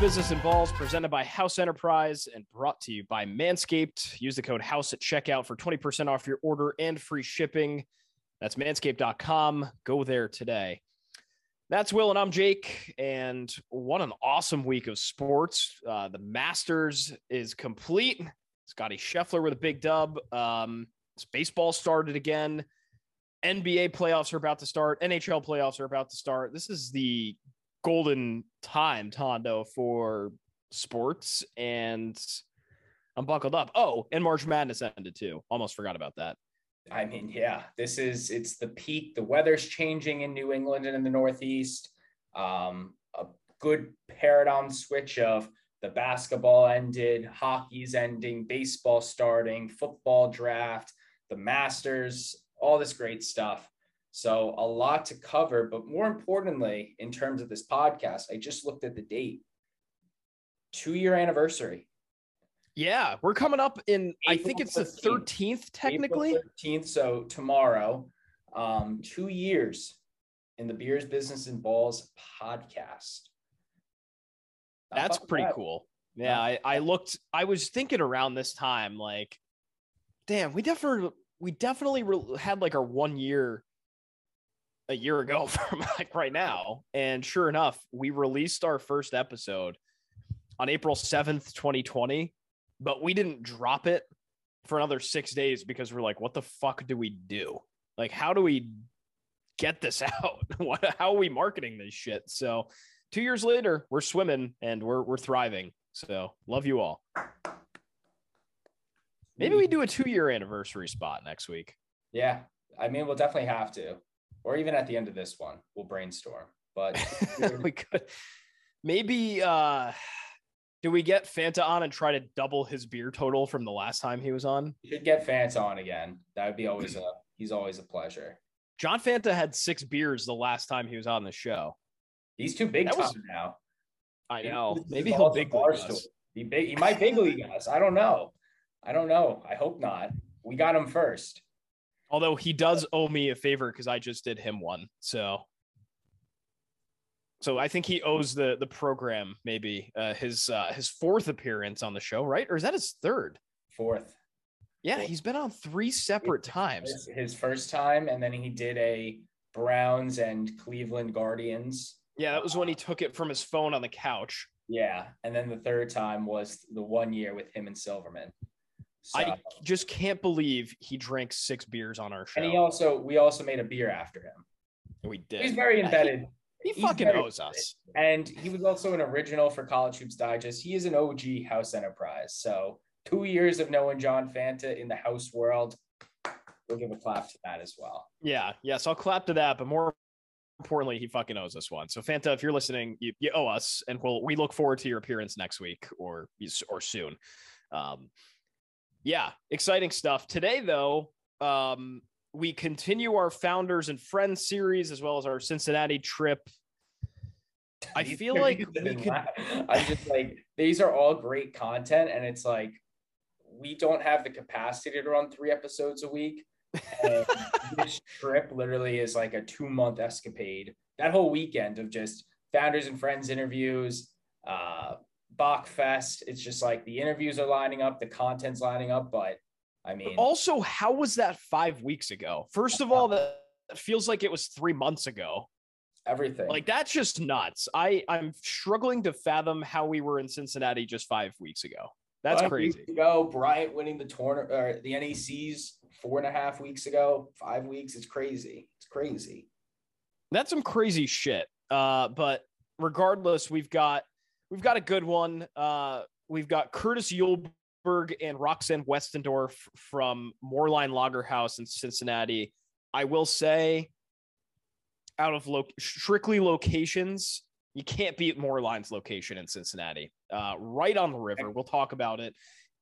[0.00, 4.20] Business, Balls, presented by House Enterprise and brought to you by Manscaped.
[4.20, 7.84] Use the code HOUSE at checkout for 20% off your order and free shipping.
[8.40, 9.68] That's manscaped.com.
[9.82, 10.82] Go there today.
[11.68, 12.94] That's Will, and I'm Jake.
[12.96, 15.80] And what an awesome week of sports.
[15.86, 18.22] Uh, the Masters is complete.
[18.66, 20.16] Scotty Scheffler with a big dub.
[20.30, 20.86] Um,
[21.32, 22.64] baseball started again.
[23.44, 25.00] NBA playoffs are about to start.
[25.00, 26.52] NHL playoffs are about to start.
[26.52, 27.36] This is the
[27.88, 30.30] golden time, Tondo, for
[30.70, 32.14] sports, and
[33.16, 33.70] I'm buckled up.
[33.74, 35.42] Oh, and March Madness ended too.
[35.48, 36.36] Almost forgot about that.
[36.90, 39.14] I mean, yeah, this is it's the peak.
[39.14, 41.88] The weather's changing in New England and in the Northeast.
[42.36, 43.24] Um, a
[43.58, 45.48] good paradigm switch of
[45.80, 50.92] the basketball ended, hockey's ending, baseball starting, football draft,
[51.30, 53.66] the Masters, all this great stuff.
[54.18, 55.68] So, a lot to cover.
[55.70, 59.42] But more importantly, in terms of this podcast, I just looked at the date
[60.72, 61.86] two year anniversary.
[62.74, 65.00] Yeah, we're coming up in, April I think it's 15th.
[65.02, 66.30] the 13th, technically.
[66.30, 66.88] April 13th.
[66.88, 68.08] So, tomorrow,
[68.56, 69.94] um, two years
[70.58, 72.10] in the Beers, Business, and Balls
[72.42, 73.20] podcast.
[74.90, 75.54] That's pretty that.
[75.54, 75.86] cool.
[76.16, 79.38] Yeah, I, I looked, I was thinking around this time, like,
[80.26, 82.02] damn, we definitely, we definitely
[82.36, 83.62] had like our one year
[84.88, 86.82] a year ago from like right now.
[86.94, 89.76] And sure enough, we released our first episode
[90.58, 92.32] on April 7th, 2020,
[92.80, 94.02] but we didn't drop it
[94.66, 97.58] for another six days because we're like, what the fuck do we do?
[97.96, 98.68] Like, how do we
[99.58, 100.40] get this out?
[100.58, 102.24] what, how are we marketing this shit?
[102.26, 102.68] So,
[103.12, 105.72] two years later, we're swimming and we're, we're thriving.
[105.92, 107.02] So, love you all.
[109.38, 111.74] Maybe we do a two year anniversary spot next week.
[112.12, 112.40] Yeah.
[112.78, 113.96] I mean, we'll definitely have to
[114.44, 116.46] or even at the end of this one, we'll brainstorm.
[116.74, 116.98] But
[117.62, 118.02] we could
[118.84, 119.92] maybe uh
[120.82, 124.00] do we get Fanta on and try to double his beer total from the last
[124.00, 124.74] time he was on?
[124.82, 126.18] You should get Fanta on again.
[126.36, 127.02] That would be always a
[127.36, 128.38] he's always a pleasure.
[128.78, 131.76] John Fanta had six beers the last time he was on the show.
[132.36, 133.56] He's too big was, now.
[134.30, 134.84] I know.
[134.88, 136.06] Maybe he'll big league us.
[136.34, 137.66] He, big, he might big league us.
[137.66, 138.32] I don't know.
[138.84, 139.42] I don't know.
[139.48, 140.10] I hope not.
[140.44, 141.42] We got him first.
[142.10, 144.88] Although he does owe me a favor because I just did him one.
[145.00, 145.42] So
[147.40, 151.82] so I think he owes the the program maybe uh, his uh, his fourth appearance
[151.82, 152.46] on the show, right?
[152.50, 153.38] Or is that his third?
[153.70, 154.14] Fourth.
[154.82, 155.08] Yeah, fourth.
[155.08, 156.90] he's been on three separate times.
[156.90, 159.20] His, his first time, and then he did a
[159.54, 161.96] Browns and Cleveland Guardians.
[162.16, 164.48] Yeah, that was when he took it from his phone on the couch.
[164.66, 168.32] Yeah, and then the third time was the one year with him and Silverman.
[169.08, 172.42] So, I just can't believe he drank six beers on our show.
[172.42, 174.44] And he also, we also made a beer after him.
[175.02, 175.40] We did.
[175.40, 176.26] He's very embedded.
[176.62, 177.76] He, he fucking owes us.
[177.94, 180.62] And he was also an original for College Hoops Digest.
[180.62, 182.34] He is an OG House Enterprise.
[182.34, 185.74] So two years of knowing John Fanta in the house world.
[186.68, 188.08] We'll give a clap to that as well.
[188.20, 188.52] Yeah.
[188.62, 188.86] Yes.
[188.86, 189.56] I'll clap to that.
[189.56, 189.94] But more
[190.58, 191.88] importantly, he fucking owes us one.
[191.88, 194.88] So Fanta, if you're listening, you, you owe us, and we'll we look forward to
[194.90, 196.28] your appearance next week or
[196.68, 197.16] or soon.
[197.72, 198.10] Um,
[199.08, 200.26] yeah, exciting stuff.
[200.26, 201.10] Today, though,
[201.40, 202.02] um,
[202.34, 206.40] we continue our founders and friends series as well as our Cincinnati trip.
[207.96, 209.08] I feel like we could...
[209.66, 212.74] I just like these are all great content, and it's like
[213.50, 216.44] we don't have the capacity to run three episodes a week.
[217.02, 220.74] this trip literally is like a two month escapade.
[220.98, 224.10] That whole weekend of just founders and friends interviews,
[224.46, 224.96] uh,
[225.38, 226.22] Bockfest.
[226.26, 229.38] It's just like the interviews are lining up, the content's lining up, but
[229.84, 232.46] I mean, but also, how was that five weeks ago?
[232.52, 233.38] First of all, that
[233.76, 235.48] feels like it was three months ago.
[236.06, 237.68] Everything like that's just nuts.
[237.74, 241.90] I I'm struggling to fathom how we were in Cincinnati just five weeks ago.
[242.24, 242.78] That's five crazy.
[242.78, 247.30] Weeks ago, Bryant winning the tournament or the NECs four and a half weeks ago,
[247.38, 247.94] five weeks.
[247.94, 248.68] It's crazy.
[248.78, 249.48] It's crazy.
[250.32, 251.46] That's some crazy shit.
[251.70, 252.42] Uh, but
[252.78, 254.04] regardless, we've got
[254.50, 255.46] we've got a good one.
[255.56, 262.52] Uh, we've got Curtis Eulberg and Roxanne Westendorf from Moerlein Lager House in Cincinnati.
[262.92, 263.90] I will say,
[265.18, 267.42] out of lo- strictly locations,
[267.74, 270.12] you can't beat Moerlein's location in Cincinnati.
[270.32, 271.50] Uh, right on the river.
[271.50, 272.34] We'll talk about it.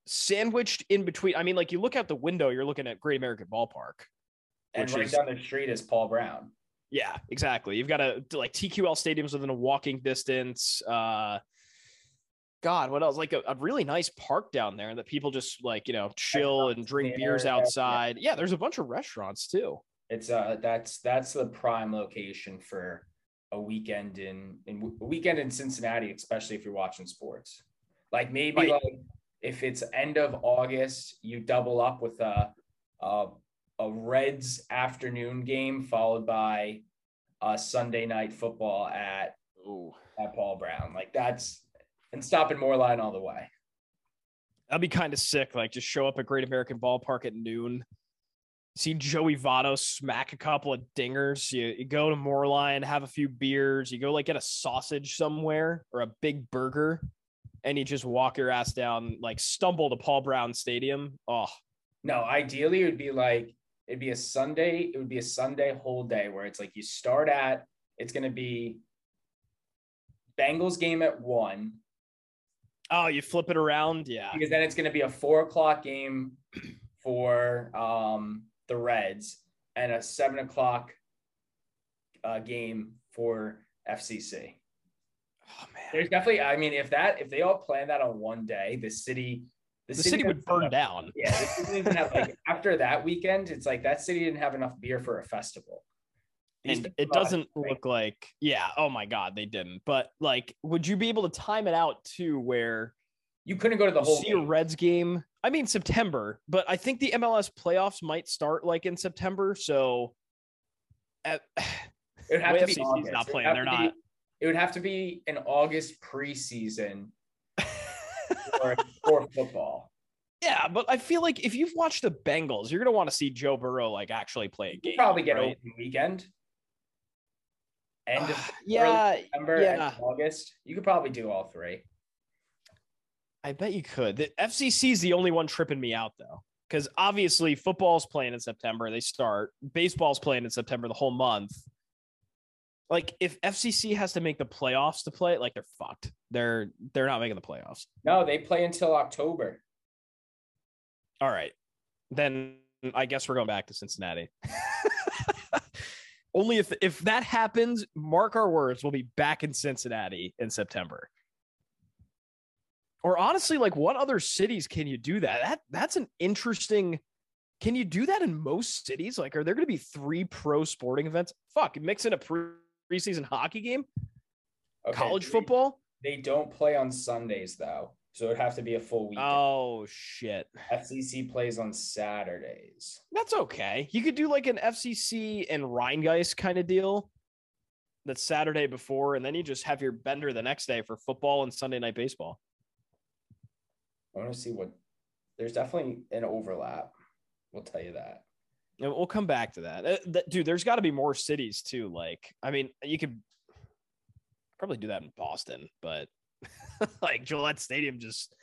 [0.07, 1.35] Sandwiched in between.
[1.35, 4.07] I mean, like you look out the window, you're looking at Great American Ballpark.
[4.75, 6.51] And right is, down the street is Paul Brown.
[6.91, 7.77] Yeah, exactly.
[7.77, 10.83] You've got a like TQL stadiums within a walking distance.
[10.87, 11.39] Uh,
[12.67, 13.17] God, what else?
[13.17, 16.71] Like a, a, really nice park down there that people just like, you know, chill
[16.71, 18.17] and drink beers outside.
[18.19, 18.31] Yeah.
[18.31, 19.79] yeah, there's a bunch of restaurants too.
[20.11, 23.07] It's uh that's that's the prime location for
[23.53, 27.63] a weekend in in a weekend in Cincinnati, especially if you're watching sports.
[28.11, 28.71] Like maybe Right.
[28.73, 28.99] like
[29.43, 32.53] if it's end of August, you double up with a
[33.01, 33.27] a,
[33.79, 36.81] a Reds afternoon game followed by
[37.41, 39.37] a Sunday night football at
[39.69, 39.93] Ooh.
[40.19, 40.95] at Paul Brown.
[40.95, 41.63] Like that's
[42.17, 43.51] and stopping Moerlein all the way.
[44.69, 45.55] That'd be kind of sick.
[45.55, 47.85] Like just show up at Great American Ballpark at noon.
[48.75, 51.53] See Joey Votto smack a couple of dingers.
[51.53, 53.93] You, you go to Moerlein, have a few beers.
[53.93, 57.01] You go like get a sausage somewhere or a big burger,
[57.65, 61.19] and you just walk your ass down, like stumble to Paul Brown Stadium.
[61.29, 61.47] Oh,
[62.03, 63.55] No, ideally it would be like
[63.87, 64.91] it'd be a Sunday.
[64.93, 67.65] It would be a Sunday whole day where it's like you start at.
[67.99, 68.79] It's going to be
[70.39, 71.73] Bengals game at one
[72.91, 74.09] oh, you flip it around.
[74.09, 76.33] Yeah, because then it's going to be a four o'clock game
[77.00, 79.38] for um, the Reds
[79.77, 80.93] and a seven o'clock
[82.25, 84.55] uh, game for FCC.
[85.49, 86.41] oh man, There's definitely.
[86.41, 89.44] I mean, if that if they all plan that on one day, the city.
[89.89, 91.12] the city would burn down.
[91.15, 94.73] Yeah, the city have like after that weekend, it's like that city didn't have enough
[94.81, 95.85] beer for a festival.
[96.69, 100.97] And it doesn't look like yeah oh my god they didn't but like would you
[100.97, 102.95] be able to time it out to where
[103.45, 106.77] You couldn't go to the whole see a reds game i mean september but i
[106.77, 110.15] think the mls playoffs might start like in september so
[111.25, 111.43] at,
[112.29, 113.13] It would have to be August.
[113.13, 113.93] not playing, they're be- not.
[114.41, 117.07] It would have to be an August preseason
[117.59, 119.91] for, for football.
[120.43, 123.31] yeah but i feel like if you've watched the bengals you're gonna want to see
[123.31, 125.57] joe burrow like actually play a You game could probably get right?
[125.59, 126.27] open weekend.
[128.06, 129.88] End of yeah September, end yeah.
[129.88, 130.55] of August.
[130.64, 131.82] You could probably do all three.
[133.44, 134.17] I bet you could.
[134.17, 138.41] The FCC is the only one tripping me out though, because obviously football's playing in
[138.41, 138.91] September.
[138.91, 139.53] They start.
[139.73, 141.53] Baseball's playing in September the whole month.
[142.88, 146.12] Like if FCC has to make the playoffs to play, like they're fucked.
[146.31, 147.87] They're they're not making the playoffs.
[148.05, 149.61] No, they play until October.
[151.20, 151.53] All right,
[152.11, 152.56] then
[152.94, 154.29] I guess we're going back to Cincinnati.
[156.37, 161.09] Only if if that happens, mark our words, we'll be back in Cincinnati in September.
[163.03, 165.41] Or honestly, like what other cities can you do that?
[165.43, 167.00] That that's an interesting.
[167.62, 169.17] Can you do that in most cities?
[169.19, 171.33] Like, are there going to be three pro sporting events?
[171.55, 172.50] Fuck, mix in a pre-
[172.93, 173.87] preseason hockey game,
[174.87, 175.81] Okay, college they- football.
[176.05, 179.19] They don't play on Sundays though, so it'd have to be a full week.
[179.21, 180.49] Oh shit.
[180.73, 183.03] FCC plays on Saturdays.
[183.13, 183.91] That's okay.
[183.91, 187.11] You could do like an FCC and Rheingeist kind of deal.
[188.07, 191.43] That's Saturday before, and then you just have your bender the next day for football
[191.43, 192.41] and Sunday night baseball.
[194.17, 194.71] I want to see what.
[195.37, 196.93] There's definitely an overlap.
[197.53, 198.23] We'll tell you that.
[198.81, 199.85] And we'll come back to that.
[199.85, 201.93] Uh, dude, there's got to be more cities too.
[201.93, 203.21] Like, I mean, you could
[204.59, 206.09] probably do that in Boston, but
[207.03, 208.35] like Gillette Stadium just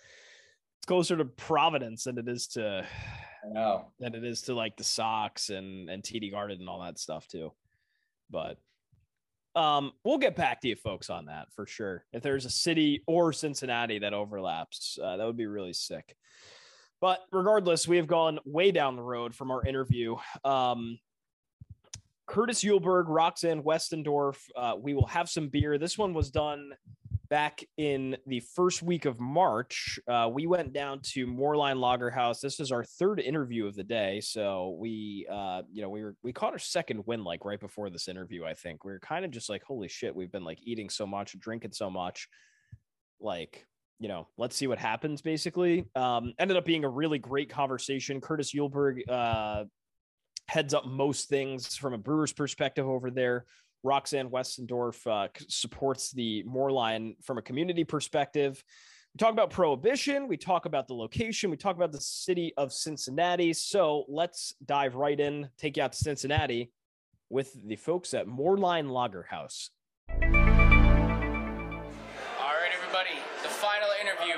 [0.80, 2.86] it's closer to Providence than it is to
[3.46, 3.92] I know.
[4.00, 7.28] than it is to like the Sox and and TD Garden and all that stuff
[7.28, 7.52] too.
[8.30, 8.58] But
[9.56, 12.06] um, we'll get back to you folks on that for sure.
[12.12, 16.16] If there's a city or Cincinnati that overlaps, uh, that would be really sick.
[17.00, 20.16] But regardless, we have gone way down the road from our interview.
[20.44, 20.98] Um,
[22.26, 24.38] Curtis Eulberg, Roxanne Westendorf.
[24.56, 25.78] Uh, we will have some beer.
[25.78, 26.72] This one was done
[27.34, 29.98] back in the first week of March.
[30.08, 32.40] Uh, we went down to Moerlein Lager House.
[32.40, 34.22] This is our third interview of the day.
[34.22, 37.90] So we, uh, you know, we were we caught our second win like right before
[37.90, 38.46] this interview.
[38.46, 41.08] I think we were kind of just like, holy shit, we've been like eating so
[41.08, 42.28] much, drinking so much,
[43.20, 43.66] like.
[44.00, 45.22] You know, let's see what happens.
[45.22, 48.20] Basically, um, ended up being a really great conversation.
[48.20, 49.64] Curtis Eulberg uh,
[50.48, 53.46] heads up most things from a brewer's perspective over there.
[53.84, 58.64] Roxanne Westendorf uh, supports the Moerlein from a community perspective.
[59.14, 60.28] We talk about prohibition.
[60.28, 61.52] We talk about the location.
[61.52, 63.54] We talk about the city of Cincinnati.
[63.54, 66.72] So let's dive right in, take you out to Cincinnati
[67.30, 69.70] with the folks at Moerlein Lager House.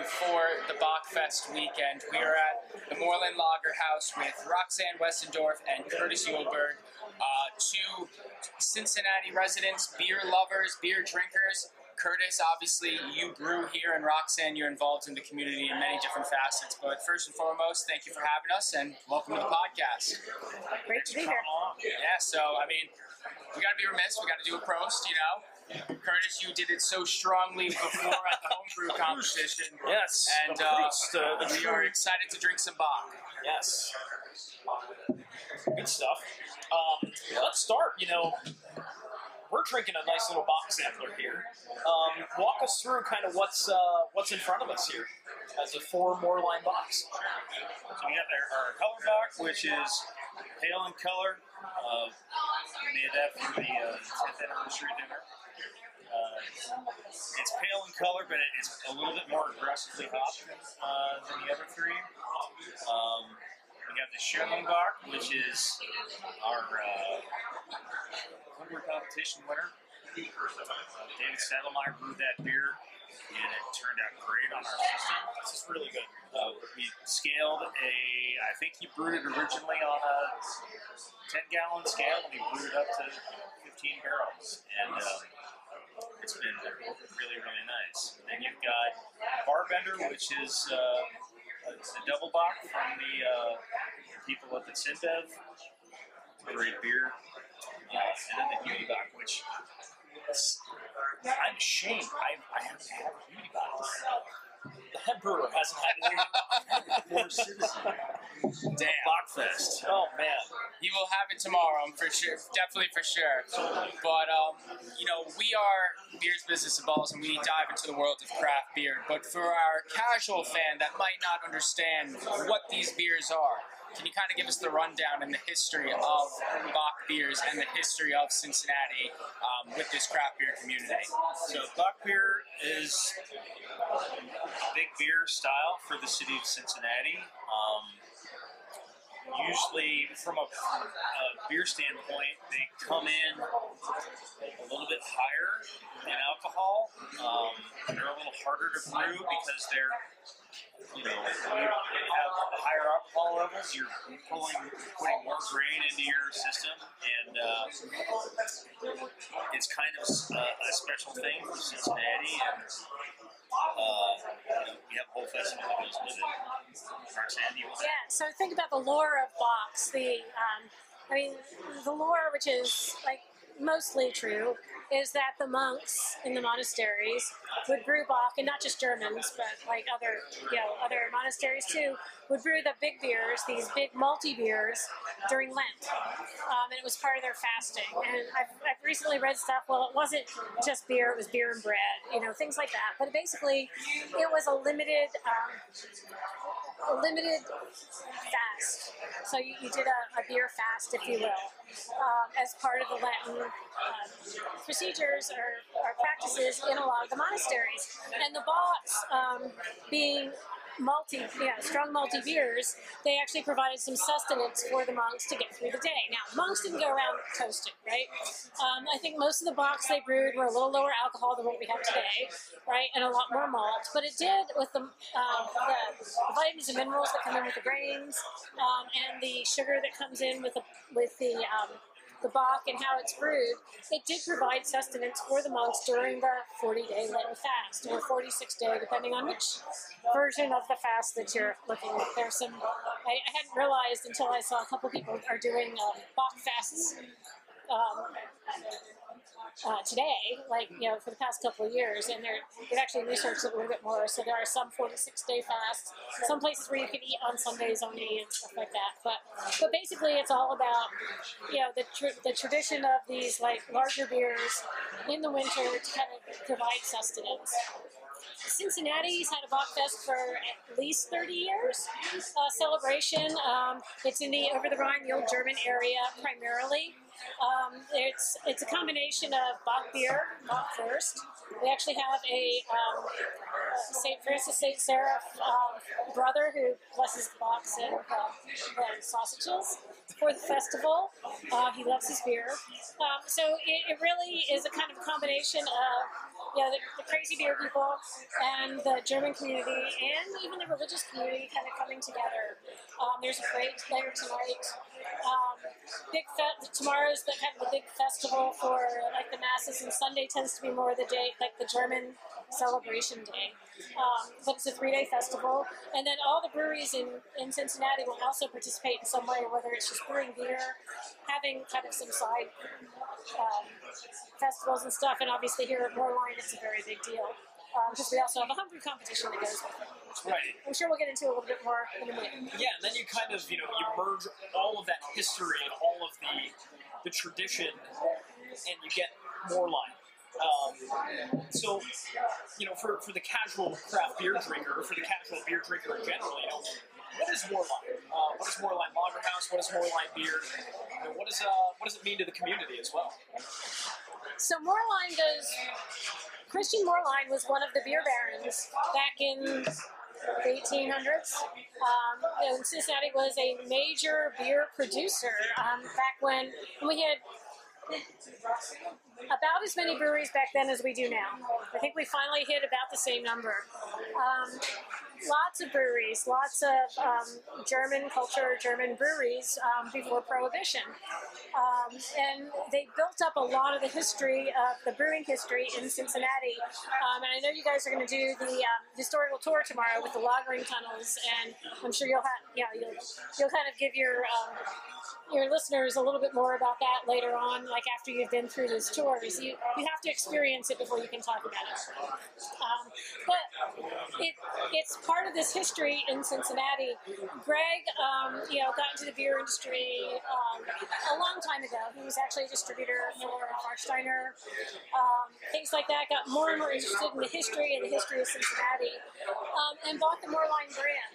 [0.06, 2.06] For the Bockfest weekend.
[2.12, 6.78] We are at the Moerlein Lager House with Roxanne Westendorf and Curtis Eulberg,
[7.18, 8.06] uh, two
[8.60, 11.74] Cincinnati residents, beer lovers, beer drinkers.
[11.98, 16.30] Curtis, obviously, you brew here, and Roxanne, you're involved in the community in many different
[16.30, 16.78] facets.
[16.78, 20.22] But first and foremost, thank you for having us, and welcome to the podcast.
[20.86, 21.42] Great to be here.
[21.82, 22.94] Yeah, so I mean,
[23.58, 24.22] we got to be remiss.
[24.22, 25.55] We got to do a prost, you know.
[25.70, 29.66] Curtis, you did it so strongly before at the homebrew competition.
[29.88, 30.28] Yes.
[30.48, 30.90] And uh,
[31.52, 33.10] we are excited to drink some Bock.
[33.44, 33.92] Yes.
[35.66, 36.22] Good stuff.
[36.72, 37.94] Um, let's start.
[38.00, 38.34] You know,
[39.52, 41.46] we're drinking a nice little box sampler here.
[41.86, 45.06] Um, walk us through kind of what's uh, what's in front of us here
[45.62, 47.06] as a four more line bocks.
[47.06, 49.90] So we have our, our color box, which is
[50.62, 51.38] pale in color.
[51.64, 52.10] Uh,
[52.84, 55.22] we made that for the uh, 10th anniversary dinner.
[56.16, 56.40] Uh,
[57.12, 60.48] it's pale in color, but it's a little bit more aggressively hopped
[60.80, 61.96] uh, than the other three.
[62.88, 63.36] Um,
[63.92, 65.80] we have the Sherman Bock, which is
[66.40, 67.20] our uh,
[68.88, 69.76] competition winner.
[70.16, 72.80] Uh, David Saddlemeyer brewed that beer,
[73.36, 75.20] and it turned out great on our system.
[75.44, 76.08] This is really good.
[76.32, 77.94] Uh, we scaled a,
[78.44, 80.18] I think he brewed it originally on a
[81.32, 84.64] 10 gallon scale, and he brewed it up to 15 barrels.
[84.80, 85.20] And um,
[86.22, 86.58] it's been
[87.20, 88.18] really, really nice.
[88.20, 88.92] And then you've got
[89.46, 93.56] Barbender, which is uh, a double bock from the uh,
[94.28, 95.30] people at the Sindev.
[96.46, 97.12] Great beer.
[97.90, 99.42] Uh, and then the Beauty Bock, which
[101.26, 103.86] I'm ashamed I, I haven't had a Beauty Bock.
[104.94, 107.10] The head brewer hasn't had it.
[107.10, 107.94] Four Citizen.
[108.64, 108.90] Damn.
[109.04, 109.84] Bockfest.
[109.90, 110.40] oh man.
[110.82, 113.44] You will have it tomorrow, I'm for sure, definitely for sure.
[114.04, 114.56] But um,
[115.00, 115.84] you know, we are
[116.22, 119.02] beers business of balls, and we dive into the world of craft beer.
[119.08, 122.16] But for our casual fan that might not understand
[122.48, 123.60] what these beers are,
[123.96, 126.28] can you kind of give us the rundown and the history of
[126.76, 129.08] Bock beers and the history of Cincinnati
[129.40, 131.08] um, with this craft beer community?
[131.48, 132.92] So Bock beer is
[133.96, 137.24] a big beer style for the city of Cincinnati.
[137.48, 137.84] Um,
[139.26, 145.52] usually, from a, a beer standpoint, they come in a little bit higher
[146.06, 146.92] in alcohol.
[147.20, 147.54] Um,
[147.90, 149.94] they're a little harder to brew because they're
[150.96, 152.32] you know, you have
[152.62, 153.92] higher alcohol levels, you're
[154.30, 154.56] pulling,
[154.98, 157.68] putting more grain into your system, and uh,
[159.54, 164.14] it's kind of a, a special thing for Cincinnati, and uh,
[164.92, 166.24] you have a whole festival that goes with it.
[167.82, 169.92] Yeah, so think about the lore of Bocks.
[169.92, 170.68] The, um,
[171.10, 171.34] I mean,
[171.84, 173.20] the lore, which is like
[173.60, 174.56] mostly true,
[174.94, 177.34] is that the monks in the monasteries
[177.68, 180.20] would brew Bock, and not just Germans, but like other,
[180.52, 181.96] you know, other monasteries too,
[182.30, 184.88] would brew the big beers, these big multi beers
[185.30, 185.90] during Lent,
[186.48, 187.90] um, and it was part of their fasting.
[187.96, 189.64] And I've, I've recently read stuff.
[189.68, 190.26] Well, it wasn't
[190.66, 192.94] just beer; it was beer and bread, you know, things like that.
[193.00, 193.70] But basically,
[194.20, 195.10] it was a limited.
[195.26, 195.52] Um,
[197.02, 198.92] limited fast.
[199.26, 201.44] So you, you did a, a beer fast, if you will,
[201.98, 203.50] um, as part of the Latin uh,
[204.66, 208.00] procedures or, or practices in a lot of the monasteries.
[208.14, 209.52] And the bocks, um,
[209.90, 210.32] being
[210.80, 215.56] multi, yeah, strong multi beers, they actually provided some sustenance for the monks to get
[215.56, 216.10] through the day.
[216.12, 218.08] Now, monks didn't go around toasting, right?
[218.60, 221.46] Um, I think most of the bocks they brewed were a little lower alcohol than
[221.46, 222.30] what we have today,
[222.68, 223.88] right, and a lot more malt.
[223.94, 226.06] But it did with the, um, the
[226.36, 228.20] vitamins and minerals that come in with the grains,
[228.60, 230.62] um, and the sugar that comes in with the
[230.94, 231.70] with the um,
[232.26, 233.54] the Bock and how it's brewed,
[233.92, 238.56] it did provide sustenance for the monks during the 40 day Lenten fast or 46
[238.56, 239.62] day, depending on which
[240.10, 242.08] version of the fast that you're looking at.
[242.16, 246.02] There's some, I, I hadn't realized until I saw a couple people are doing um,
[246.18, 246.96] Bock fasts.
[247.70, 248.10] Um,
[249.64, 253.06] uh, today, like you know, for the past couple of years, and they're they've actually
[253.06, 254.08] researched it a little bit more.
[254.08, 255.94] So there are some 46 day fasts,
[256.28, 259.00] some places where you can eat on Sundays only and stuff like that.
[259.04, 259.24] But
[259.62, 260.92] but basically, it's all about
[261.52, 264.64] you know the tr- the tradition of these like larger beers
[265.10, 267.54] in the winter to kind of provide sustenance.
[268.48, 271.88] Cincinnati's had a Bock Fest for at least 30 years.
[272.58, 273.36] Celebration.
[273.46, 276.96] Um, it's in the over the Rhine, the old German area primarily.
[277.42, 281.20] Um, it's it's a combination of Bock beer, Bockfest.
[281.62, 283.06] We actually have a um,
[283.92, 284.24] St.
[284.24, 284.80] Francis St.
[284.80, 289.78] Seraph um, brother who blesses the bocks and uh, sausages
[290.20, 291.12] for the festival.
[291.52, 292.48] Uh, he loves his beer.
[293.00, 295.98] Um, so it, it really is a kind of combination of
[296.56, 297.84] you know, the, the crazy beer people
[298.64, 302.58] and the German community and even the religious community kind of coming together.
[302.98, 304.64] Um, there's a parade later tonight.
[305.28, 305.60] Um,
[306.12, 308.80] big fe- tomorrow's the kind of the big festival for
[309.12, 312.16] like the masses, and Sunday tends to be more the day, like the German
[312.50, 313.54] celebration day.
[314.00, 318.18] Um, but it's a three-day festival, and then all the breweries in, in Cincinnati will
[318.24, 320.80] also participate in some way, whether it's just brewing beer,
[321.28, 322.48] having kind of some side
[323.36, 323.68] um,
[324.40, 327.36] festivals and stuff, and obviously here at Moerlein it's a very big deal
[327.92, 330.32] because we also have a homebrew competition that goes with it.
[330.32, 330.56] Right.
[330.64, 332.56] I'm sure we'll get into a little bit more in a minute.
[332.56, 334.24] Yeah, and then you kind of you know you merge
[334.56, 336.56] all of that history and all of the
[337.04, 339.12] the tradition, and you get
[339.52, 339.92] Moerlein.
[340.42, 341.82] Um, so,
[342.60, 346.06] you know, for, for the casual craft beer drinker, for the casual beer drinker in
[346.06, 346.62] general, you know,
[347.20, 347.96] what is Moerlein?
[348.12, 349.48] Uh, what is Moerlein Lager House?
[349.50, 350.36] What is Moerlein beer?
[350.36, 351.48] You know, what, is, uh,
[351.80, 353.14] what does it mean to the community as well?
[354.38, 355.48] So Moerlein does.
[356.50, 361.36] Christian Moerlein was one of the beer barons back in the 1800s.
[361.44, 367.18] Um, and Cincinnati was a major beer producer um, back when, when we had
[369.26, 371.40] about as many breweries back then as we do now.
[371.74, 373.56] I think we finally hit about the same number.
[374.16, 374.60] Um,
[375.30, 380.86] lots of breweries, lots of um, German culture, German breweries um, before Prohibition.
[381.56, 385.90] Um, and they built up a lot of the history of the brewing history in
[385.90, 386.58] Cincinnati.
[387.02, 390.04] Um, and I know you guys are going to do the um, historical tour tomorrow
[390.04, 393.00] with the lagering tunnels, and I'm sure you'll have, know, you'll,
[393.40, 394.24] you'll kind of give your
[395.34, 398.68] your listeners a little bit more about that later on, like after you've been through
[398.68, 398.90] those
[399.40, 401.82] You, you have to experience it before you can talk about it.
[402.58, 402.90] Um,
[403.26, 403.46] but
[404.20, 404.34] it,
[404.74, 406.98] it's part of this history in Cincinnati.
[407.46, 411.94] Greg, um, you know, got into the beer industry um, a long time ago.
[411.94, 413.30] He was actually a distributor for
[413.62, 414.34] Warsteiner,
[414.98, 416.10] um, things like that.
[416.10, 418.98] Got more and more interested in the history and the history of Cincinnati,
[419.30, 421.14] um, and bought the Moerlein brand.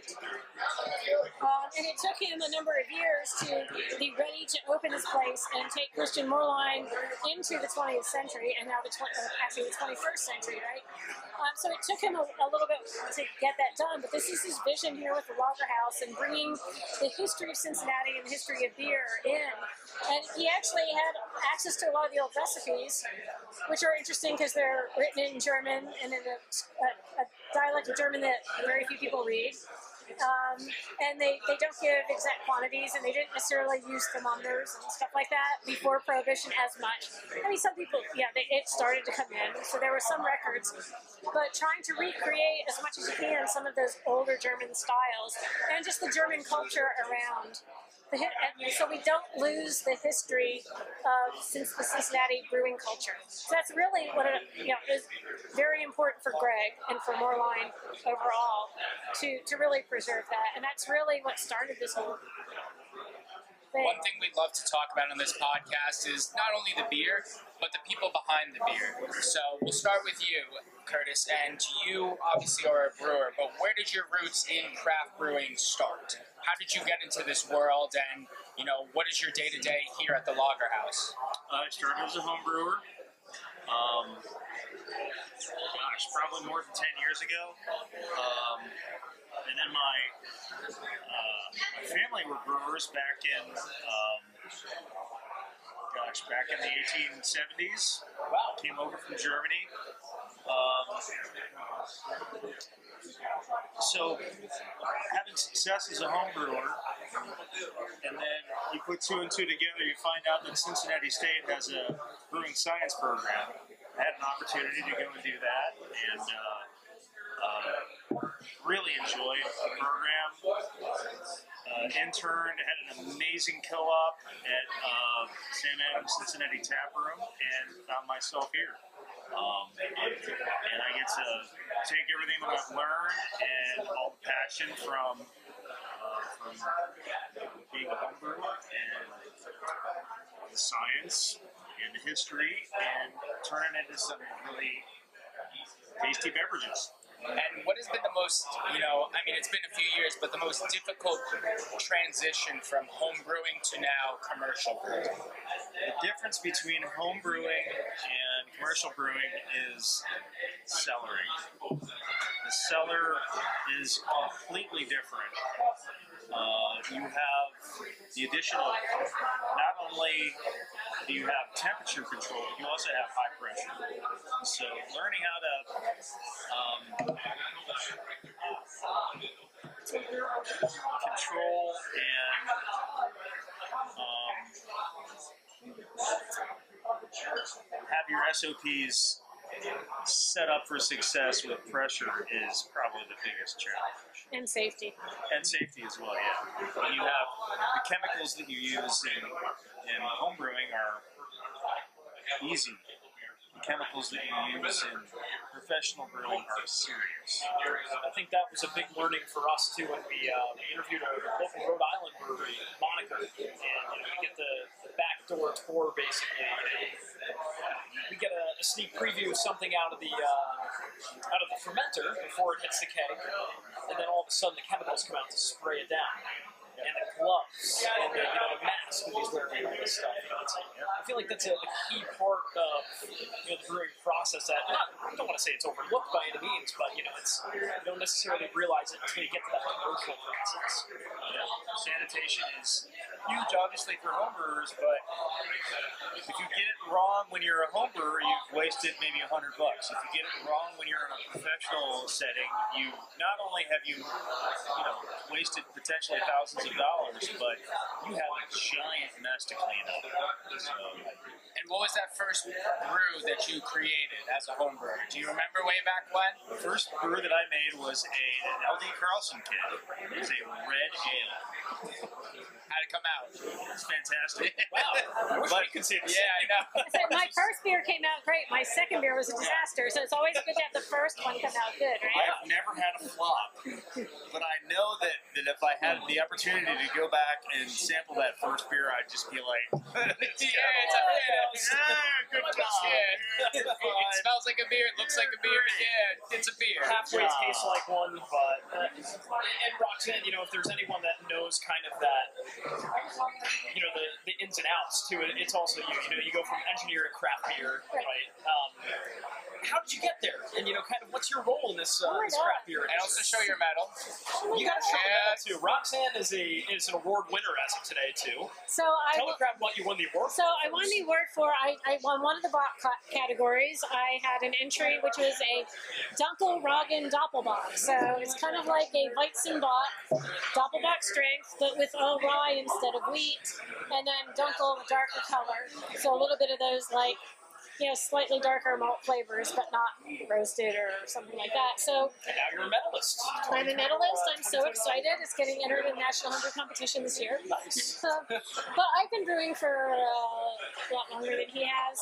[1.77, 5.47] And it took him a number of years to be ready to open his place
[5.57, 6.87] and take Christian Moerlein
[7.31, 10.85] into the 20th century and now the tw- uh, actually the 21st century, right?
[11.41, 14.29] Um, so it took him a, a, little bit to get that done, but this
[14.29, 16.53] is his vision here with the Lager House and bringing
[17.01, 19.49] the history of Cincinnati and the history of beer in.
[20.13, 21.17] And he actually had
[21.49, 23.01] access to a lot of the old recipes,
[23.73, 26.89] which are interesting because they're written in German and in a, a,
[27.23, 29.57] a dialect of German that very few people read.
[30.19, 30.59] Um,
[30.99, 35.15] and they, they don't give exact quantities and they didn't necessarily use thermometers and stuff
[35.15, 37.09] like that before Prohibition as much.
[37.39, 40.21] I mean, some people, yeah, they, it started to come in, so there were some
[40.25, 40.75] records,
[41.23, 45.37] but trying to recreate as much as you can some of those older German styles
[45.73, 47.63] and just the German culture around
[48.13, 50.63] and so we don't lose the history
[51.05, 53.17] of since the Cincinnati brewing culture.
[53.29, 55.07] So that's really what it, you know is
[55.55, 57.71] very important for Greg and for Moerlein
[58.07, 58.75] overall
[59.21, 62.19] to to really preserve that, and that's really what started this whole.
[63.71, 63.87] Thing.
[63.87, 67.23] One thing we'd love to talk about on this podcast is not only the beer,
[67.63, 68.99] but the people behind the beer.
[69.23, 70.43] So we'll start with you,
[70.91, 75.55] Curtis, and you obviously are a brewer, but where did your roots in craft brewing
[75.55, 76.19] start?
[76.51, 78.27] how did you get into this world, and
[78.57, 81.15] you know what is your day to day here at the Lager House?
[81.47, 82.81] Uh, I started as a home brewer.
[83.71, 87.55] Um, gosh, probably more than ten years ago.
[88.19, 89.97] Um, and then my
[90.75, 94.21] uh, my family were brewers back in um,
[95.95, 98.03] gosh, back in the 1870s.
[98.31, 98.59] Wow.
[98.63, 99.67] Came over from Germany.
[100.51, 100.99] Um,
[103.81, 106.69] so having success as a home brewer,
[108.05, 108.41] and then
[108.75, 111.97] you put two and two together, you find out that Cincinnati State has a
[112.31, 113.55] brewing science program.
[113.99, 116.61] I had an opportunity to go and do that, and uh,
[117.41, 118.27] uh,
[118.67, 120.31] really enjoyed the program.
[121.71, 125.23] Uh, interned, had an amazing co-op at uh,
[125.55, 128.75] Sam Adams Cincinnati Tap Room, and found myself here.
[129.31, 131.27] Um, and, and, I get to
[131.87, 136.55] take everything that I've learned and all the passion from uh, from
[137.71, 139.07] being a homebrewer and
[140.51, 141.39] the science
[141.79, 143.15] and the history and
[143.47, 144.19] turn it into some
[144.51, 144.83] really
[146.03, 146.91] tasty beverages.
[147.21, 150.17] And what has been the most, you know, I mean, it's been a few years,
[150.21, 151.21] but the most difficult
[151.79, 155.05] transition from home brewing to now commercial brewing?
[155.05, 159.33] The difference between home brewing and commercial brewing
[159.69, 160.03] is
[160.65, 161.33] cellaring.
[161.61, 163.21] The cellar
[163.81, 165.35] is completely different.
[166.31, 167.49] Uh, you have
[168.15, 168.75] the addition of
[169.59, 170.31] not only
[171.07, 173.75] do you have temperature control, you also have high pressure.
[174.45, 175.55] So learning how to
[176.55, 177.10] um,
[181.05, 182.51] control and
[183.99, 184.35] um,
[187.91, 189.21] have your SOPs
[190.05, 194.27] set up for success with pressure is probably the biggest challenge.
[194.33, 194.95] And safety.
[195.35, 196.67] And safety as well, yeah.
[196.81, 197.29] When you have
[197.75, 201.03] the chemicals that you use in, in home brewing are
[202.47, 202.73] easy.
[203.61, 204.97] Chemicals that you use in
[205.53, 207.45] professional brewing are serious.
[207.45, 211.05] I think that was a big learning for us too when we, uh, we interviewed
[211.05, 215.93] a local Rhode Island brewery, Moniker, and you know, we get the, the backdoor tour
[215.93, 216.49] basically.
[218.09, 222.17] We get a sneak preview of something out of the uh, out of the fermenter
[222.27, 223.15] before it hits the keg,
[223.89, 226.60] and then all of a sudden the chemicals come out to spray it down.
[226.81, 230.01] And the gloves and the, you know, the mask that he's wearing and all this
[230.01, 230.17] stuff.
[230.17, 234.65] I feel like that's a, a key part of you know, the brewing process that
[234.69, 237.41] not, I don't want to say it's overlooked by any means, but you know, it's
[237.53, 240.73] you don't necessarily realize it until you get to that commercial process.
[241.85, 242.89] Sanitation is
[243.29, 245.01] huge, obviously, for homebrewers, but
[246.17, 249.89] if you get it wrong when you're a homebrewer, you've wasted maybe a hundred bucks.
[249.89, 253.81] If you get it wrong when you're in a professional setting, you not only have
[253.89, 254.97] you, you know,
[255.33, 257.57] wasted potentially thousands of dollars, but
[258.09, 260.05] you have a giant mess to clean up.
[260.61, 264.97] So, um, And what was that first brew that you created as a home brewer?
[265.11, 266.33] Do you remember way back when?
[266.57, 269.61] the first brew that I made was a, an LD Carlson kit.
[270.07, 271.39] It was a red ale.
[272.71, 273.25] How'd it come out?
[273.75, 274.55] It's fantastic.
[274.71, 276.15] Wow, I wish But- we could see this.
[276.15, 276.63] Yeah, I know.
[276.95, 278.47] So my first beer came out great.
[278.55, 279.91] My second beer was a disaster.
[279.91, 282.31] So it's always good to have the first one come out good, right?
[282.31, 283.59] I've never had a flop,
[284.31, 288.15] but I know that, that if I had the opportunity to go back and sample
[288.23, 289.67] that first beer, I'd just be like,
[289.97, 291.75] yeah, it's a beer.
[291.75, 292.71] ah, good job.
[292.87, 293.59] Yeah.
[293.81, 294.85] It smells like a beer.
[294.91, 295.63] It looks like a beer.
[295.81, 296.83] Yeah, it's a beer.
[296.85, 301.57] halfway tastes like one, but uh, and Roxanne, you know, if there's anyone that knows
[301.65, 302.27] kind of that,
[303.75, 305.97] you know, the, the ins and outs to it, it's also you.
[306.11, 308.29] You know, you go from engineer to craft beer, right?
[308.45, 308.71] Um,
[309.65, 310.41] how did you get there?
[310.59, 312.45] And you know, kind of what's your role in this, uh, Oh my this God.
[312.45, 312.83] craft beer?
[312.85, 313.89] And also show your medal.
[314.59, 315.33] You got to show Yeah.
[315.33, 315.57] that too.
[315.65, 318.49] Roxanne is a is an award winner as of today too.
[318.67, 320.31] So I Tell the crowd what you won the award.
[320.31, 322.77] So I won the award for I, I won one of the bot
[323.11, 323.81] categories.
[323.91, 325.65] I had an entry which was a
[326.21, 327.77] Dunkel Roggen Doppelbock.
[327.77, 330.21] So it's kind of like a Weizenbock
[330.55, 333.43] Doppelbock strength, but with all rye instead of wheat,
[333.93, 335.67] and then Dunkel the darker color.
[335.99, 337.17] So a little bit of those like
[337.81, 339.97] you know slightly darker malt flavors, but not
[340.29, 341.81] roasted or something like that.
[341.81, 343.21] So and now you're a medalist.
[343.51, 344.23] I'm a medalist.
[344.37, 345.17] I'm so excited.
[345.23, 347.39] It's getting entered in national hundred competition this year.
[347.49, 348.05] Nice.
[348.31, 351.99] But I've been brewing for uh, a lot longer than he has.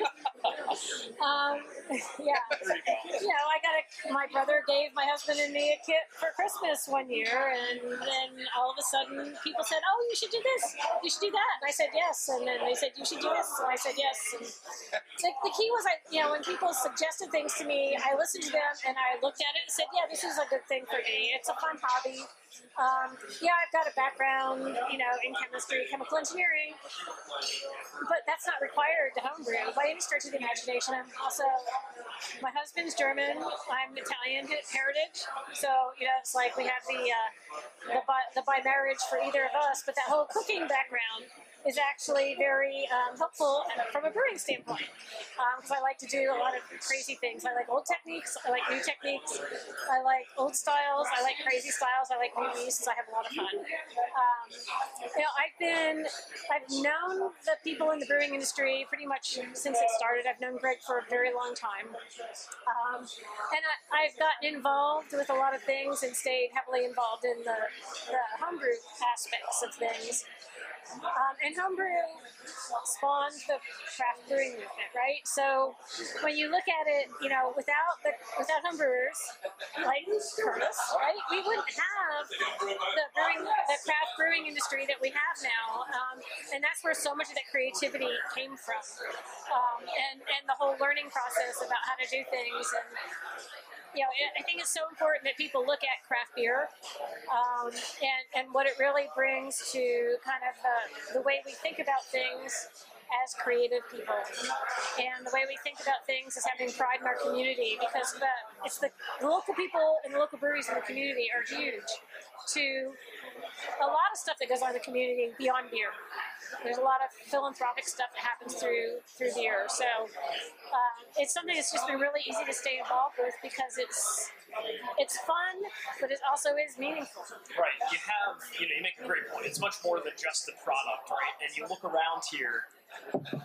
[0.00, 1.58] Uh, um,
[2.20, 2.40] yeah.
[2.64, 3.20] You.
[3.20, 4.12] You know, I got a.
[4.12, 8.28] My brother gave my husband and me a kit for Christmas one year, and then
[8.56, 10.76] all of a sudden, people said, "Oh, you should do this.
[11.02, 12.28] You should do that." And I said yes.
[12.32, 14.18] And then they said, "You should do this." And I said yes.
[14.38, 14.46] And
[15.20, 18.44] the, the key was, I, you know, when people suggested things to me, I listened
[18.44, 20.88] to them and I looked at it and said, "Yeah, this is a good thing
[20.88, 21.32] for me.
[21.36, 22.24] It's a fun hobby."
[22.74, 26.74] Um, yeah, I've got a background, you know, in chemistry, chemical engineering,
[28.08, 30.98] but that's not required to homebrew by any stretch of the imagination.
[30.98, 31.46] I'm also,
[32.42, 33.38] my husband's German,
[33.70, 35.22] I'm Italian heritage,
[35.54, 37.28] so you know, it's like we have the uh,
[37.86, 38.00] the,
[38.34, 41.28] the by marriage for either of us, but that whole cooking background
[41.68, 44.88] is actually very um, helpful from a brewing standpoint
[45.60, 47.44] because I like to do a lot of crazy things.
[47.44, 49.40] I like old techniques, I like new techniques,
[49.90, 52.86] I like old styles, I like crazy styles, I like new yeasts.
[52.88, 53.60] I have a lot of fun.
[53.60, 54.46] Um,
[55.16, 56.06] you know, I've been,
[56.48, 60.24] I've known the people in the brewing industry pretty much since it started.
[60.24, 65.30] I've known Greg for a very long time, um, and I, I've gotten involved with
[65.30, 67.58] a lot of things and stayed heavily involved in the,
[68.08, 68.80] the homebrew
[69.12, 70.24] aspects of things.
[71.02, 72.02] Um, and homebrew
[72.84, 73.58] spawned the
[73.96, 75.22] craft brewing movement, right?
[75.24, 75.76] So
[76.22, 79.18] when you look at it, you know, without the without homebrewers
[79.86, 85.36] like Curtis, right, we wouldn't have the brewing, the craft brewing industry that we have
[85.44, 86.16] now, um,
[86.54, 88.82] and that's where so much of that creativity came from,
[89.54, 92.88] um, and and the whole learning process about how to do things and
[93.94, 96.68] you know, I- think it's so important that people look at craft beer
[97.30, 101.78] um, and, and what it really brings to kind of the, the way we think
[101.78, 102.68] about things
[103.22, 104.14] as creative people
[104.98, 108.32] and the way we think about things is having pride in our community because the,
[108.64, 111.90] it's the, the local people and the local breweries in the community are huge
[112.54, 112.94] to
[113.82, 115.92] a lot of stuff that goes on in the community beyond beer.
[116.64, 119.68] There's a lot of philanthropic stuff that happens through through beer.
[119.68, 124.32] So um, it's something that's just been really easy to stay involved with because it's
[124.98, 125.62] it's fun,
[126.00, 127.22] but it also is meaningful.
[127.54, 127.76] Right.
[127.92, 129.46] You have, you know, you make a great point.
[129.46, 131.36] It's much more than just the product, right?
[131.38, 132.66] And you look around here,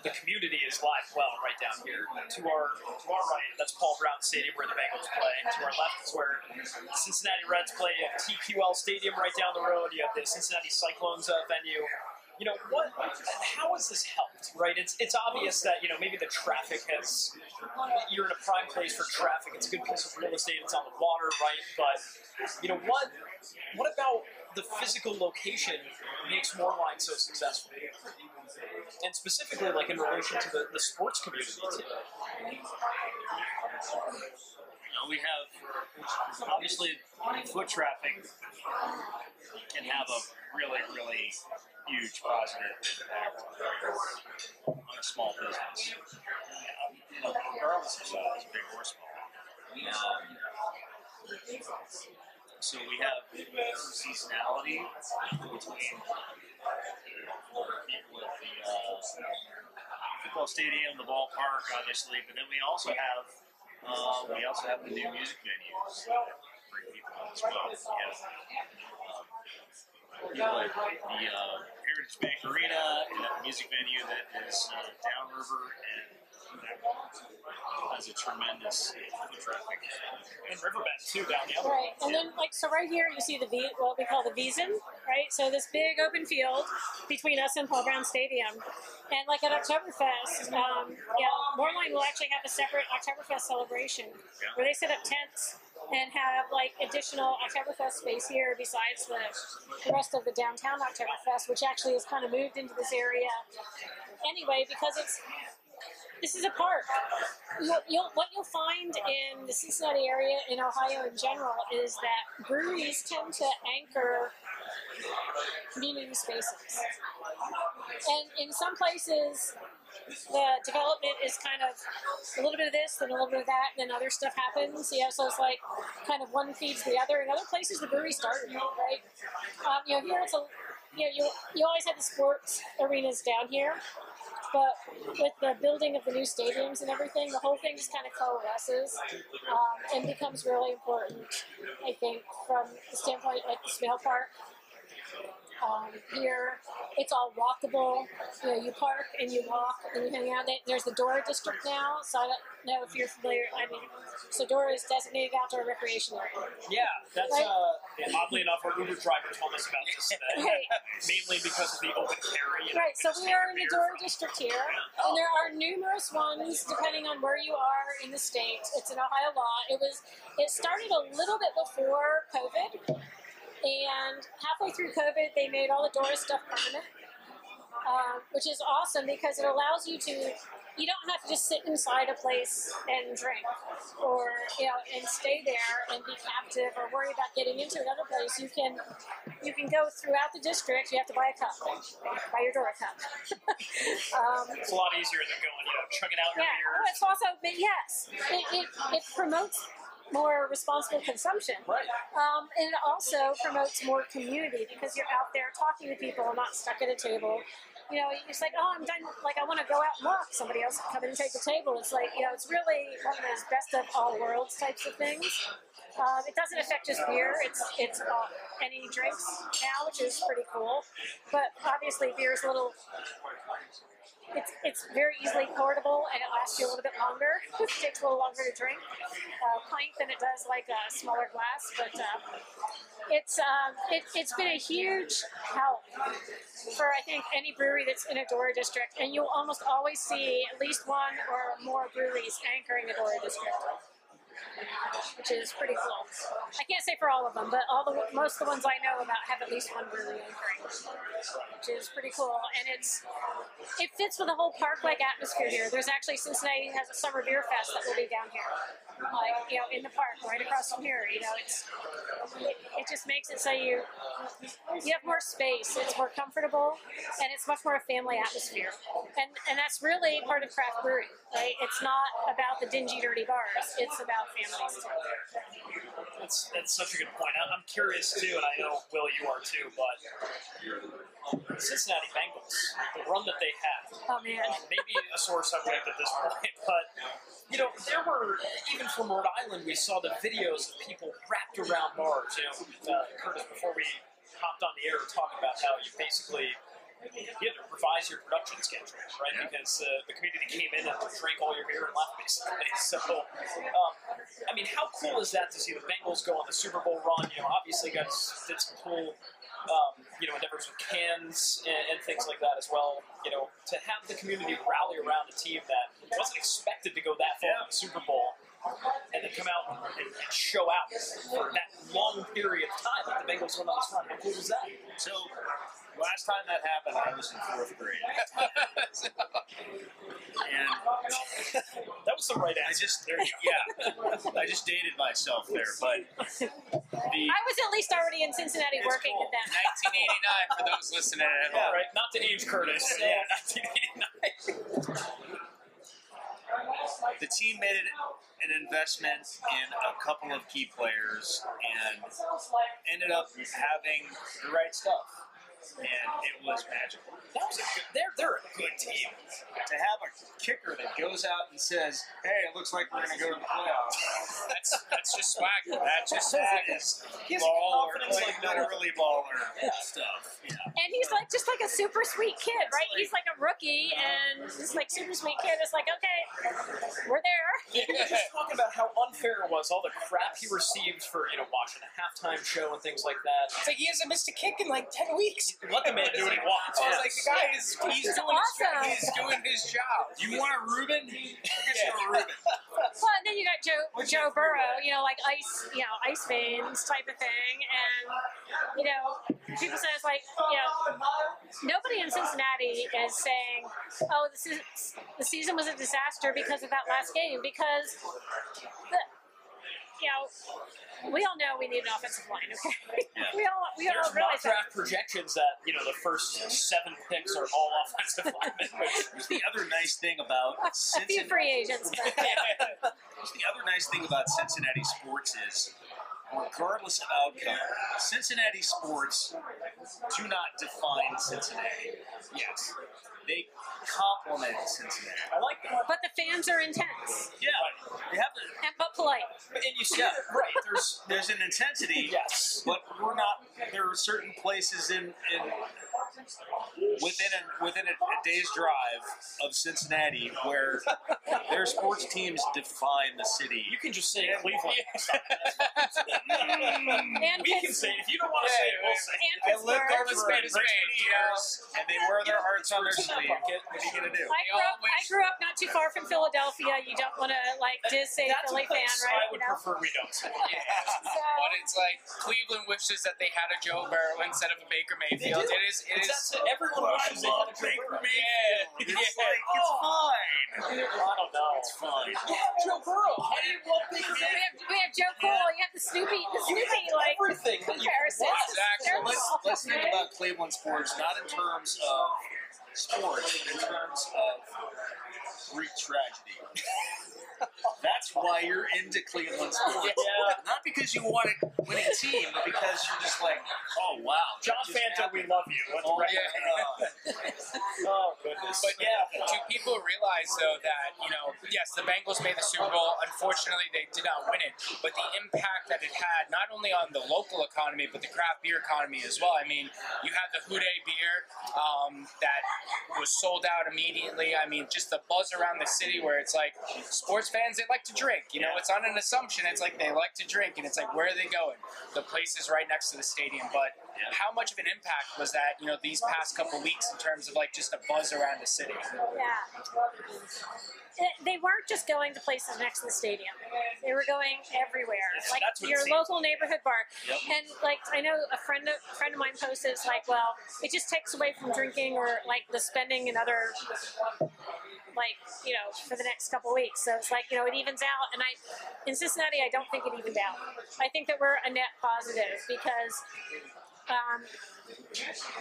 [0.04, 2.06] the community is live well right down here.
[2.06, 5.36] To our to our right, that's Paul Brown Stadium where the Bengals play.
[5.46, 6.42] To our left is where
[6.96, 7.94] Cincinnati Reds play.
[7.98, 9.94] You have TQL Stadium right down the road.
[9.94, 11.82] You have the Cincinnati Cyclones uh, venue.
[12.40, 12.92] you know what?
[13.56, 14.52] How has this helped?
[14.58, 14.78] Right?
[14.78, 17.32] It's it's obvious that you know maybe the traffic has.
[18.12, 19.54] You're in a prime place for traffic.
[19.56, 20.62] It's a good piece of real estate.
[20.64, 21.62] It's on the water, right?
[21.78, 22.00] But
[22.62, 23.10] you know what?
[23.76, 24.24] What about
[24.56, 25.76] the physical location
[26.30, 27.72] makes Moerlein so successful?
[29.04, 31.84] And specifically, like in relation to the, the sports community too.
[31.84, 32.62] You
[34.96, 36.90] know, we have obviously
[37.52, 38.26] foot traffic
[39.74, 40.20] can have a
[40.56, 41.32] really, really
[41.88, 43.44] huge positive impact
[44.68, 45.96] on a small business,
[47.22, 49.10] know, regardless of size, big or small.
[49.76, 50.36] Um,
[52.66, 53.22] so we have
[53.78, 54.82] seasonality
[55.38, 56.02] between people
[57.62, 58.98] the uh,
[60.26, 63.30] football stadium, the ballpark, obviously, but then we also have
[63.86, 66.10] uh, we also have the new music venues
[66.74, 67.70] bring people as well.
[67.70, 68.18] We have
[70.50, 75.70] um, people at the uh, Heritage Bank Arena and music venue that is uh, downriver
[75.70, 76.15] and
[77.96, 79.82] has a tremendous foot traffic.
[80.52, 81.70] And Riverbend too down the other.
[81.70, 84.36] Right, and then like so, right here you see the V, what we call the
[84.36, 85.32] Wiesen, right?
[85.32, 86.66] So this big open field
[87.10, 88.54] between us and Paul Brown Stadium,
[89.10, 94.06] and like at Oktoberfest, um, yeah, Moerlein will actually have a separate Oktoberfest celebration
[94.56, 95.58] where they set up tents
[95.94, 99.22] and have like additional Oktoberfest space here besides the,
[99.86, 103.30] the rest of the downtown Oktoberfest, which actually has kind of moved into this area
[104.30, 105.22] anyway because it's
[106.26, 106.82] this is a park.
[107.62, 112.48] You'll, you'll, what you'll find in the Cincinnati area, in Ohio in general, is that
[112.48, 113.46] breweries tend to
[113.78, 114.34] anchor
[115.72, 116.82] community spaces.
[118.10, 119.54] And in some places,
[120.34, 123.46] the development is kind of a little bit of this, then a little bit of
[123.46, 124.90] that, and then other stuff happens.
[124.90, 125.62] Know, so it's like
[126.10, 127.22] kind of one feeds the other.
[127.22, 129.06] In other places, the brewery started, right?
[129.62, 130.42] Um, you know, here it's a
[130.98, 133.74] you know, you, you always had the sports arenas down here,
[134.54, 134.76] but
[135.20, 138.14] with the building of the new stadiums and everything, the whole thing just kind of
[138.14, 138.98] coalesces
[139.52, 141.26] um, and becomes really important.
[141.86, 144.30] I think from the standpoint like the Smale Park.
[145.64, 146.60] Um, here,
[146.98, 148.06] it's all walkable.
[148.44, 150.46] You know, you park and you walk and you hang out.
[150.68, 153.48] There's the Dora district now, so I don't know if you're familiar.
[153.56, 153.82] I mean,
[154.30, 156.50] so Dora is designated outdoor recreation area.
[156.70, 157.46] Yeah, that's Right.
[157.48, 160.44] uh, yeah, oddly enough, our Uber driver told us about this today.
[160.46, 160.68] Right.
[161.08, 162.70] Mainly because of the open carry.
[162.74, 163.66] know, Right, so we are in the.
[163.72, 168.18] Dora district here, and there are numerous ones depending on where you are in the
[168.18, 168.62] state.
[168.78, 169.58] It's an Ohio law.
[169.72, 170.02] It was
[170.38, 173.02] it started a little bit before COVID,
[173.66, 176.86] and halfway through COVID, they made all the Dora stuff permanent,
[177.90, 180.34] um, which is awesome because it allows you to.
[180.76, 183.48] You don't have to just sit inside a place and drink,
[183.96, 184.28] or
[184.60, 188.36] you know, and stay there and be captive, or worry about getting into another place.
[188.36, 188.76] You can,
[189.40, 190.92] you can go throughout the district.
[190.92, 192.92] You have to buy a cup, buy your Dora cup.
[194.20, 197.00] um, It's a lot easier than going, you know, chugging out your yeah, oh, it's
[197.00, 198.68] also, but yes, it, it,
[199.00, 199.64] it promotes
[200.12, 201.56] more responsible consumption.
[201.68, 201.86] Right.
[202.16, 206.36] Um, and it also promotes more community because you're out there talking to people, and
[206.36, 207.42] not stuck at a table.
[207.92, 209.06] You know, it's like, oh, I'm done.
[209.24, 210.28] Like, I want to go out and walk.
[210.32, 211.78] Somebody else come in and take the table.
[211.78, 214.96] It's like, you know, it's really one of those best of all worlds types of
[214.96, 215.30] things.
[216.00, 217.34] Um, it doesn't affect just beer.
[217.46, 218.28] It's it's uh,
[218.64, 219.24] any drinks
[219.62, 220.84] now, which is pretty cool.
[221.32, 222.74] But obviously, beer is a little.
[224.34, 227.44] It's, it's very easily portable and it lasts you a little bit longer.
[227.62, 231.30] it takes a little longer to drink, uh, pint than it does like a smaller
[231.30, 231.70] glass.
[231.78, 232.18] But uh,
[233.14, 235.86] it's um, it, it's been a huge help
[236.76, 240.44] for I think any brewery that's in a Dora district, and you'll almost always see
[240.52, 243.54] at least one or more breweries anchoring a Dora district
[245.18, 246.02] which is pretty cool.
[246.60, 248.78] I can't say for all of them, but all the most of the ones I
[248.84, 252.40] know about have at least one brewery anchoring, which is pretty cool.
[252.60, 253.04] And it's
[253.80, 255.68] it fits with the whole park-like atmosphere here.
[255.70, 258.48] There's actually Cincinnati has a summer beer fest that will be down here,
[259.12, 261.08] like you know in the park right across from here.
[261.12, 261.66] You know, it's
[262.40, 263.82] it, it just makes it so you
[264.84, 265.78] you have more space.
[265.80, 266.78] It's more comfortable,
[267.22, 268.72] and it's much more a family atmosphere.
[269.20, 271.54] And and that's really part of craft brewing, right?
[271.62, 273.76] It's not about the dingy, dirty bars.
[273.80, 274.45] It's about too.
[276.20, 277.34] That's, that's such a good point.
[277.38, 279.70] I- I'm curious too, and I know Will, you are too.
[279.78, 279.98] But
[281.62, 282.50] Cincinnati Bengals,
[282.98, 284.42] the run that they had, Oh man.
[284.70, 286.86] maybe a sore subject at this point, but
[287.52, 288.38] you know, there were
[288.74, 292.34] even from Rhode Island, we saw the videos of people wrapped around bars.
[292.38, 292.56] You know,
[292.98, 293.86] uh, Curtis, before we
[294.42, 296.50] hopped on the air, talking about how you basically
[297.04, 299.36] you had to revise your production schedule, right?
[299.48, 302.70] Because uh, the community came in and drank all your beer and left, basically.
[302.76, 303.94] So, um,
[304.48, 307.02] I mean, how cool is that to see the Bengals go on the Super Bowl
[307.02, 307.30] run?
[307.36, 308.14] You know, obviously, guys
[308.48, 309.16] did some cool
[309.70, 313.02] um, you know endeavors with cans and, and things like that as well.
[313.26, 317.18] You know, to have the community rally around a team that wasn't expected to go
[317.18, 318.38] that far in the Super Bowl.
[319.14, 320.90] And then come out and, and show out
[321.30, 324.06] for that long period of time that the Bengals went on this run.
[324.10, 324.66] How cool was that?
[324.98, 325.14] So
[326.00, 328.00] last time that happened, I was in fourth grade,
[330.46, 330.70] and
[332.06, 332.86] That was the right I answer.
[332.86, 333.64] just yeah,
[334.36, 335.66] I just dated myself there.
[335.80, 336.06] But
[336.40, 336.50] the
[337.30, 339.28] I was at least already in Cincinnati It's working cool.
[339.28, 339.48] at that.
[339.84, 341.74] 1989 for those listening at Yeah, home.
[341.74, 341.90] right.
[341.96, 342.84] Not to age Curtis.
[343.00, 344.96] Yeah, 1989.
[347.20, 347.84] the team made it
[348.44, 351.42] an investment in a couple of key players
[351.82, 352.04] and
[352.92, 354.08] ended up having
[354.46, 355.25] the right stuff,
[355.78, 355.88] and
[356.22, 357.18] it was magical.
[357.34, 357.88] That was a good.
[357.94, 359.10] They're they're a good team.
[359.66, 363.18] To have a kicker that goes out and says, "Hey, it looks like we're going
[363.18, 363.98] to go to the playoffs,"
[364.48, 365.66] That's that's just swag.
[365.68, 369.36] That just that is He has baller, confidence like like literally baller
[369.82, 370.40] stuff.
[370.46, 370.56] Yeah.
[370.66, 372.90] And he's like just like a super sweet kid, right?
[372.96, 375.58] He's like a rookie and just like super sweet kid.
[375.62, 376.20] It's like, okay,
[377.10, 377.52] we're there.
[377.76, 381.28] We were just talking about how unfair it was, all the crap he received for
[381.32, 383.52] you know watching a halftime show and things like that.
[383.52, 385.55] It's like he hasn't missed a kick in like 10 weeks.
[385.66, 386.78] Let the man do what he wants.
[386.78, 388.90] I was like, the guy is he's doing awesome.
[388.90, 390.02] his he's doing his job.
[390.20, 391.08] You want a Reuben?
[391.08, 392.36] We'll get you a Reuben.
[392.76, 396.28] Well, and then you got Joe Joe Burrow, you know, like ice, you know, ice
[396.28, 398.04] veins type of thing, and
[398.80, 399.20] you know,
[399.60, 400.72] people say it's like, you know,
[401.64, 403.68] nobody in Cincinnati is saying,
[404.12, 407.96] oh, this is the season was a disaster because of that last game, because
[408.92, 409.00] the,
[410.02, 412.50] you know, we all know we need an offensive line.
[412.50, 416.40] Okay, we all we all There's mock realize draft projections that you know the first
[416.50, 418.70] seven picks are all offensive linemen.
[419.16, 422.16] Which, The other nice thing about A few Cincinnati, free agents, but
[423.36, 425.74] the other nice thing about Cincinnati sports is,
[426.34, 427.60] regardless of outcome,
[428.00, 429.36] Cincinnati sports
[430.18, 432.02] do not define Cincinnati.
[432.36, 432.74] Yes,
[433.28, 433.46] they
[433.86, 435.22] complement Cincinnati.
[435.34, 435.86] I like that.
[435.88, 437.50] but the fans are intense Yeah,
[438.12, 438.25] they have a, and
[438.78, 439.24] but polite.
[439.54, 440.10] And you see, Yeah.
[440.34, 440.54] right?
[440.66, 442.64] There's there's an intensity, yes.
[442.66, 443.44] but we're not.
[443.72, 445.42] There are certain places in in
[447.02, 449.04] within a within a, a day's drive
[449.44, 450.82] of Cincinnati where
[451.50, 453.66] their sports teams define the city.
[453.72, 454.76] You can just say Cleveland.
[456.26, 458.00] And we can say it.
[458.02, 459.22] If you don't want to say it, we'll say it.
[459.26, 460.02] and I lived Pittsburgh.
[460.02, 460.36] over Pittsburgh.
[460.36, 461.42] Spade Spade years,
[461.80, 463.30] and they wear their hearts on their sleeve.
[463.32, 464.26] What are you gonna do?
[464.28, 464.78] I grew up.
[464.84, 466.80] I grew up not too far from Philadelphia.
[466.86, 469.16] You don't want to like just say That's Philly a fan, right?
[469.16, 469.56] I You would know.
[469.56, 470.32] prefer we don't say.
[470.32, 470.60] Yeah.
[471.40, 475.00] but it's like Cleveland wishes that they had a Joe Burrow instead of a Baker
[475.00, 475.48] Mayfield.
[475.48, 475.84] It is.
[475.88, 476.08] It is.
[476.08, 476.44] is that's it.
[476.52, 478.04] Everyone wishes they had love a Joe Baker Burrow.
[478.04, 478.84] yeah.
[478.84, 479.24] It's yeah.
[479.24, 479.80] like it's oh.
[479.80, 480.36] fine.
[480.76, 481.52] I don't know.
[481.60, 482.08] It's fine.
[482.12, 483.16] You have Joe Burrow.
[483.24, 485.32] How do you love Baker We have, we have Joe Cool.
[485.56, 488.36] You have the Snoopy, the Snoopy have like everything that comparisons.
[488.52, 489.00] Exactly.
[489.06, 492.04] Let's all- let's think about Cleveland sports not in terms of
[492.78, 496.38] sports, in terms of Greek tragedy.
[497.84, 499.94] That's why you're into Cleveland sports.
[499.98, 500.40] Yeah.
[500.48, 503.42] Not because you want a winning team, but because you're just like,
[503.82, 504.40] oh wow.
[504.42, 505.64] John Fanta, we love you.
[505.84, 507.12] Oh, yeah.
[507.86, 508.64] Oh goodness.
[508.64, 512.72] But yeah, do people realize though that you know, yes, the Bengals made the Super
[512.72, 512.98] Bowl.
[513.04, 514.56] Unfortunately, they did not win it.
[514.82, 518.42] But the impact that it had, not only on the local economy, but the craft
[518.42, 519.36] beer economy as well.
[519.38, 519.70] I mean,
[520.02, 522.42] you had the Who Dey beer um, that
[523.00, 524.34] was sold out immediately.
[524.36, 526.54] I mean, just the buzz around the city where it's like
[526.90, 528.34] sports fans they like to drink.
[528.34, 529.46] You know, it's on an assumption.
[529.50, 531.58] It's like they like to drink, and it's like where are they going?
[531.94, 533.78] The place is right next to the stadium, but
[534.12, 535.60] how much of an impact was that?
[535.60, 538.48] You know, these past couple weeks in terms of like just a buzz around the
[538.48, 538.74] city.
[538.74, 539.44] Yeah.
[541.26, 543.36] They weren't just going to places next to the stadium.
[543.84, 546.88] They were going everywhere, like your local neighborhood bar.
[547.08, 547.20] Yep.
[547.36, 550.72] And like I know a friend of friend of mine posted, it's like, well, it
[550.72, 553.52] just takes away from drinking or like the spending and other
[554.96, 556.84] like you know for the next couple of weeks.
[556.84, 558.16] So it's like you know it evens out.
[558.16, 558.32] And I
[558.88, 560.40] in Cincinnati, I don't think it evened out.
[560.80, 563.04] I think that we're a net positive because.
[563.90, 564.24] Um,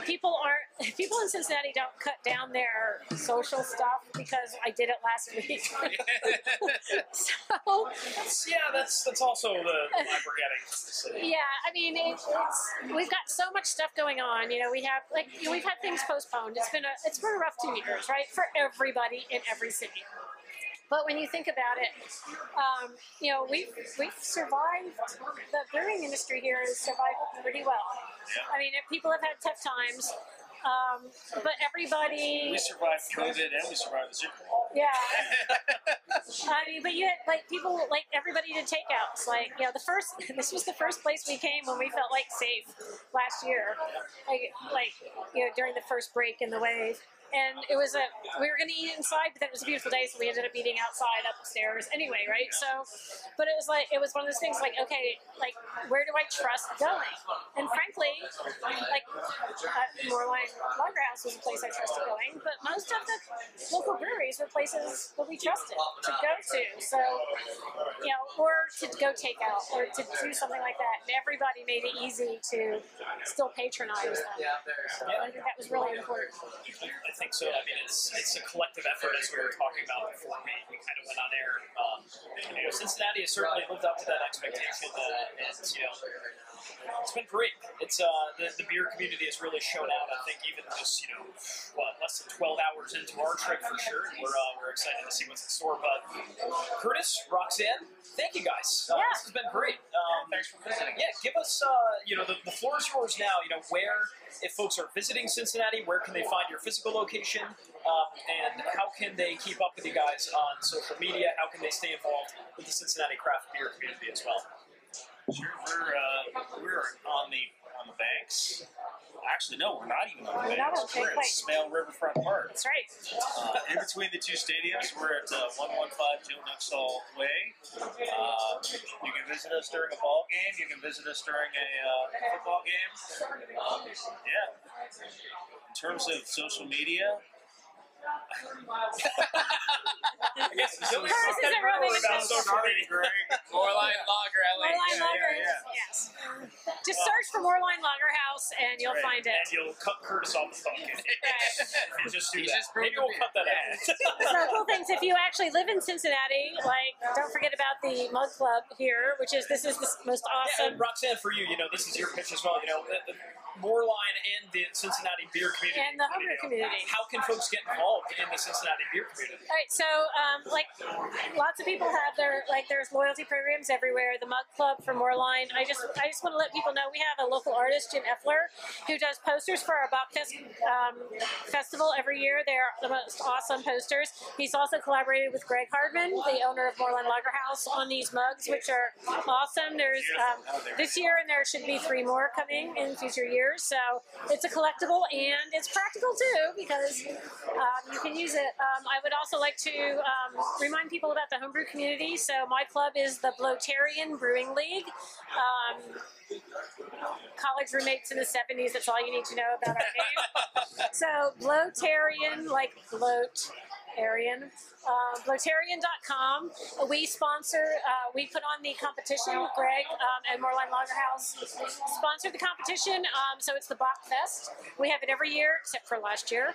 [0.04, 4.96] people aren't people in Cincinnati don't cut down their social stuff because I did it
[5.02, 5.60] last week.
[7.12, 11.28] so That's, yeah, that's that's also the vibe we're getting from the city.
[11.28, 11.36] yeah,
[11.66, 14.50] I mean it, it's we've got so much stuff going on.
[14.50, 16.56] You know, we have like you know, we've had things postponed.
[16.56, 20.02] It's been a it's been a rough two years, right, for everybody in every city.
[20.94, 21.90] But when you think about it,
[22.54, 24.94] um, you know, we've we've survived.
[25.50, 27.82] The brewing industry here has survived pretty well.
[28.54, 30.14] I mean, people have had tough times,
[30.62, 31.10] um,
[31.42, 34.70] but everybody, We survived COVID and we survived the Super Bowl.
[34.70, 34.86] yeah.
[36.46, 39.26] I mean, but you had like people, like everybody did takeouts.
[39.26, 42.14] Like, you know, the first, this was the first place we came when we felt
[42.14, 42.70] like safe
[43.12, 43.74] last year.
[44.30, 44.94] Like, like
[45.34, 47.02] you know, during the first break in the wave
[47.34, 48.06] and it was a
[48.38, 50.30] we were going to eat inside, but then it was a beautiful day, so we
[50.30, 52.48] ended up eating outside upstairs anyway, right?
[52.54, 52.86] So,
[53.34, 55.58] but it was like it was one of those things like okay, like
[55.90, 57.14] where do I trust going?
[57.58, 58.14] And frankly,
[58.62, 60.46] like uh, Moerlein
[60.78, 63.18] Lager House was a place I trusted going, but most of the
[63.74, 66.62] local breweries were places that we trusted to go to.
[66.78, 67.00] So,
[68.06, 71.66] you know, or to go take out or to do something like that, and everybody
[71.66, 72.78] made it easy to
[73.26, 74.38] still patronize them.
[75.02, 76.30] So I think that was really important
[77.24, 77.48] think so.
[77.48, 80.76] I mean, it's it's a collective effort, as we were talking about before we, we
[80.76, 81.52] kind of went on air.
[81.80, 81.98] Um,
[82.52, 85.96] you know, Cincinnati has certainly lived up to that expectation, uh, and you know,
[87.00, 87.56] it's been great.
[87.80, 90.12] It's uh, the, the beer community has really shown out.
[90.12, 91.24] I think even just you know,
[91.80, 95.12] what less than twelve hours into our trip for sure, we're uh, we're excited to
[95.12, 95.80] see what's in store.
[95.80, 96.04] But
[96.84, 97.88] Curtis, Roxanne,
[98.20, 98.68] thank you guys.
[98.92, 99.08] Uh, yeah.
[99.16, 99.80] This has been great.
[99.96, 100.92] Um, Thanks for visiting.
[101.00, 103.40] Yeah, give us uh, you know the, the floor is yours now.
[103.40, 104.12] You know where
[104.42, 107.03] if folks are visiting Cincinnati, where can they find your physical location,
[107.84, 111.36] um, and how can they keep up with you guys on social media?
[111.36, 114.40] How can they stay involved with the Cincinnati craft beer community as well?
[115.32, 117.44] Sure, we're uh, we're on the
[117.80, 118.64] on the banks.
[119.24, 121.24] Actually, no, we're not even on the We're on We're at.
[121.24, 122.52] Smale Riverfront Park.
[122.52, 122.86] That's right.
[123.40, 127.56] Uh, in between the two stadiums, we're at uh, 115 Joe Nuxhall Way.
[127.80, 128.60] Uh,
[129.04, 130.52] you can visit us during a ball game.
[130.60, 132.04] You can visit us during a uh,
[132.36, 132.92] football game.
[133.56, 134.52] Um, yeah.
[134.92, 137.18] In terms of social media,
[140.34, 142.84] I guess it's Curtis isn't really about into social media.
[142.90, 143.10] Greg.
[143.54, 144.66] Moerlein Lager, LA.
[144.66, 145.74] Moerlein yeah, Lager, yeah.
[145.78, 146.10] yes.
[146.86, 149.22] Just search for Moerlein Lager House and you'll Right.
[149.22, 149.34] find it.
[149.34, 150.78] And you'll cut Curtis off the phone.
[150.78, 150.98] Right.
[152.04, 152.60] You just do He that.
[152.60, 153.78] just Maybe we'll cut that out.
[154.34, 154.90] So cool things.
[154.90, 159.32] If you actually live in Cincinnati, like don't forget about the Mug Club here, which
[159.34, 160.72] is this is the most Yeah, awesome.
[160.74, 162.60] and Roxanne, for you, you know, this is your pitch as well.
[162.60, 163.14] You know, the, the
[163.62, 165.82] Moerlein and the Cincinnati beer community.
[165.82, 166.82] And the homebrew community.
[166.90, 169.44] How can folks get involved in the Cincinnati beer community?
[169.46, 169.86] All right, so
[170.18, 170.66] um, like
[171.38, 174.18] lots of people have their like there's loyalty programs everywhere.
[174.18, 175.54] The Mug Club for Moerlein.
[175.54, 178.02] I just I just want to let people know we have a local artist Jim
[178.02, 178.50] Effler
[178.86, 180.34] who does posters for our Bockfest
[180.66, 180.98] um,
[181.46, 182.42] festival every year.
[182.46, 184.10] They're the most awesome posters.
[184.36, 188.48] He's also collaborated with Greg Hardman, the owner of Moerlein Lager House, on these mugs,
[188.48, 188.94] which are
[189.28, 189.76] awesome.
[189.76, 190.42] There's um,
[190.76, 193.43] this year, and there should be three more coming in future years.
[193.56, 193.76] So
[194.30, 197.04] it's a collectible and it's practical too because
[197.52, 198.52] um, you can use it.
[198.58, 202.16] Um, I would also like to um, remind people about the homebrew community.
[202.16, 204.86] So my club is the Bloatarian Brewing League.
[205.34, 206.00] Um,
[207.36, 210.88] college roommates in the 70s, that's all you need to know about our name.
[210.92, 211.06] so
[211.40, 213.50] Bloatarian, like bloat.
[213.98, 214.50] Arian,
[214.86, 216.50] uh, Bloatarian.com.
[216.88, 219.34] We sponsor, uh, we put on the competition.
[219.56, 221.36] Greg um, and Moerlein Lager House
[221.98, 223.04] sponsored the competition.
[223.14, 224.50] Um, so it's the Bock Fest.
[224.78, 226.54] We have it every year except for last year.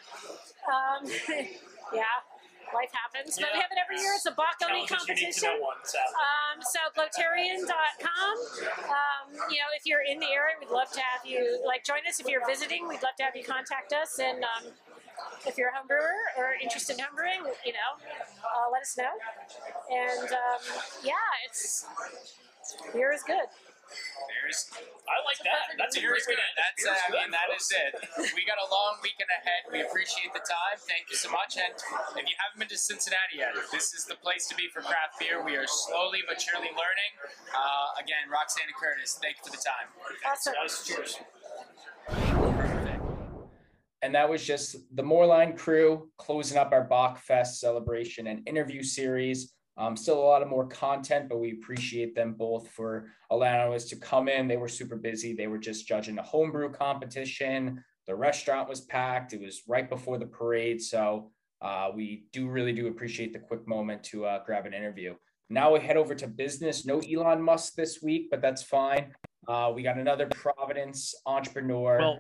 [0.68, 1.06] Um,
[1.94, 2.04] yeah,
[2.74, 3.38] life happens.
[3.38, 4.14] But we have it every year.
[4.16, 5.62] It's a Bock only Challenges you need to competition.
[5.62, 6.02] one, Sal.
[6.14, 6.80] Um, so.
[8.90, 12.02] Um, you know, if you're in the area, we'd love to have you like join
[12.08, 12.20] us.
[12.20, 14.20] If you're visiting, we'd love to have you contact us.
[14.20, 14.74] And um,
[15.47, 17.91] if you're a home brewer or interested in home brewing, you know,
[18.43, 19.13] uh, let us know.
[19.91, 20.59] And um,
[21.03, 21.86] yeah, it's
[22.93, 23.47] beer is good.
[23.89, 24.70] There's,
[25.09, 25.74] I like that.
[25.74, 26.45] That's a great way good.
[26.45, 27.74] to That's, uh, I mean, that folks.
[27.74, 28.38] is it.
[28.38, 29.65] We got a long weekend ahead.
[29.74, 30.78] We appreciate the time.
[30.86, 31.57] Thank you so much.
[31.57, 31.74] And
[32.13, 35.17] if you haven't been to Cincinnati yet, this is the place to be for craft
[35.17, 35.41] beer.
[35.41, 37.11] We are slowly but surely learning.
[37.49, 39.89] Uh, again, Roxanne and Curtis, thank you for the time.
[40.22, 40.53] Awesome.
[40.53, 41.17] Guys, cheers.
[44.02, 49.54] And that was just the Moerlein crew closing up our Bockfest celebration and interview series.
[49.78, 53.86] Um, still a lot of more content, but we appreciate them both for allowing us
[53.86, 54.47] to come in.
[54.47, 55.34] They were super busy.
[55.34, 57.84] They were just judging the homebrew competition.
[58.08, 59.34] The restaurant was packed.
[59.34, 60.82] It was right before the parade.
[60.82, 61.32] So
[61.62, 65.16] uh, we do really do appreciate the quick moment to uh, grab an interview.
[65.50, 66.86] Now we head over to business.
[66.86, 69.14] No Elon Musk this week, but that's fine.
[69.47, 72.00] Uh, we got another Providence entrepreneur.
[72.00, 72.20] Well,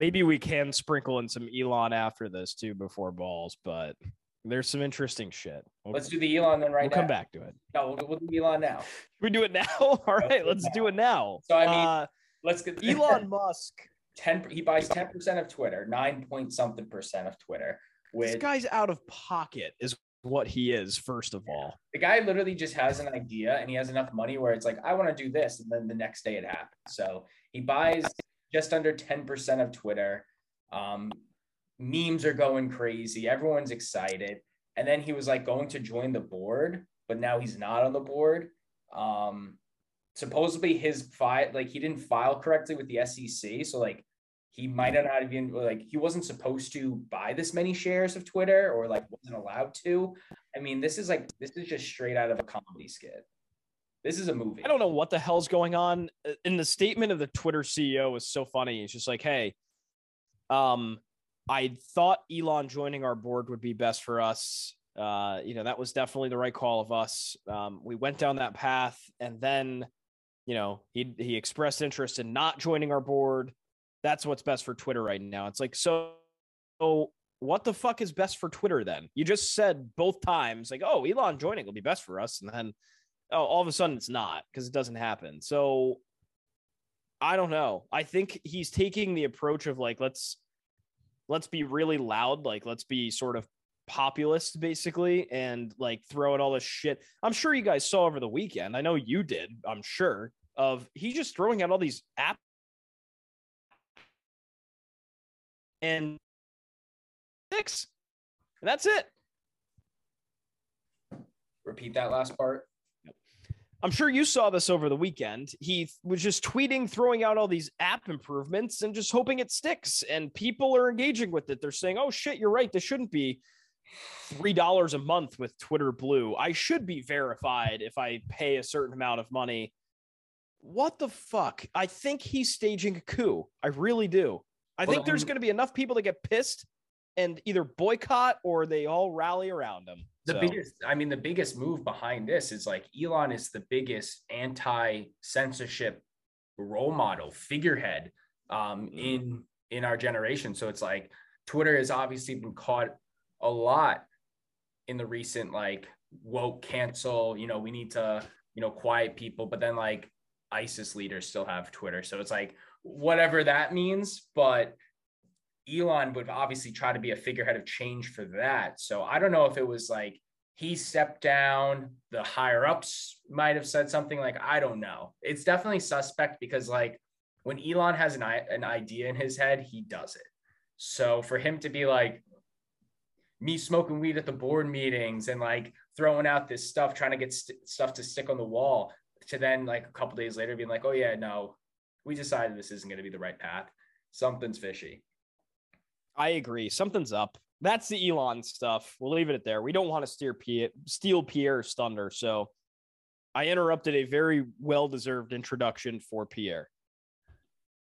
[0.00, 3.94] maybe we can sprinkle in some Elon after this too before balls, but
[4.44, 5.62] there's some interesting shit.
[5.84, 6.88] We'll, Let's do the Elon then right now.
[6.88, 6.96] we'll now.
[6.96, 7.54] come back to it.
[7.74, 8.78] No, we'll, we'll do Elon now.
[9.22, 9.66] Should we do it now?
[9.80, 11.40] All right, let's do it now.
[11.44, 12.06] So, I mean, Uh,
[12.42, 13.74] Let's get Elon Musk.
[14.16, 14.46] ten.
[14.50, 17.78] He buys ten percent of Twitter, nine point something percent of Twitter.
[18.14, 20.96] This guy's out of pocket, is what he is.
[20.96, 24.38] First of all, the guy literally just has an idea and he has enough money
[24.38, 26.70] where it's like, I want to do this, and then the next day it happens.
[26.88, 28.04] So he buys
[28.52, 30.24] just under ten percent of Twitter.
[30.72, 31.12] Um,
[31.78, 33.28] memes are going crazy.
[33.28, 34.38] Everyone's excited.
[34.76, 37.92] and then he was like going to join the board, but now he's not on
[37.92, 38.48] the board.
[38.94, 39.58] Um,
[40.14, 44.04] supposedly his file, like he didn't file correctly with the SEC, so like
[44.52, 48.24] he might have not even like he wasn't supposed to buy this many shares of
[48.24, 50.14] Twitter or like wasn't allowed to.
[50.56, 53.26] I mean, this is like this is just straight out of a comedy skit.
[54.02, 54.64] This is a movie.
[54.64, 56.10] I don't know what the hell's going on.
[56.26, 58.82] Uh, In the statement of the Twitter CEO was so funny.
[58.82, 59.54] It's just like, hey,
[60.48, 60.98] um,
[61.48, 64.74] I thought Elon joining our board would be best for us.
[64.98, 67.36] Uh, you know, that was definitely the right call of us.
[67.46, 69.86] Um, we went down that path, and then,
[70.46, 73.52] you know, he he expressed interest in not joining our board.
[74.02, 75.46] That's what's best for Twitter right now.
[75.46, 76.12] It's like, so,
[76.80, 79.08] so what the fuck is best for Twitter then?
[79.14, 82.50] You just said both times, like, oh, Elon joining will be best for us, and
[82.50, 82.72] then
[83.32, 85.40] oh, all of a sudden it's not because it doesn't happen.
[85.40, 85.98] So
[87.20, 87.84] I don't know.
[87.92, 90.36] I think he's taking the approach of like let's
[91.28, 93.46] let's be really loud, like let's be sort of
[93.86, 97.02] populist basically and like throw throwing all this shit.
[97.22, 98.76] I'm sure you guys saw over the weekend.
[98.76, 102.36] I know you did, I'm sure, of he just throwing out all these apps
[105.82, 106.16] and
[107.52, 107.86] six.
[108.62, 109.06] And that's it.
[111.64, 112.64] Repeat that last part.
[113.82, 115.52] I'm sure you saw this over the weekend.
[115.60, 120.02] He was just tweeting, throwing out all these app improvements and just hoping it sticks.
[120.02, 121.60] And people are engaging with it.
[121.60, 122.70] They're saying, oh shit, you're right.
[122.70, 123.40] This shouldn't be
[124.34, 126.36] $3 a month with Twitter Blue.
[126.36, 129.72] I should be verified if I pay a certain amount of money.
[130.60, 131.64] What the fuck?
[131.74, 133.46] I think he's staging a coup.
[133.62, 134.42] I really do.
[134.76, 136.66] I Well, think there's going to be enough people to get pissed
[137.16, 140.04] and either boycott or they all rally around him.
[140.26, 143.60] The So- biggest, I mean, the biggest move behind this is like Elon is the
[143.68, 146.02] biggest anti-censorship
[146.58, 148.12] role model figurehead
[148.50, 148.98] um, Mhm.
[148.98, 150.52] in in our generation.
[150.52, 151.12] So it's like
[151.46, 152.96] Twitter has obviously been caught
[153.40, 154.04] a lot
[154.88, 155.88] in the recent like
[156.24, 157.36] woke cancel.
[157.36, 160.10] You know, we need to you know quiet people, but then like
[160.50, 162.02] ISIS leaders still have Twitter.
[162.02, 164.76] So it's like whatever that means, but
[165.72, 168.80] Elon would obviously try to be a figurehead of change for that.
[168.80, 170.20] So I don't know if it was like
[170.56, 175.14] he stepped down, the higher ups might have said something like, I don't know.
[175.22, 177.00] It's definitely suspect because like
[177.44, 180.26] when Elon has an, an idea in his head, he does it.
[180.76, 182.22] So for him to be like,
[183.40, 187.16] me smoking weed at the board meetings and like throwing out this stuff, trying to
[187.16, 188.92] get st- stuff to stick on the wall,
[189.28, 191.56] to then like a couple days later being like, oh yeah, no,
[192.04, 193.70] we decided this isn't going to be the right path.
[194.10, 195.02] Something's fishy.
[196.16, 196.68] I agree.
[196.68, 197.38] Something's up.
[197.60, 198.96] That's the Elon stuff.
[198.98, 199.62] We'll leave it at there.
[199.62, 202.10] We don't want to steer Pierre, steal Pierre's thunder.
[202.10, 202.50] So
[203.34, 206.68] I interrupted a very well deserved introduction for Pierre.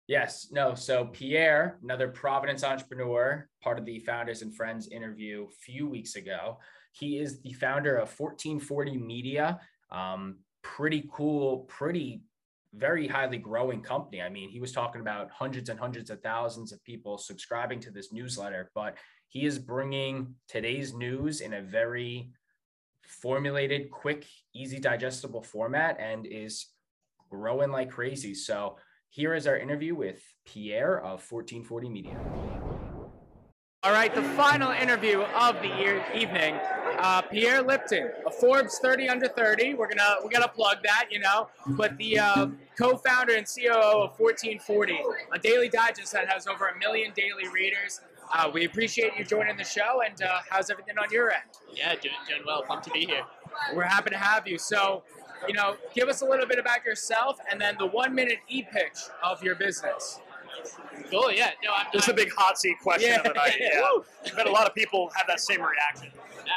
[0.07, 0.73] Yes, no.
[0.73, 6.15] So Pierre, another Providence entrepreneur, part of the Founders and Friends interview a few weeks
[6.15, 6.59] ago.
[6.93, 9.59] He is the founder of 1440 Media.
[9.91, 12.21] Um, pretty cool, pretty
[12.77, 14.21] very highly growing company.
[14.21, 17.91] I mean, he was talking about hundreds and hundreds of thousands of people subscribing to
[17.91, 18.97] this newsletter, but
[19.27, 22.31] he is bringing today's news in a very
[23.03, 26.67] formulated, quick, easy digestible format and is
[27.29, 28.33] growing like crazy.
[28.33, 28.77] So
[29.09, 32.17] here is our interview with Pierre of 1440 Media.
[33.83, 36.59] All right, the final interview of the year, evening.
[36.97, 39.75] Uh, Pierre Lipton, a Forbes 30 under 30.
[39.75, 41.47] We're gonna we're gonna plug that, you know.
[41.67, 43.71] But the uh, co-founder and COO
[44.03, 44.99] of 1440,
[45.33, 48.01] a daily digest that has over a million daily readers.
[48.33, 50.01] Uh, we appreciate you joining the show.
[50.05, 51.43] And uh, how's everything on your end?
[51.73, 52.63] Yeah, doing, doing well.
[52.63, 53.21] Pumped to be here.
[53.73, 54.57] We're happy to have you.
[54.57, 55.03] So,
[55.47, 59.41] you know, give us a little bit about yourself, and then the one-minute e-pitch of
[59.43, 60.19] your business.
[61.09, 61.31] Cool.
[61.31, 61.51] Yeah.
[61.63, 61.85] No, I'm.
[61.93, 63.17] This is a I'm- big hot seat question Yeah.
[63.17, 63.55] of the night.
[63.59, 63.79] Yeah.
[63.93, 64.03] Woo.
[64.25, 66.11] I bet a lot of people have that same reaction.
[66.45, 66.51] Yeah.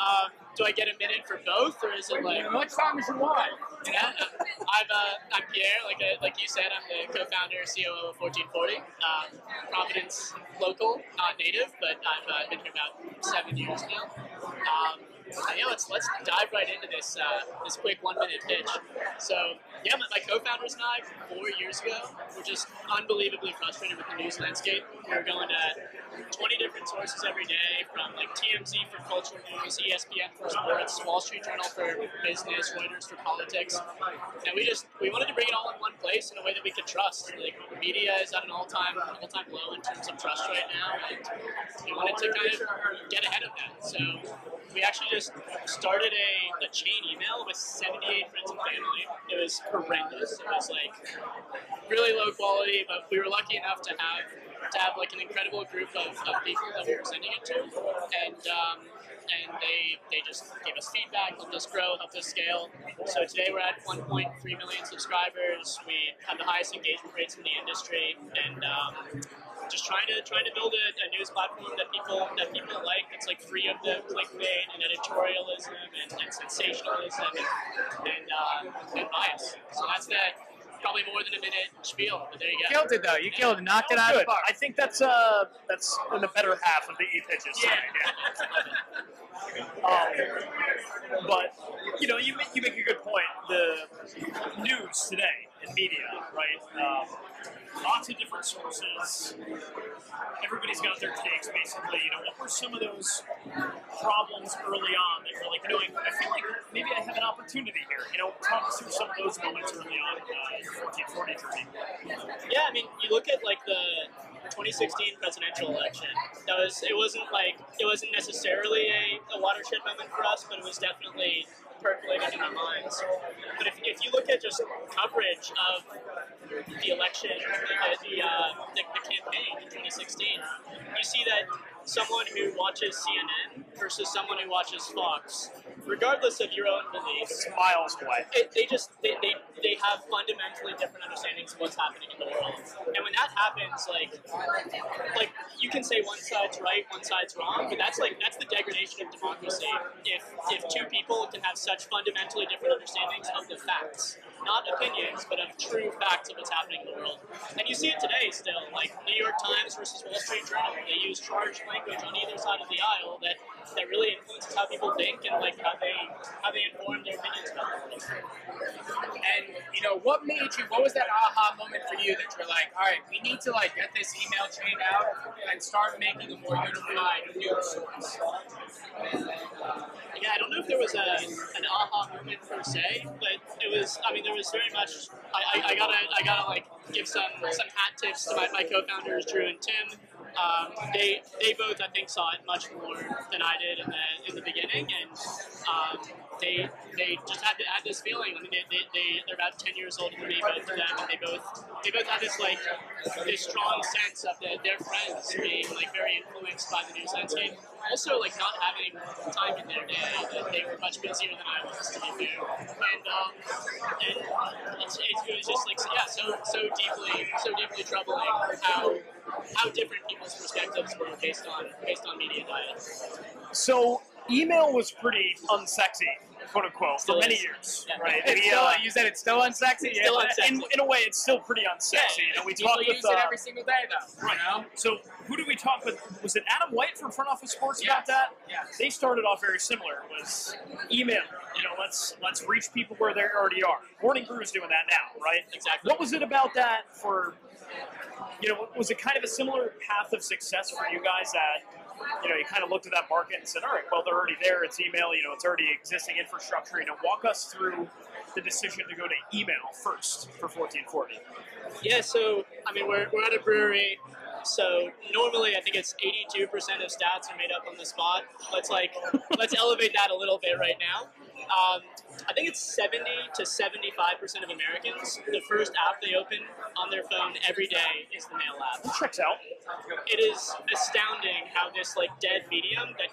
[0.00, 2.42] Um, do I get a minute for both, or is it like?
[2.44, 3.52] How much time as you want?
[3.86, 4.12] Yeah.
[4.20, 4.88] I'm.
[4.88, 5.80] Uh, I'm Pierre.
[5.86, 8.76] Like uh, like you said, I'm the co-founder, COO of 1440.
[8.76, 9.40] Um,
[9.70, 14.12] Providence local, not native, but I've uh, been here about seven years now.
[14.44, 15.00] Um,
[15.56, 18.68] yeah, let's let's dive right into this uh, this quick one minute pitch.
[19.18, 19.34] So
[19.84, 21.98] yeah, my, my co-founders and I four years ago
[22.36, 24.82] were just unbelievably frustrated with the news landscape.
[25.08, 25.64] We were going to
[26.30, 31.20] 20 different sources every day, from like TMZ for culture news, ESPN for sports, Wall
[31.20, 33.80] Street Journal for business, Reuters for politics,
[34.46, 36.52] and we just we wanted to bring it all in one place in a way
[36.54, 37.32] that we could trust.
[37.38, 41.18] Like media is at an all-time all-time low in terms of trust right now, and
[41.86, 43.72] we wanted to kind of get ahead of that.
[43.84, 43.98] So
[44.74, 45.32] we actually just
[45.66, 49.04] started a, a chain email with 78 friends and family.
[49.30, 50.32] It was horrendous.
[50.32, 50.94] It was like
[51.90, 54.24] really low quality, but we were lucky enough to have
[54.72, 57.60] to have like an incredible group of, of people that we were sending it to,
[57.60, 58.78] and um,
[59.28, 62.70] and they they just gave us feedback, helped us grow, helped us scale.
[63.06, 64.08] So today we're at 1.3
[64.44, 65.78] million subscribers.
[65.86, 69.20] We have the highest engagement rates in the industry, and um,
[69.72, 73.08] just trying to trying to build a, a, news platform that people that people like.
[73.10, 77.48] That's like free of the clickbait and editorialism and, and sensationalism and
[78.04, 79.56] and, uh, and bias.
[79.72, 80.36] So that's that
[80.82, 82.80] probably more than a minute spiel, but there you go.
[82.80, 83.16] Killed it though.
[83.16, 83.64] You killed it.
[83.64, 84.44] Knocked it out of the park.
[84.48, 87.56] I think that's uh that's in the better half of the e pitches.
[87.64, 87.80] Yeah.
[89.88, 91.54] um, but
[92.00, 93.24] you know, you make, you make a good point.
[93.48, 93.86] The
[94.60, 96.04] news today in media,
[96.34, 96.60] right?
[96.76, 97.08] Um,
[97.80, 99.34] lots of different sources.
[100.44, 102.00] Everybody's got their takes, basically.
[102.04, 103.22] You know, what were some of those
[104.02, 106.44] problems early on that you're like, you know, I, I feel like
[106.74, 108.04] maybe I have an opportunity here.
[108.12, 111.40] You know, talk us through some of those moments early on in uh, your 1440
[111.40, 111.64] journey.
[112.50, 114.10] Yeah, I mean, you look at like the
[114.52, 116.12] 2016 presidential election.
[116.46, 120.58] That was it wasn't like it wasn't necessarily a, a watershed moment for us, but
[120.58, 121.46] it was definitely
[121.80, 123.02] percolating in our minds.
[123.58, 125.84] But if, you look at just coverage of
[126.48, 127.76] the election, the,
[128.08, 128.28] the, uh,
[128.74, 130.28] the, the campaign in 2016,
[130.96, 131.44] you see that
[131.84, 135.50] someone who watches CNN versus someone who watches Fox,
[135.86, 138.24] regardless of your own beliefs, miles away.
[138.34, 142.30] It, they just they, they, they have fundamentally different understandings of what's happening in the
[142.30, 142.54] world.
[142.94, 144.14] And when that happens, like
[145.16, 145.30] like
[145.60, 149.06] you can say one side's right, one side's wrong, but that's like that's the degradation
[149.06, 149.70] of democracy.
[150.04, 155.26] If if two people can have such fundamentally different understandings of the facts not opinions,
[155.28, 157.18] but of true facts of what's happening in the world.
[157.58, 160.74] And you see it today still, like New York Times versus Wall Street Journal.
[160.86, 163.36] They use charged language on either side of the aisle that,
[163.74, 165.94] that really influences how people think and like how they
[166.42, 168.02] how they inform their opinions about the world.
[169.22, 170.64] And you know, what made you?
[170.68, 173.50] What was that aha moment for you that you're like, all right, we need to
[173.52, 175.06] like get this email chain out
[175.50, 178.18] and start making a more unified news source.
[180.22, 181.18] Yeah, I don't know if there was a,
[181.58, 183.98] an aha moment per se, but it was.
[184.06, 184.90] I mean, there was very much.
[185.34, 188.64] I, I, I gotta I gotta like give some some hat tips to my, my
[188.64, 189.98] co-founders Drew and Tim.
[190.32, 192.96] Um, they they both I think saw it much more
[193.30, 195.10] than I did in the in the beginning, and
[195.68, 196.00] um,
[196.40, 198.34] they they just had, had this feeling.
[198.36, 200.94] I mean, they, they, they they're about ten years older than me, both of them,
[200.98, 201.44] and they both
[201.84, 202.58] they both had this like
[203.24, 207.52] this strong sense of the, their friends being like very influenced by the news landscape.
[207.90, 208.98] Also, like not having
[209.32, 209.94] time in their day,
[210.52, 213.30] they were much busier than I was to be fair, and um,
[214.00, 218.18] and it's, it was just like yeah, so so deeply so deeply troubling
[218.62, 218.94] how
[219.54, 222.82] how different people's perspectives were based on based on media diet.
[223.52, 226.12] So email was pretty unsexy,
[226.52, 227.42] quote unquote, Still for many is.
[227.42, 227.98] years, Yeah.
[228.02, 228.22] right?
[228.26, 229.94] It's still, uh, you said it's still unsexy.
[229.94, 230.48] yeah, still unsexy.
[230.48, 232.18] In, in a way, it's still pretty unsexy.
[232.28, 234.26] you know, we talk talked use with it uh, every single day, though.
[234.26, 234.36] Right.
[234.54, 234.66] You know?
[234.74, 236.00] So who did we talk with?
[236.22, 237.90] Was it Adam White from Front Office Sports Yes.
[237.90, 238.28] about that?
[238.48, 238.76] Yes.
[238.78, 240.04] They started off very similar.
[240.10, 240.56] It was
[240.92, 241.22] email.
[241.56, 243.78] You know, let's let's reach people where they already are.
[244.02, 245.42] Morning Brew is doing that now, right?
[245.52, 245.90] Exactly.
[245.90, 247.34] What was it about that for?
[248.40, 251.81] You know, was it kind of a similar path of success for you guys that?
[252.22, 254.14] You know, you kind of looked at that market and said, "All right, well, they're
[254.14, 254.64] already there.
[254.64, 255.14] It's email.
[255.14, 256.80] You know, it's already existing infrastructure.
[256.80, 257.88] You know, walk us through
[258.34, 261.18] the decision to go to email first for 1440."
[261.82, 263.98] Yeah, so I mean, we're, we're at a brewery,
[264.44, 268.22] so normally I think it's 82% of stats are made up on the spot.
[268.52, 268.92] Let's like
[269.38, 271.08] let's elevate that a little bit right now.
[271.52, 271.82] Um,
[272.28, 273.76] I think it's 70 to 75%
[274.42, 275.20] of Americans.
[275.26, 276.38] The first app they open
[276.80, 278.80] on their phone every day is the mail app.
[278.98, 279.36] Checks out.
[280.06, 283.12] It is astounding how this like dead medium that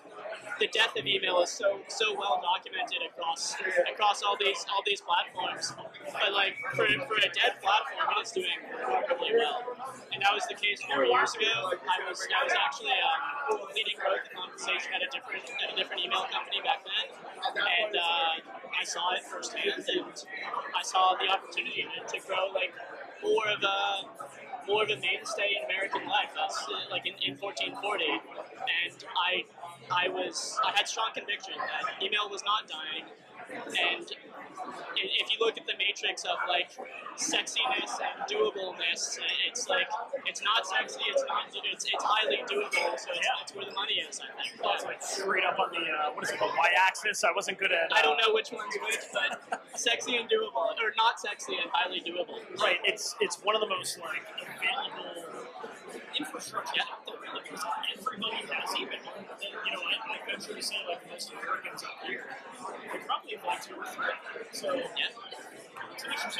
[0.59, 3.55] the death of email is so so well documented across
[3.91, 5.73] across all these all these platforms.
[6.11, 9.63] But like for, for a dead platform, it is doing remarkably well.
[10.11, 11.71] And that was the case four years ago.
[11.71, 15.75] I was I was actually um, leading growth and compensation at a different at a
[15.79, 17.07] different email company back then,
[17.55, 18.33] and uh,
[18.75, 20.11] I saw it firsthand, and
[20.75, 22.75] I saw the opportunity to, to grow like
[23.23, 24.03] more of a
[24.67, 26.31] more of a mainstay in American life.
[26.35, 26.57] That's
[26.91, 29.45] like in, in 1440, and I
[29.91, 33.05] I was I had strong conviction that email was not dying,
[33.51, 34.05] and
[34.95, 36.71] if you look at the matrix of like
[37.17, 39.87] sexiness and doableness, it's like
[40.25, 44.03] it's not sexy, it's not it's, it's highly doable, so it's, it's where the money
[44.03, 44.19] is.
[44.19, 44.59] I think.
[44.59, 47.23] It's like straight up on the uh, what is it, the y-axis?
[47.23, 47.91] I wasn't good at.
[47.95, 51.69] I don't uh, know which one's which, but sexy and doable, or not sexy and
[51.71, 52.39] highly doable.
[52.59, 52.77] Right.
[52.83, 55.28] It's it's one of the most like available
[56.19, 57.63] there because
[57.95, 58.69] everybody has.
[58.75, 62.27] And, you know, I, I venture to say like most Americans out here,
[63.07, 64.13] probably like two or three.
[64.51, 65.11] So Yeah.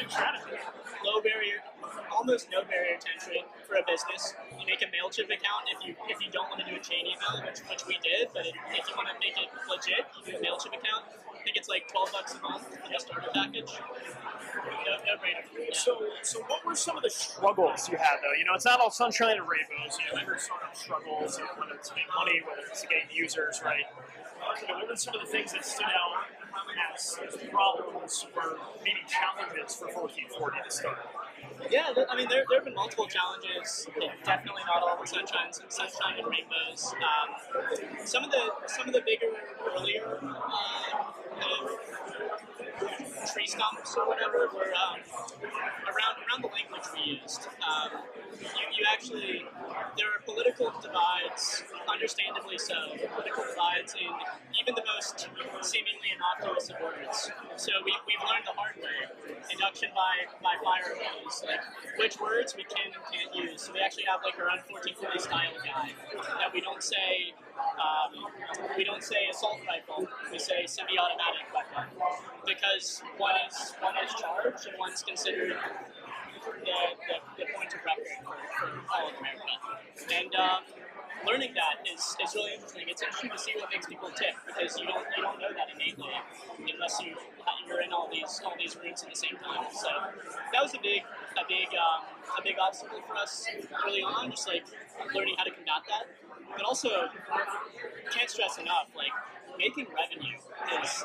[0.08, 0.56] strategy.
[1.04, 1.64] Low barrier,
[2.12, 4.34] almost no barrier to entry for a business.
[4.58, 7.06] You make a Mailchimp account if you if you don't want to do a chain
[7.08, 8.28] email, which, which we did.
[8.36, 11.04] But if, if you want to make it legit, you do a Mailchimp account.
[11.40, 13.72] I think it's like twelve bucks a month for the starter package.
[13.72, 15.40] No, no brainer.
[15.56, 15.72] Yeah.
[15.72, 18.36] So, so what were some of the struggles you had though?
[18.38, 19.96] You know, it's not all sunshine and rainbows.
[19.96, 23.62] You know, every startup struggles, you know, whether it's make money, whether it's gain users,
[23.64, 23.84] right?
[23.88, 26.28] Uh, what were some of the things that stood out
[26.92, 27.18] as
[27.50, 30.98] problems or maybe challenges for 1440 to start?
[31.70, 33.86] Yeah, I mean, there, there have been multiple challenges.
[34.24, 36.94] Definitely not all sunshine, sunshine and rainbows.
[36.98, 39.28] Um, some of the some of the bigger
[39.76, 40.32] earlier um,
[41.38, 42.49] kind of
[43.32, 45.00] tree stumps or whatever were um,
[45.86, 47.48] around around the language we used.
[47.60, 48.02] Um,
[48.40, 49.44] you, you actually
[49.96, 52.74] there are political divides, understandably so.
[52.96, 54.10] Political divides in
[54.58, 55.28] even the most
[55.60, 57.30] seemingly innocuous of words.
[57.56, 58.98] So we, we've learned the hard way,
[59.50, 60.96] induction by, by fire
[61.46, 61.64] like
[61.98, 63.62] which words we can and can't use.
[63.62, 65.94] So we actually have like our own 1440 style guide
[66.40, 67.34] that we don't say
[67.76, 68.12] um,
[68.76, 71.92] we don't say assault rifle, we say semi-automatic weapon
[72.50, 78.10] because one is one is charged and one's considered the, the, the point of record
[78.24, 78.34] for,
[78.90, 79.54] all of America.
[80.10, 80.66] And um,
[81.26, 82.88] learning that is, is really interesting.
[82.88, 85.70] It's interesting to see what makes people tick because you don't you don't know that
[85.70, 86.10] innately
[86.58, 87.14] unless you
[87.68, 89.70] you're in all these all these rooms at the same time.
[89.70, 89.90] So
[90.50, 91.06] that was a big
[91.38, 92.02] a big um,
[92.34, 93.46] a big obstacle for us
[93.86, 94.64] early on, just like
[95.14, 96.04] learning how to combat that.
[96.56, 96.90] But also,
[98.10, 99.14] can't stress enough like
[99.60, 100.40] making revenue
[100.80, 101.04] is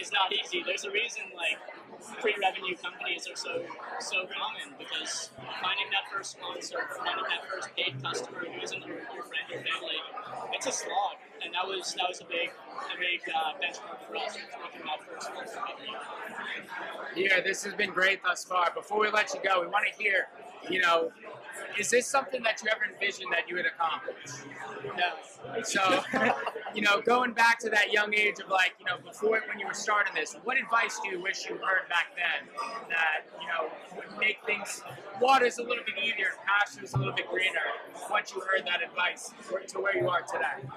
[0.00, 0.62] is not easy.
[0.66, 1.58] There's a reason like
[2.18, 3.62] pre-revenue companies are so
[4.00, 5.30] so common because
[5.62, 8.98] finding that first sponsor, finding that first paid customer who isn't your,
[9.30, 9.98] friend or family,
[10.52, 14.16] it's a slog, and that was that was a big a big uh, benchmark for
[14.18, 15.94] us making that first revenue.
[17.14, 18.72] Yeah, this has been great thus far.
[18.74, 20.26] Before we let you go, we want to hear,
[20.68, 21.12] you know,
[21.78, 24.44] is this something that you ever envisioned that you would accomplish?
[24.96, 25.62] No.
[25.62, 26.02] So,
[26.74, 29.66] you know, going back to that young age of like, you know, before when you
[29.66, 32.48] were starting this, what advice do you wish you heard back then
[32.88, 34.82] that, you know, would make things,
[35.20, 37.60] water's a little bit easier, pastures a little bit greener,
[38.10, 39.32] once you heard that advice
[39.68, 40.68] to where you are today?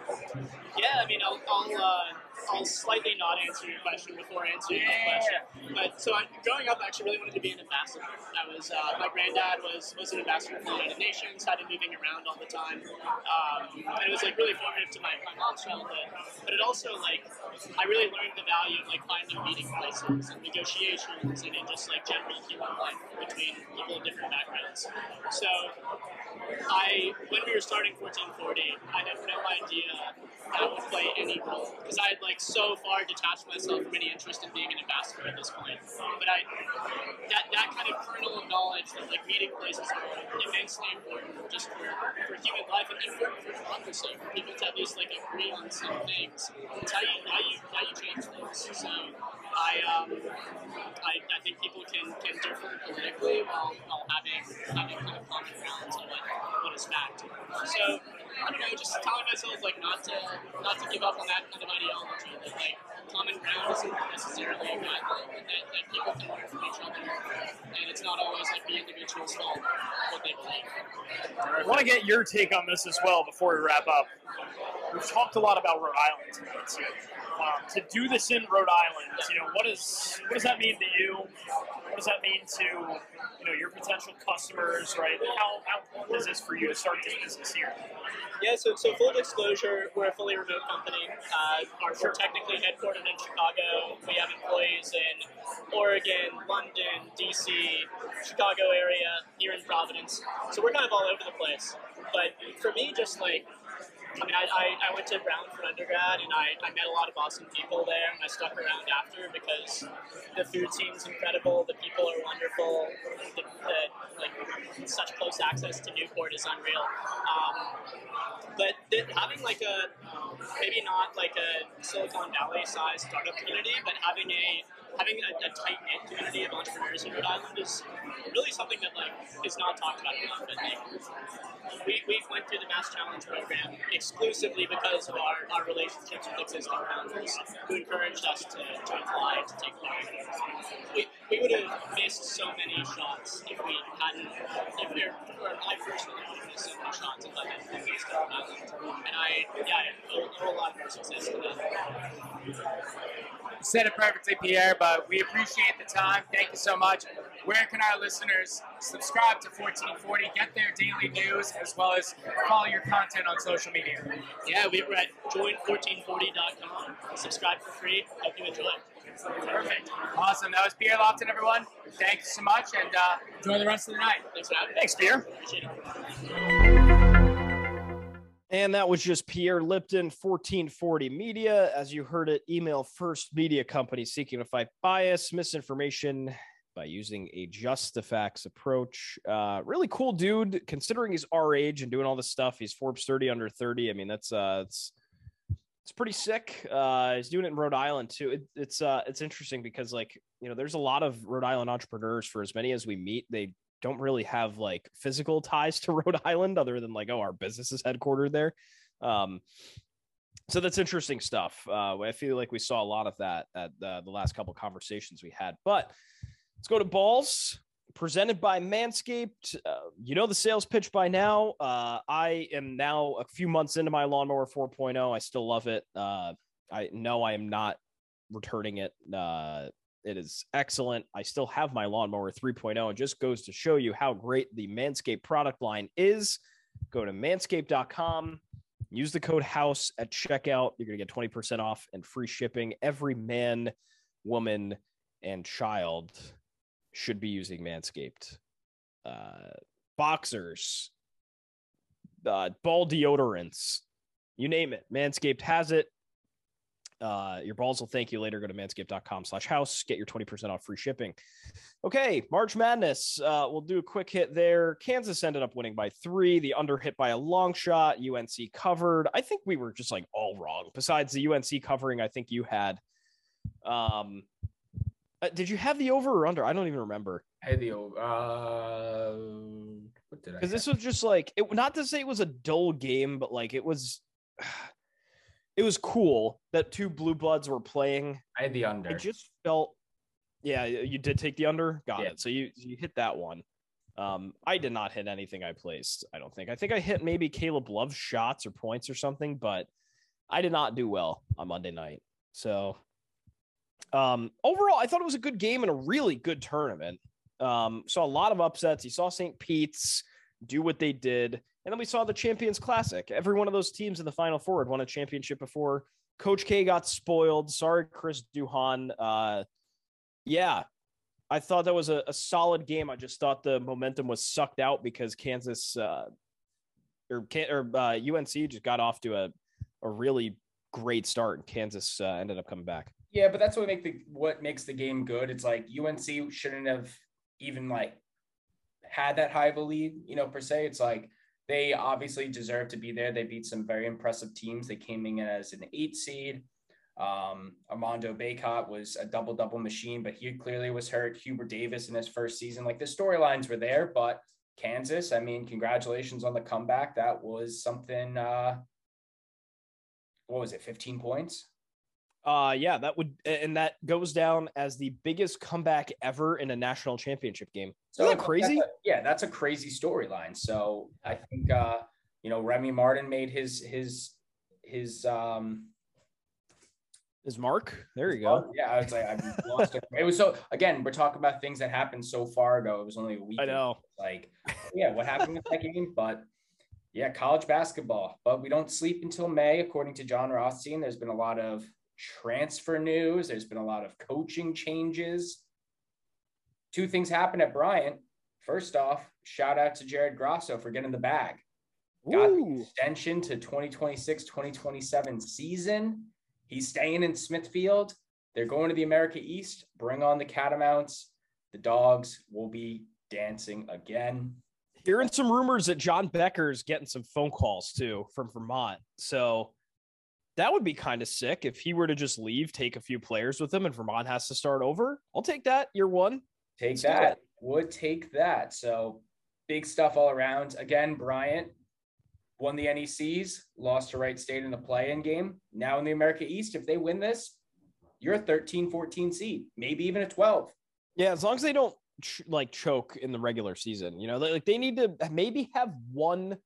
[0.78, 2.25] Yeah, I mean, I'll, I'll, uh,
[2.64, 5.40] slightly not answer your question before answering your question.
[5.74, 8.06] But so I, growing up, I actually really wanted to be an ambassador.
[8.06, 11.68] I was uh, my granddad was was an ambassador for the United Nations, had him
[11.72, 15.36] moving around all the time, um, and it was like really formative to my, my
[15.40, 16.10] mom's childhood.
[16.44, 17.24] But it also like
[17.80, 21.90] I really learned the value of like finding meeting places and negotiations and in just
[21.90, 24.88] like general human life between people of different backgrounds.
[25.32, 25.50] So
[26.70, 29.90] I when we were starting 1440, I had no idea
[30.54, 34.10] that would play any role because I had like so far detached myself from any
[34.10, 35.78] interest in being an ambassador at this point.
[36.18, 36.42] But I
[37.30, 40.06] that that kind of kernel of knowledge that like meeting places are
[40.42, 44.74] immensely important just for, for human life and for, for democracy, for people to at
[44.74, 46.50] least like agree on some things.
[46.82, 48.58] It's how you how you how you change things.
[48.74, 50.10] So I um
[51.06, 54.42] I, I think people can, can differ politically while, while having
[54.74, 56.24] having kind of common grounds on what,
[56.66, 57.22] what is fact.
[57.70, 58.02] So
[58.44, 60.16] I don't know, just telling myself like not to
[60.62, 62.78] not to give up on that kind of ideology that like
[63.12, 66.80] common ground isn't necessarily a bad thing, and that, that people can learn from each
[66.84, 69.60] other, and it's not always like the individual's fault
[70.12, 70.68] what they believe.
[71.40, 74.08] I want to get your take on this as well before we wrap up.
[74.94, 76.84] We've talked a lot about Rhode Island tonight too.
[77.36, 80.78] Um, to do this in Rhode Island, you know, what does what does that mean
[80.80, 81.16] to you?
[81.16, 85.20] What does that mean to you know your potential customers, right?
[85.38, 87.74] How how important is this for you to start this business here?
[88.46, 91.10] Yeah, so, so full disclosure, we're a fully remote company.
[91.10, 93.98] Uh, we're technically headquartered in Chicago.
[94.06, 97.50] We have employees in Oregon, London, DC,
[98.24, 100.22] Chicago area, here in Providence.
[100.52, 101.76] So we're kind of all over the place.
[102.14, 103.48] But for me, just like
[104.16, 106.94] I mean, I, I, I went to Brown for undergrad, and I, I met a
[106.96, 109.84] lot of awesome people there, and I stuck around after because
[110.40, 112.88] the food seems incredible, the people are wonderful,
[113.36, 113.80] the, the
[114.16, 114.32] like
[114.88, 116.86] such close access to Newport is unreal.
[117.28, 117.54] Um,
[118.58, 119.92] but th- having like a
[120.60, 124.64] maybe not like a Silicon Valley sized startup community, but having a
[124.98, 127.84] having a, a tight knit community of entrepreneurs in Rhode Island is
[128.34, 129.12] really something that like
[129.46, 130.44] is not talked about enough.
[130.48, 130.80] And like
[131.86, 136.40] we, we went through the Mass Challenge program exclusively because of our, our relationships with
[136.42, 137.38] existing founders
[137.68, 140.06] who encouraged us to, to apply to take part.
[140.96, 145.54] We, we would have missed so many shots if we hadn't, if we were, or
[145.54, 148.34] I personally would have missed so many shots if I hadn't been based in Rhode
[148.34, 148.72] Island.
[149.06, 151.58] And I, yeah, I owe, owe a lot more success to that.
[153.66, 156.22] Said it perfectly, Pierre, but we appreciate the time.
[156.32, 157.06] Thank you so much.
[157.46, 162.14] Where can our listeners subscribe to 1440, get their daily news, as well as
[162.48, 164.06] follow your content on social media?
[164.48, 166.96] Yeah, we were at join1440.com.
[167.16, 168.06] Subscribe for free.
[168.22, 168.66] Hope you enjoy.
[169.48, 169.90] Perfect.
[170.16, 170.52] Awesome.
[170.52, 171.66] That was Pierre Lipton, everyone.
[172.00, 174.18] Thank you so much, and uh, enjoy the rest of the night.
[174.36, 174.80] Thanks for having me.
[174.80, 175.26] Thanks, Pierre.
[175.28, 176.85] Appreciate it.
[178.56, 181.76] And that was just Pierre Lipton, 1440 Media.
[181.76, 186.34] As you heard it, email first media company seeking to fight bias, misinformation
[186.74, 189.20] by using a just the facts approach.
[189.28, 192.58] Uh, really cool dude, considering he's our age and doing all this stuff.
[192.58, 193.90] He's Forbes 30 under 30.
[193.90, 194.94] I mean, that's uh, it's
[195.84, 196.66] it's pretty sick.
[196.72, 198.30] Uh, he's doing it in Rhode Island too.
[198.30, 201.70] It, it's uh, it's interesting because like you know, there's a lot of Rhode Island
[201.70, 202.26] entrepreneurs.
[202.26, 203.52] For as many as we meet, they
[203.82, 207.72] don't really have like physical ties to Rhode Island other than like, oh, our business
[207.72, 208.54] is headquartered there.
[209.02, 209.42] Um,
[210.50, 211.60] so that's interesting stuff.
[211.68, 214.54] Uh, I feel like we saw a lot of that at uh, the last couple
[214.54, 215.56] conversations we had.
[215.66, 215.92] But
[216.58, 217.60] let's go to balls
[217.96, 219.56] presented by Manscaped.
[219.66, 221.56] Uh, you know the sales pitch by now.
[221.60, 225.16] Uh, I am now a few months into my lawnmower 4.0.
[225.16, 225.84] I still love it.
[225.96, 226.34] Uh,
[226.72, 227.78] I know I am not
[228.32, 228.94] returning it.
[230.06, 231.06] It is excellent.
[231.16, 232.92] I still have my lawnmower 3.0.
[232.92, 236.38] It just goes to show you how great the Manscaped product line is.
[236.92, 238.40] Go to manscaped.com,
[238.92, 240.74] use the code HOUSE at checkout.
[240.78, 242.76] You're going to get 20% off and free shipping.
[242.84, 243.72] Every man,
[244.24, 244.76] woman,
[245.24, 246.12] and child
[246.94, 248.38] should be using Manscaped.
[249.06, 249.54] Uh,
[249.98, 250.92] boxers,
[252.28, 253.80] uh, ball deodorants,
[254.38, 254.86] you name it.
[254.94, 255.88] Manscaped has it.
[257.02, 258.40] Uh, your balls will thank you later.
[258.40, 259.84] Go to manscaped.com slash house.
[259.84, 261.14] Get your 20% off free shipping.
[261.84, 263.20] Okay, March Madness.
[263.22, 264.76] Uh, we'll do a quick hit there.
[264.76, 266.40] Kansas ended up winning by three.
[266.40, 267.98] The under hit by a long shot.
[267.98, 269.08] UNC covered.
[269.14, 270.70] I think we were just like all wrong.
[270.74, 272.80] Besides the UNC covering, I think you had.
[273.66, 274.24] Um,
[275.22, 276.46] uh, did you have the over or under?
[276.46, 277.24] I don't even remember.
[277.44, 278.00] I had the over.
[278.00, 279.14] Uh,
[280.10, 280.38] what did I?
[280.38, 281.52] Because this was just like it.
[281.54, 284.02] Not to say it was a dull game, but like it was.
[285.58, 288.20] It was cool that two blue bloods were playing.
[288.38, 288.90] I had the under.
[288.90, 289.74] I just felt,
[290.44, 291.82] yeah, you did take the under.
[291.88, 292.10] Got Yeah.
[292.10, 292.20] it.
[292.20, 293.44] So you you hit that one.
[293.98, 296.04] Um, I did not hit anything I placed.
[296.14, 296.50] I don't think.
[296.50, 299.68] I think I hit maybe Caleb Love's shots or points or something, but
[300.30, 302.02] I did not do well on Monday night.
[302.34, 302.76] So,
[303.94, 307.00] um, overall, I thought it was a good game and a really good tournament.
[307.40, 308.84] Um, saw a lot of upsets.
[308.84, 309.40] You saw St.
[309.40, 310.04] Pete's
[310.46, 313.10] do what they did, and then we saw the Champions Classic.
[313.10, 315.86] Every one of those teams in the Final Four had won a championship before.
[316.20, 317.52] Coach K got spoiled.
[317.52, 318.92] Sorry, Chris Duhon.
[318.98, 319.44] Uh,
[320.26, 320.64] yeah,
[321.30, 322.90] I thought that was a, a solid game.
[322.90, 326.06] I just thought the momentum was sucked out because Kansas uh,
[327.10, 329.30] or or uh, UNC just got off to a
[329.82, 330.36] a really
[330.72, 332.92] great start, and Kansas uh, ended up coming back.
[333.12, 335.30] Yeah, but that's what make the what makes the game good.
[335.30, 336.92] It's like UNC shouldn't have
[337.40, 337.98] even like
[338.88, 340.66] had that high of a lead, you know, per se.
[340.66, 341.10] It's like
[341.48, 343.12] they obviously deserve to be there.
[343.12, 344.68] They beat some very impressive teams.
[344.68, 346.44] They came in as an eight seed.
[346.98, 351.18] Um, Armando Bacot was a double double machine, but he clearly was hurt.
[351.18, 354.22] Hubert Davis in his first season, like the storylines were there, but
[354.58, 356.96] Kansas, I mean, congratulations on the comeback.
[356.96, 358.18] That was something.
[358.18, 358.60] Uh,
[360.28, 360.62] what was it?
[360.62, 361.50] 15 points.
[362.26, 366.56] Uh yeah, that would and that goes down as the biggest comeback ever in a
[366.56, 367.72] national championship game.
[367.94, 368.60] Isn't that that's crazy?
[368.60, 370.36] a- yeah, that's a crazy storyline.
[370.36, 371.80] So I think uh,
[372.24, 374.12] you know Remy Martin made his his
[374.64, 375.68] his um
[377.26, 377.86] Is Mark?
[377.96, 378.52] There you go.
[378.56, 379.18] yeah, I was like I
[379.48, 379.84] lost it.
[379.98, 382.82] It was so again, we're talking about things that happened so far ago.
[382.82, 383.40] It was only a week.
[383.40, 383.78] I know.
[384.00, 384.32] Like,
[384.74, 385.94] yeah, what happened with that game?
[385.96, 386.24] But
[386.94, 388.20] yeah, college basketball.
[388.26, 390.82] But we don't sleep until May, according to Jon Rothstein.
[390.82, 391.64] There's been a lot of
[391.98, 393.28] transfer news.
[393.28, 395.44] There's been a lot of coaching changes.
[396.74, 397.98] Two things happened at Bryant.
[398.42, 401.36] First off, shout out to Jared Grasso for getting the bag.
[402.12, 406.06] Got the extension to 2026 2027 season.
[406.46, 407.94] He's staying in Smithfield.
[408.36, 409.66] They're going to the America East.
[409.78, 411.08] Bring on the Catamounts.
[411.54, 414.36] The dogs will be dancing again.
[414.84, 418.80] Hearing some rumors that John Becker's getting some phone calls too from Vermont.
[418.98, 419.52] So
[420.38, 423.00] that would be kind of sick if he were to just leave, take a few
[423.00, 425.02] players with him, and Vermont has to start over.
[425.16, 425.70] I'll take that.
[425.74, 426.22] Year one.
[426.60, 427.18] Take Let's that.
[427.42, 428.54] Would take that.
[428.54, 429.02] So
[429.48, 430.56] big stuff all around.
[430.58, 431.48] Again, Bryant
[432.40, 435.36] won the NECs, lost to Wright State in the play-in game.
[435.54, 437.38] Now in the America East, if they win this,
[438.00, 440.52] you're a 13, 14 seed, maybe even a 12.
[440.96, 444.18] Yeah, as long as they don't ch- like choke in the regular season, you know,
[444.18, 446.38] like they need to uh, maybe have one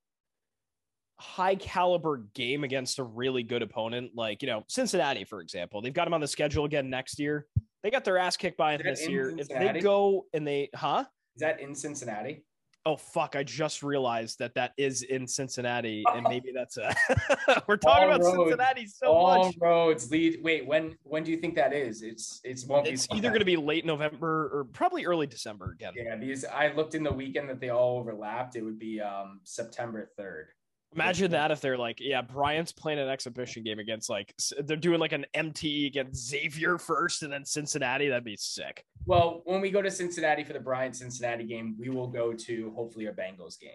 [1.20, 5.82] high caliber game against a really good opponent, like you know Cincinnati, for example.
[5.82, 7.46] They've got them on the schedule again next year.
[7.84, 9.34] They got their ass kicked by Is this year.
[9.38, 11.06] If they go and they, huh?
[11.36, 12.44] Is that in Cincinnati?
[12.86, 13.36] Oh fuck!
[13.36, 16.96] I just realized that that is in Cincinnati, and maybe that's a.
[17.68, 19.56] We're talking All about roads- Cincinnati so All much.
[19.60, 20.40] roads lead.
[20.42, 22.02] Wait, when when do you think that is?
[22.02, 25.72] It's it's won't be It's either going to be late November or probably early December
[25.74, 25.92] again.
[25.96, 28.56] Yeah, these I looked in the weekend that they all overlapped.
[28.56, 30.48] It would be um September third.
[30.96, 34.34] Imagine that if they're like, yeah, Bryant's playing an exhibition game against like
[34.64, 38.08] they're doing like an MTE against Xavier first, and then Cincinnati.
[38.08, 38.84] That'd be sick.
[39.06, 42.74] Well, when we go to Cincinnati for the Bryant Cincinnati game, we will go to
[42.76, 43.72] hopefully a Bengals game.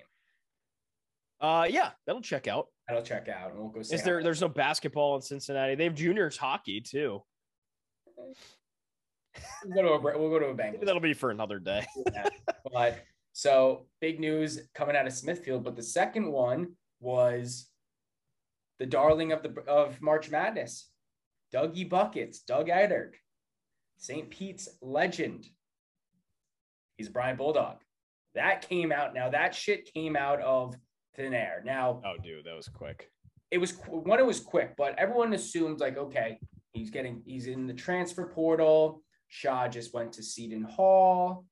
[1.41, 2.67] Uh, yeah, that'll check out.
[2.89, 3.81] That'll check out, and we'll go.
[3.81, 4.21] Is there?
[4.21, 5.77] There's no basketball in Cincinnati.
[5.77, 7.23] They have juniors hockey too.
[9.65, 10.85] We'll go to a we'll go to a Bengals.
[10.85, 11.87] that'll be for another day.
[12.13, 12.29] Yeah.
[12.73, 13.05] but
[13.35, 15.63] so big news coming out of Smithfield.
[15.63, 16.73] But the second one
[17.05, 17.69] was
[18.81, 20.89] the darling of the of March Madness,
[21.55, 23.13] Dougie Buckets, Doug Edert,
[23.99, 24.29] St.
[24.31, 25.47] Pete's legend.
[26.97, 27.77] He's Bryant Bulldog.
[28.35, 29.15] That came out.
[29.15, 30.75] Now that shit came out of
[31.15, 31.63] thin air.
[31.65, 33.11] Now Oh, dude, that was quick.
[33.51, 36.39] it was one it was quick but everyone assumed like okay
[36.73, 41.45] he's getting he's in the transfer portal shaw just went to seton hall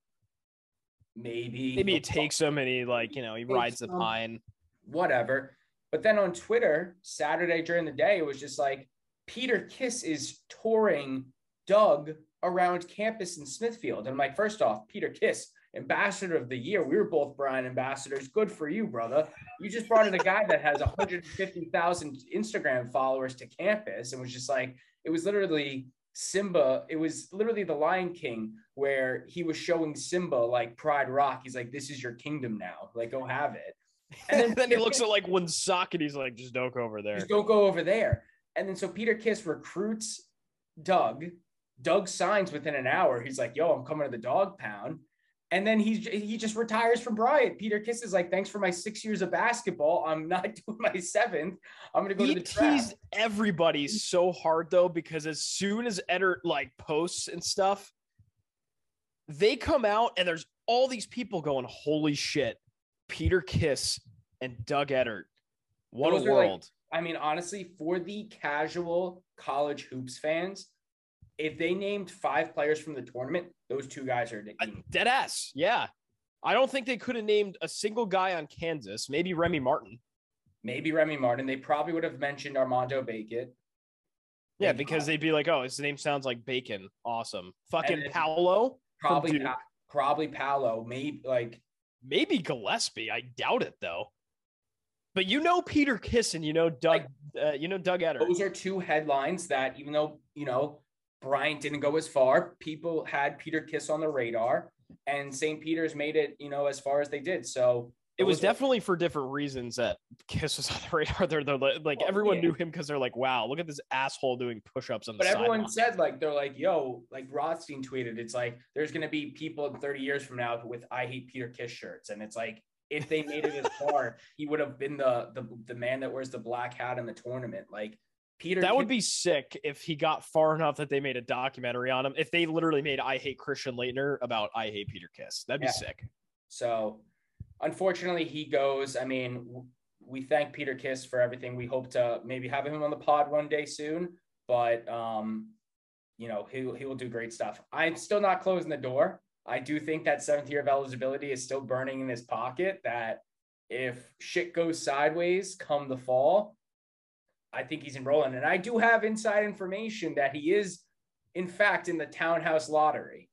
[1.15, 4.41] maybe Maybe he takes him and he like you know he rides the pine.
[4.85, 5.57] Whatever
[5.91, 8.89] but then on twitter saturday during the day it was just like
[9.27, 11.25] peter kiss is touring
[11.67, 12.13] doug
[12.43, 16.83] around campus in smithfield and i'm like first off peter kiss ambassador of the year
[16.83, 19.27] we were both bryant ambassadors good for you brother
[19.63, 24.33] you just brought in a guy that has 150,000 Instagram followers to campus and was
[24.33, 26.85] just like, it was literally Simba.
[26.91, 31.43] It was literally the Lion King where he was showing Simba like Pride Rock.
[31.45, 32.91] He's like, this is your kingdom now.
[32.95, 33.77] Like, go have it.
[34.29, 37.03] And then, he looks at like one sock and he's like, just don't go over
[37.03, 37.17] there.
[37.17, 38.25] Just don't go over there.
[38.57, 40.23] And then so Peter Kiss recruits
[40.83, 41.25] Doug.
[41.81, 43.21] Doug signs within an hour.
[43.21, 45.01] He's like, yo, I'm coming to the dog pound.
[45.51, 47.59] And then he's he just retires from Bryant.
[47.59, 50.03] Peter Kiss is like, thanks for my six years of basketball.
[50.07, 51.59] I'm not doing my seventh.
[51.95, 52.73] I'm gonna go he to the draft.
[52.73, 57.93] Teased everybody so hard though because as soon as Edert like posts and stuff,
[59.29, 62.59] they come out and there's all these people going, "Holy shit!"
[63.13, 64.01] Peter Kiss
[64.41, 65.25] and Doug Edert.
[65.91, 66.69] What Those a are, like, world!
[66.91, 70.69] I mean, honestly, for the casual college hoops fans,
[71.37, 74.43] if they named five players from the tournament, those two guys are
[74.91, 75.89] Dead ass, yeah.
[76.43, 79.11] I don't think they could have named a single guy on Kansas.
[79.11, 79.99] Maybe Remy Martin.
[80.65, 81.45] maybe Remy Martin.
[81.45, 83.49] They probably would have mentioned Armando Bacot.
[84.59, 86.89] Yeah, because they'd be like, "Oh, his name sounds like bacon.
[87.05, 88.79] Awesome." Fucking Paolo.
[89.01, 89.39] Probably.
[89.39, 89.59] Pa-
[89.91, 90.85] probably Paolo.
[90.89, 91.61] Maybe like
[92.07, 93.11] Maybe Gillespie.
[93.11, 94.07] I doubt it though.
[95.15, 97.03] But you know Peter Kiss and you know Doug.
[97.41, 98.21] uh, you know Doug Edert.
[98.27, 100.81] those are two headlines that even though you know
[101.21, 104.73] Bryant didn't go as far, people had Peter Kiss on the radar,
[105.07, 105.61] and St.
[105.61, 107.47] Peter's made it you know as far as they did.
[107.47, 109.97] So It was are- definitely for different reasons that
[110.29, 111.27] Kiss was on the radar.
[111.27, 112.43] They're, they're like, Well, everyone yeah.
[112.43, 115.27] knew him because they're like, wow, look at this asshole doing push-ups on the But
[115.29, 115.93] everyone sideline.
[115.93, 119.81] said like they're like, yo, like Rothstein tweeted, it's like there's gonna be people in
[119.81, 122.11] 30 years from now with I hate Peter Kiss shirts.
[122.11, 125.49] And it's like if they made it as far, he would have been the the
[125.67, 127.67] the man that wears the black hat in the tournament.
[127.73, 127.99] Like
[128.39, 131.91] Peter That would be sick if he got far enough that they made a documentary
[131.91, 132.13] on him.
[132.19, 135.67] If they literally made I Hate Christian Laettner about I Hate Peter Kiss, that'd be
[135.67, 135.71] Yeah.
[135.73, 136.05] sick.
[136.49, 137.01] so
[137.63, 138.97] unfortunately he goes.
[138.97, 139.65] I mean,
[140.05, 141.57] we thank Peter Kiss for everything.
[141.57, 144.11] We hope to maybe have him on the pod one day soon,
[144.49, 145.51] but um,
[146.19, 147.61] you know, he he will do great stuff.
[147.73, 149.21] I'm still not closing the door.
[149.47, 152.81] I do think that seventh year of eligibility is still burning in his pocket.
[152.85, 153.21] That
[153.71, 156.57] if shit goes sideways come the fall,
[157.53, 158.35] I think he's enrolling.
[158.35, 160.81] And I do have inside information that he is,
[161.35, 163.29] in fact, in the townhouse lottery.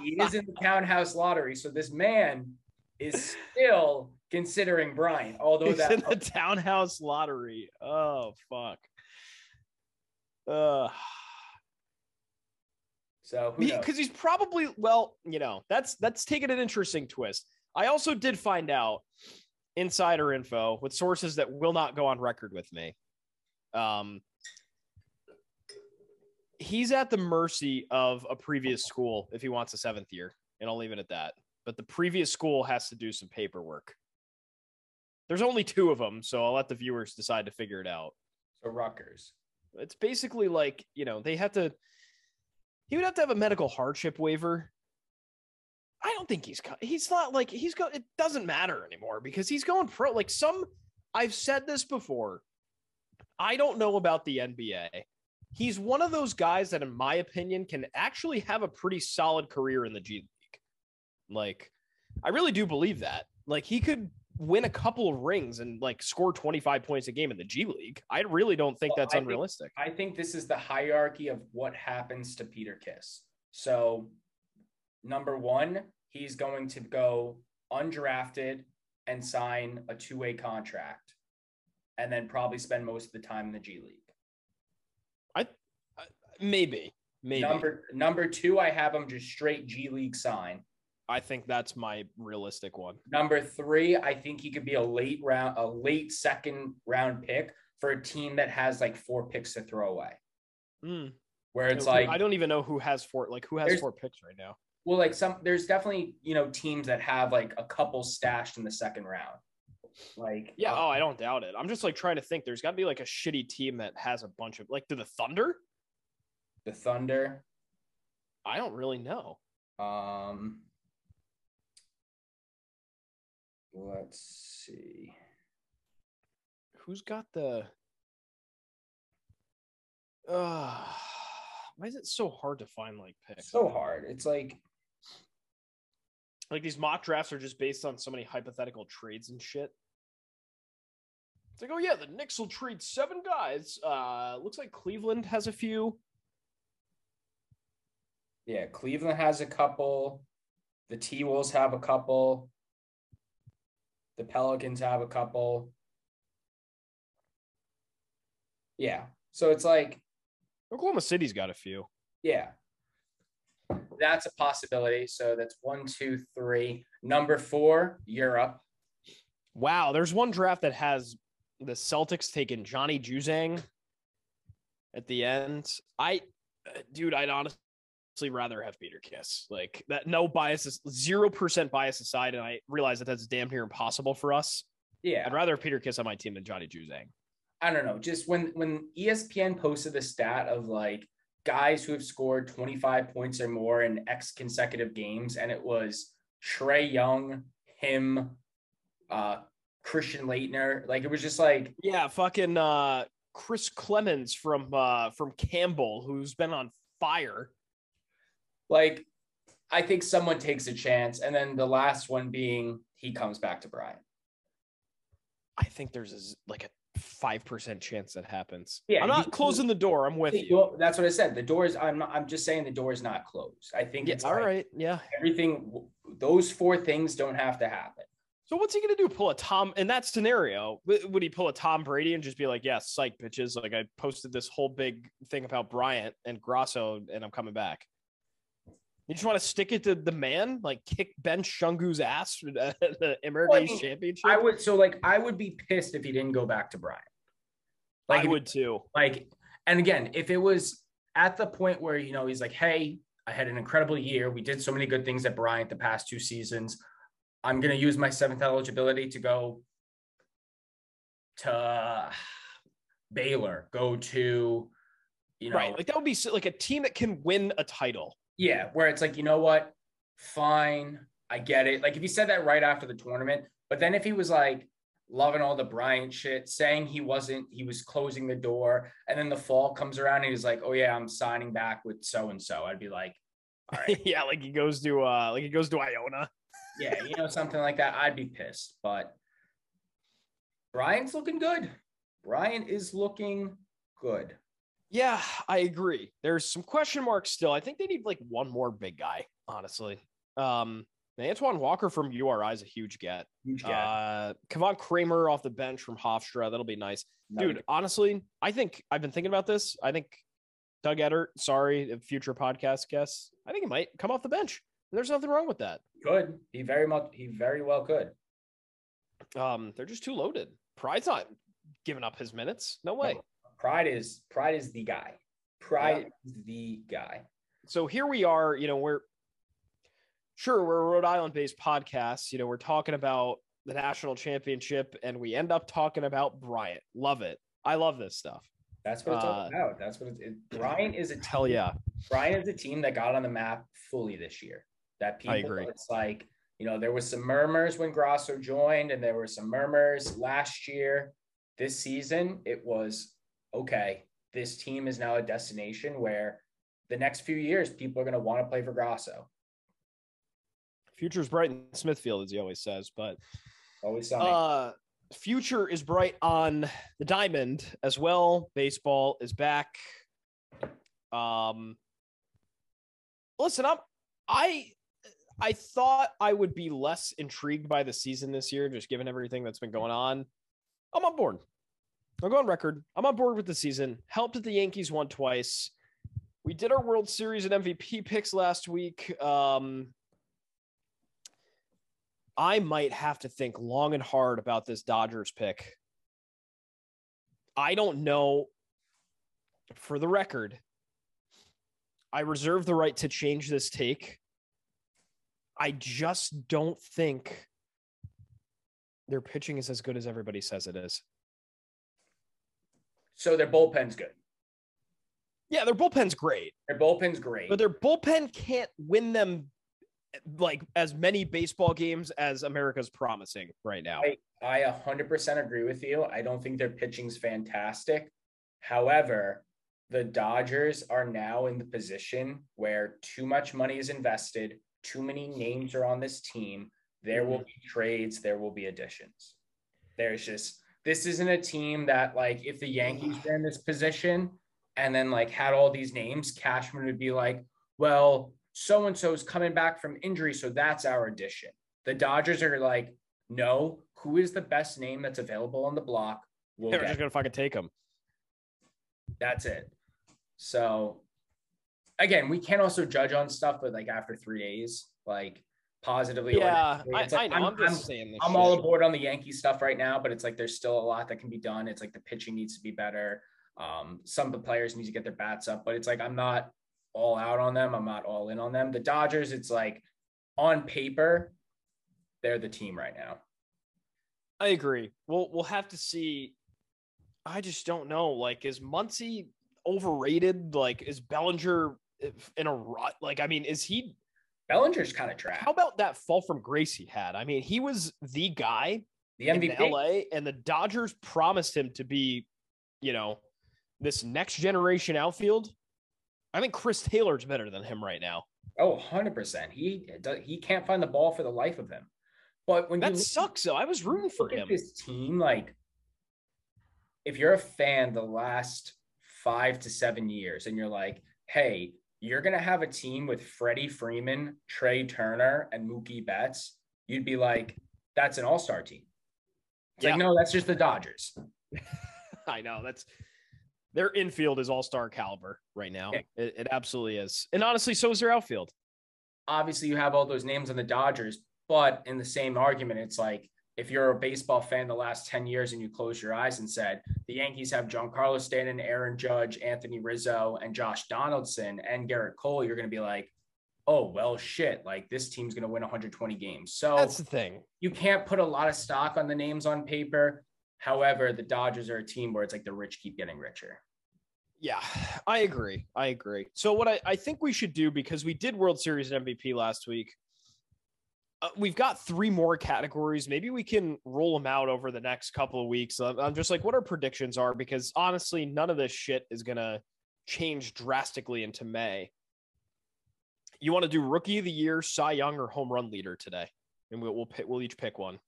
[0.00, 1.54] He is in the townhouse lottery.
[1.54, 2.54] So this man
[2.98, 7.70] is still considering Bryant, although He's that in the townhouse lottery.
[7.80, 8.78] Oh fuck.
[10.46, 10.88] Uh,
[13.22, 17.46] so because he's probably well, you know, that's that's taking an interesting twist.
[17.74, 19.02] I also did find out
[19.76, 22.96] insider info with sources that will not go on record with me.
[23.74, 24.20] Um,
[26.58, 30.68] he's at the mercy of a previous school if he wants a seventh year, and
[30.68, 31.34] I'll leave it at that.
[31.64, 33.94] But the previous school has to do some paperwork.
[35.28, 38.14] There's only two of them, so I'll let the viewers decide to figure it out.
[38.62, 39.32] So Rutgers.
[39.74, 41.72] It's basically like, you know, they have to
[42.88, 44.70] he would have to have a medical hardship waiver.
[46.02, 47.88] I don't think he's he's not like he's go.
[47.92, 50.12] It doesn't matter anymore because he's going pro.
[50.12, 50.64] Like some,
[51.12, 52.40] I've said this before.
[53.38, 54.88] I don't know about the NBA.
[55.52, 59.48] He's one of those guys that, in my opinion, can actually have a pretty solid
[59.48, 60.60] career in the G League.
[61.30, 61.70] Like,
[62.22, 63.24] I really do believe that.
[63.46, 67.32] Like, he could win a couple of rings and like score 25 points a game
[67.32, 68.00] in the G League.
[68.08, 69.72] I really don't think Well, that's I think- unrealistic.
[69.76, 73.22] I think this is the hierarchy of what happens to Peter Kiss.
[73.50, 74.08] So,
[75.02, 75.80] number one,
[76.10, 77.38] he's going to go
[77.72, 78.64] undrafted
[79.08, 81.14] and sign a two way contract
[81.96, 83.94] and then probably spend most of the time in the G League.
[86.40, 87.42] Maybe, maybe.
[87.42, 90.62] Number number two, I have him just straight G League sign.
[91.08, 92.96] I think that's my realistic one.
[93.10, 97.50] Number three, I think he could be a late round, a late second round pick
[97.80, 100.10] for a team that has like four picks to throw away.
[100.84, 101.12] Mm.
[101.54, 103.28] Where it's like I don't even know who has four.
[103.30, 104.56] Like who has four picks right now?
[104.84, 108.64] Well, like some, there's definitely you know teams that have like a couple stashed in
[108.64, 109.38] the second round.
[110.16, 110.74] Like Yeah.
[110.74, 111.54] uh, oh, I don't doubt it.
[111.58, 112.44] I'm just like trying to think.
[112.44, 114.86] There's got to be like a shitty team that has a bunch of like.
[114.88, 115.56] Do the Thunder?
[116.64, 117.44] The Thunder.
[118.44, 119.38] I don't really know.
[119.78, 120.60] Um,
[123.72, 125.14] let's see.
[126.78, 127.64] Who's got the?
[130.28, 130.84] Uh,
[131.76, 133.50] why is it so hard to find like picks?
[133.50, 134.04] So hard.
[134.08, 134.56] It's like
[136.50, 139.72] like these mock drafts are just based on so many hypothetical trades and shit.
[141.52, 143.78] It's like, oh yeah, the Knicks will trade seven guys.
[143.84, 145.98] Uh, looks like Cleveland has a few.
[148.48, 150.22] Yeah, Cleveland has a couple.
[150.88, 152.48] The T Wolves have a couple.
[154.16, 155.70] The Pelicans have a couple.
[158.78, 159.02] Yeah.
[159.32, 160.00] So it's like,
[160.72, 161.86] Oklahoma City's got a few.
[162.22, 162.48] yeah.
[164.00, 165.06] That's a possibility.
[165.08, 166.84] So that's one, two, three.
[167.02, 168.58] Number four, Europe.
[169.54, 171.16] Wow, there's one draft that has
[171.60, 173.60] the Celtics taking Johnny Juzang
[174.94, 175.66] at the end.
[175.98, 176.20] I,
[176.92, 177.58] dude, I'd honestly
[178.22, 179.46] rather have Peter Kiss.
[179.50, 183.62] Like that, no bias, zero percent bias aside, and I realize that that's damn near
[183.62, 184.64] impossible for us.
[185.02, 185.24] Yeah.
[185.26, 187.08] I'd rather have Peter Kiss on my team than Johnny Juzang.
[187.60, 191.08] I don't know, just when when ESPN posted the stat of like
[191.44, 196.12] guys who have scored 25 points or more in X consecutive games, and it was
[196.42, 197.42] Trae Young,
[197.80, 198.30] him,
[199.10, 199.38] uh,
[199.82, 200.86] Christian Laettner.
[200.86, 206.34] Like it was just like, Yeah, fucking uh, Chris Clemons from uh, from Campbell, who's
[206.34, 207.50] been on fire.
[208.68, 209.06] Like
[209.70, 213.60] I think someone takes a chance, and then the last one being he comes back
[213.62, 213.98] to Bryant.
[215.56, 216.12] I think there's
[216.46, 218.82] a, like a five percent chance that happens.
[218.88, 220.06] Yeah, I'm not you- closing the door.
[220.06, 220.56] I'm with you.
[220.56, 221.34] Well, that's what I said.
[221.34, 221.76] The door is.
[221.76, 222.10] I'm not.
[222.12, 223.72] I'm just saying the door is not closed.
[223.76, 224.66] I think Yeah, it's all like right.
[224.76, 224.98] Yeah.
[225.16, 225.84] everything.
[226.18, 228.04] Those four things don't have to happen.
[228.46, 229.08] So what's he gonna do?
[229.10, 230.80] Pull a Tom in that scenario?
[230.86, 233.60] Would he pull a Tom Brady and just be like, "Yeah, psych, bitches"?
[233.60, 237.84] Like I posted this whole big thing about Bryant and Grasso, and I'm coming back.
[239.08, 242.78] You just want to stick it to the man, like kick Ben Shungu's ass at
[242.78, 244.26] the America East Well, I mean, Championship.
[244.26, 247.02] I would so like I would be pissed if he didn't go back to Bryant.
[248.08, 248.82] Like I would too.
[248.94, 249.30] like
[249.66, 250.82] and again, if it was
[251.14, 252.98] at the point where you know he's like, "Hey,
[253.28, 254.30] I had an incredible year.
[254.30, 256.78] We did so many good things at Bryant the past two seasons.
[257.44, 259.60] I'm going to use my seventh eligibility to go
[261.38, 262.10] to
[263.12, 264.70] Baylor, go to
[265.40, 265.76] you know, right.
[265.76, 268.16] Like that would be like a team that can win a title.
[268.38, 269.74] Yeah, where it's like, you know what?
[270.16, 271.82] Fine, I get it.
[271.82, 274.66] Like if he said that right after the tournament, but then if he was like
[275.10, 279.28] loving all the Bryant shit, saying he wasn't, he was closing the door, and then
[279.28, 282.40] the fall comes around and he's like, oh yeah, I'm signing back with so and
[282.40, 282.64] so.
[282.64, 283.14] I'd be like,
[283.72, 286.30] all right, yeah, like he goes to uh like he goes to Iona.
[286.80, 287.96] yeah, you know, something like that.
[287.96, 289.14] I'd be pissed, but
[290.72, 291.70] Bryant's looking good.
[292.24, 293.56] Bryant is looking
[294.00, 294.36] good.
[294.90, 296.12] Yeah, I agree.
[296.22, 297.52] There's some question marks still.
[297.52, 300.00] I think they need like one more big guy, honestly.
[300.36, 300.86] Um
[301.18, 303.26] Antwan Walker from URI is a huge get.
[303.44, 303.72] Huge guy.
[303.72, 306.50] Uh Kvonn Cramer off the bench from Hofstra.
[306.50, 307.04] That'll be nice.
[307.30, 309.76] Another Dude, honestly, I think I've been thinking about this.
[309.82, 310.06] I think
[310.82, 314.62] Doug Edert, sorry, future podcast guest, I think he might come off the bench.
[314.92, 315.80] There's nothing wrong with that.
[316.04, 316.38] could.
[316.52, 318.12] He very much he very well could.
[319.36, 320.48] Um, they're just too loaded.
[320.76, 321.26] Pride's not
[321.84, 322.78] giving up his minutes.
[322.84, 323.14] No way.
[323.14, 323.20] No.
[323.58, 325.14] Pride is Pride is the guy.
[325.60, 327.22] Pride is the guy.
[327.66, 329.00] so here we are you know we're
[330.36, 333.36] sure we're a rhode island based podcast you know we're talking about
[333.66, 338.16] the national championship and we end up talking about bryant love it i love this
[338.16, 338.42] stuff
[338.84, 339.78] That's what it's all Uh, about.
[339.78, 340.20] That's what it's.
[340.20, 341.72] It, Bryant is a team, hell yeah
[342.10, 344.64] Bryant is a team that got on the map fully this year.
[345.00, 345.66] That people, I agree.
[345.66, 346.26] it's like,
[346.58, 350.68] you know, there was some murmurs when Grasso joined, and there were some murmurs last
[350.68, 351.12] year.
[351.58, 353.14] This season, it was
[353.54, 354.04] okay.
[354.34, 356.40] This team is now a destination where
[356.90, 359.28] the next few years, people are going to want to play for Grasso.
[360.96, 363.16] Future's bright in Smithfield, as he always says, but
[363.82, 364.24] Always sunny.
[364.28, 364.72] uh
[365.12, 366.68] future is bright on
[366.98, 368.50] the diamond as well.
[368.54, 369.76] Baseball is back.
[371.12, 371.76] Um
[373.38, 373.78] listen, I'm
[374.28, 374.72] I
[375.40, 379.44] I thought I would be less intrigued by the season this year, just given everything
[379.44, 380.26] that's been going on.
[380.94, 381.38] I'm on board.
[382.22, 382.82] I'll go on record.
[382.96, 383.98] I'm on board with the season.
[384.08, 385.70] Helped that the Yankees won twice.
[386.44, 389.14] We did our World Series and MVP picks last week.
[389.22, 389.88] Um,
[392.36, 395.76] I might have to think long and hard about this Dodgers pick.
[397.56, 398.46] I don't know.
[399.74, 400.58] For the record,
[402.10, 404.18] I reserve the right to change this take.
[405.60, 407.46] I just don't think
[409.08, 411.02] their pitching is as good as everybody says it is.
[413.18, 414.12] So their bullpen's good.
[415.50, 417.48] Yeah, their bullpen's great, Their bullpen's great.
[417.48, 419.50] but their bullpen can't win them
[420.38, 424.02] like as many baseball games as America's promising right now.
[424.42, 426.04] I, I 100% agree with you.
[426.04, 428.10] I don't think their pitching's fantastic.
[428.60, 429.44] However,
[429.90, 435.28] the Dodgers are now in the position where too much money is invested, too many
[435.28, 436.70] names are on this team.
[437.02, 437.60] There will mm-hmm.
[437.62, 439.34] be trades, there will be additions.
[439.96, 444.30] There's just, this isn't a team that, like, if the Yankees were in this position
[444.76, 447.44] and then, like, had all these names, Cashman would be like,
[447.78, 451.50] well, so and so is coming back from injury, so that's our addition.
[451.84, 452.94] The Dodgers are like,
[453.30, 456.22] no, who is the best name that's available on the block?
[456.56, 457.70] We'll They're just gonna fucking take them.
[459.20, 459.70] that's it.
[460.36, 461.02] So
[461.98, 465.42] again, we can't also judge on stuff, but like after three days, like
[465.82, 466.34] positively.
[466.36, 467.46] or Yeah, I, like, I know.
[467.46, 468.20] I'm, just saying this.
[468.22, 468.40] I'm shit.
[468.40, 471.08] all aboard on the Yankee stuff right now, but it's like there's still a lot
[471.08, 471.68] that can be done.
[471.68, 473.22] It's like the pitching needs to be better.
[473.56, 476.14] Um, some of the players need to get their bats up, but it's like I'm
[476.14, 476.50] not
[476.92, 477.74] all out on them.
[477.74, 478.72] I'm not all in on them.
[478.72, 479.82] The Dodgers, it's like
[480.36, 481.32] on paper,
[482.22, 483.18] they're the team right now.
[484.40, 484.92] I agree.
[485.06, 486.34] We'll we'll have to see.
[487.26, 488.10] I just don't know.
[488.10, 489.26] Like, is Muncy
[489.66, 490.54] overrated?
[490.54, 491.76] Like, is Bellinger
[492.36, 492.94] in a rut?
[493.02, 493.96] Like, I mean, is he?
[494.48, 495.38] Bellinger's kind of trash.
[495.40, 497.14] How about that fall from grace he had?
[497.14, 498.82] I mean, he was the guy
[499.18, 499.70] The in MVP.
[499.70, 502.26] LA, and the Dodgers promised him to be,
[502.80, 503.18] you know,
[503.80, 505.50] this next generation outfield.
[506.34, 508.24] I think Chris Taylor's better than him right now.
[508.58, 509.52] Oh, 100%.
[509.52, 509.88] He
[510.24, 511.86] he can't find the ball for the life of him.
[512.46, 513.54] But when That look- sucks, though.
[513.56, 514.48] I was rooting for him.
[514.48, 515.54] this team, like
[517.04, 518.74] if you're a fan the last
[519.24, 523.68] five to seven years and you're like, hey, you're gonna have a team with Freddie
[523.68, 526.56] Freeman, Trea Turner, and Mookie Betts,
[526.86, 527.56] you'd be like,
[527.96, 528.82] that's an all-star team.
[529.76, 529.90] It's Yeah.
[529.90, 531.16] like, no, that's just the Dodgers.
[532.26, 532.84] I know that's
[533.74, 535.90] their infield is all star caliber right now.
[535.92, 536.00] Yeah.
[536.16, 538.50] It, it absolutely is, and honestly, so is their outfield.
[539.26, 542.98] Obviously, you have all those names on the Dodgers, but in the same argument, it's
[542.98, 546.38] like if you're a baseball fan the last 10 years and you close your eyes
[546.38, 551.88] and said the Yankees have Giancarlo Stanton, Aaron Judge, Anthony Rizzo, and Josh Donaldson and
[551.90, 553.12] Gerrit Cole, you're going to be like,
[553.66, 556.52] oh, well, shit, like this team's going to win 120 games.
[556.54, 557.42] So That's the thing.
[557.58, 560.24] you can't put a lot of stock on the names on paper.
[560.58, 563.58] However, the Dodgers are a team where it's like the rich keep getting richer.
[564.38, 564.60] Yeah,
[565.04, 565.66] I agree.
[565.74, 566.28] I agree.
[566.32, 569.34] So what I, I think we should do because we did World Series and MVP
[569.34, 569.90] last week.
[571.20, 573.08] Uh, we've got three more categories.
[573.08, 575.80] Maybe we can roll them out over the next couple of weeks.
[575.80, 579.22] I'm, I'm just like what our predictions are because honestly, none of this shit is
[579.24, 579.60] gonna
[580.06, 581.90] change drastically into May.
[583.40, 586.28] You want to do Rookie of the Year, Cy Young, or Home Run Leader today,
[586.70, 587.98] and we'll we'll pick, we'll each pick one.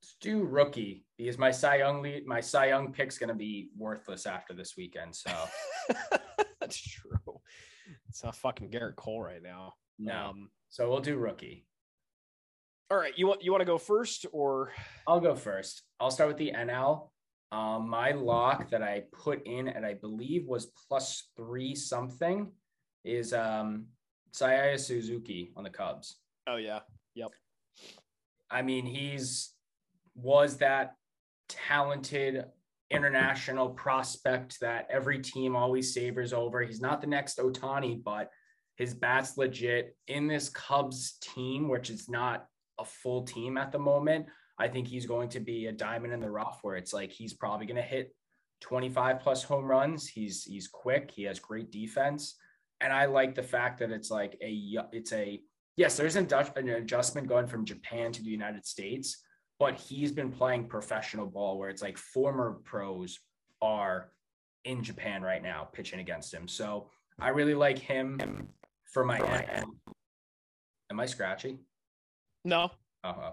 [0.00, 3.70] Let's do rookie because my Cy Young lead, my Cy Young pick's going to be
[3.76, 5.16] worthless after this weekend.
[5.16, 5.32] So
[6.60, 7.40] That's true.
[8.14, 9.74] It's not fucking Gerrit Cole right now.
[9.98, 10.28] no.
[10.28, 11.66] Um, So we'll do rookie.
[12.88, 14.70] all right, you want you want to go first or
[15.08, 15.82] I'll go first.
[15.98, 17.10] I'll start with the NL.
[17.50, 22.52] Um, my lock that I put in and I believe was plus three something
[23.04, 23.86] is um,
[24.32, 26.16] Seiya Suzuki on the Cubs.
[26.46, 26.80] oh yeah,
[27.16, 27.30] yep.
[28.48, 29.54] I mean, he's
[30.14, 30.94] was that
[31.48, 32.44] talented
[32.94, 36.62] international prospect that every team always savors over.
[36.62, 38.30] He's not the next Otani, but
[38.76, 42.46] his bat's legit in this Cubs team, which is not
[42.78, 44.26] a full team at the moment.
[44.58, 47.34] I think he's going to be a diamond in the rough where it's like he's
[47.34, 48.14] probably going to hit
[48.60, 50.08] 25 plus home runs.
[50.08, 52.36] He's he's quick, he has great defense.
[52.80, 55.40] and I like the fact that it's like a it's a
[55.76, 56.28] yes, there's an
[56.68, 59.22] adjustment going from Japan to the United States,
[59.58, 63.18] but he's been playing professional ball where it's like former pros
[63.62, 64.10] are
[64.64, 66.48] in Japan right now pitching against him.
[66.48, 68.48] So I really like him
[68.92, 69.18] for my.
[69.18, 69.64] NL.
[70.90, 71.58] Am I scratchy?
[72.44, 72.70] No.
[73.02, 73.32] Uh, huh.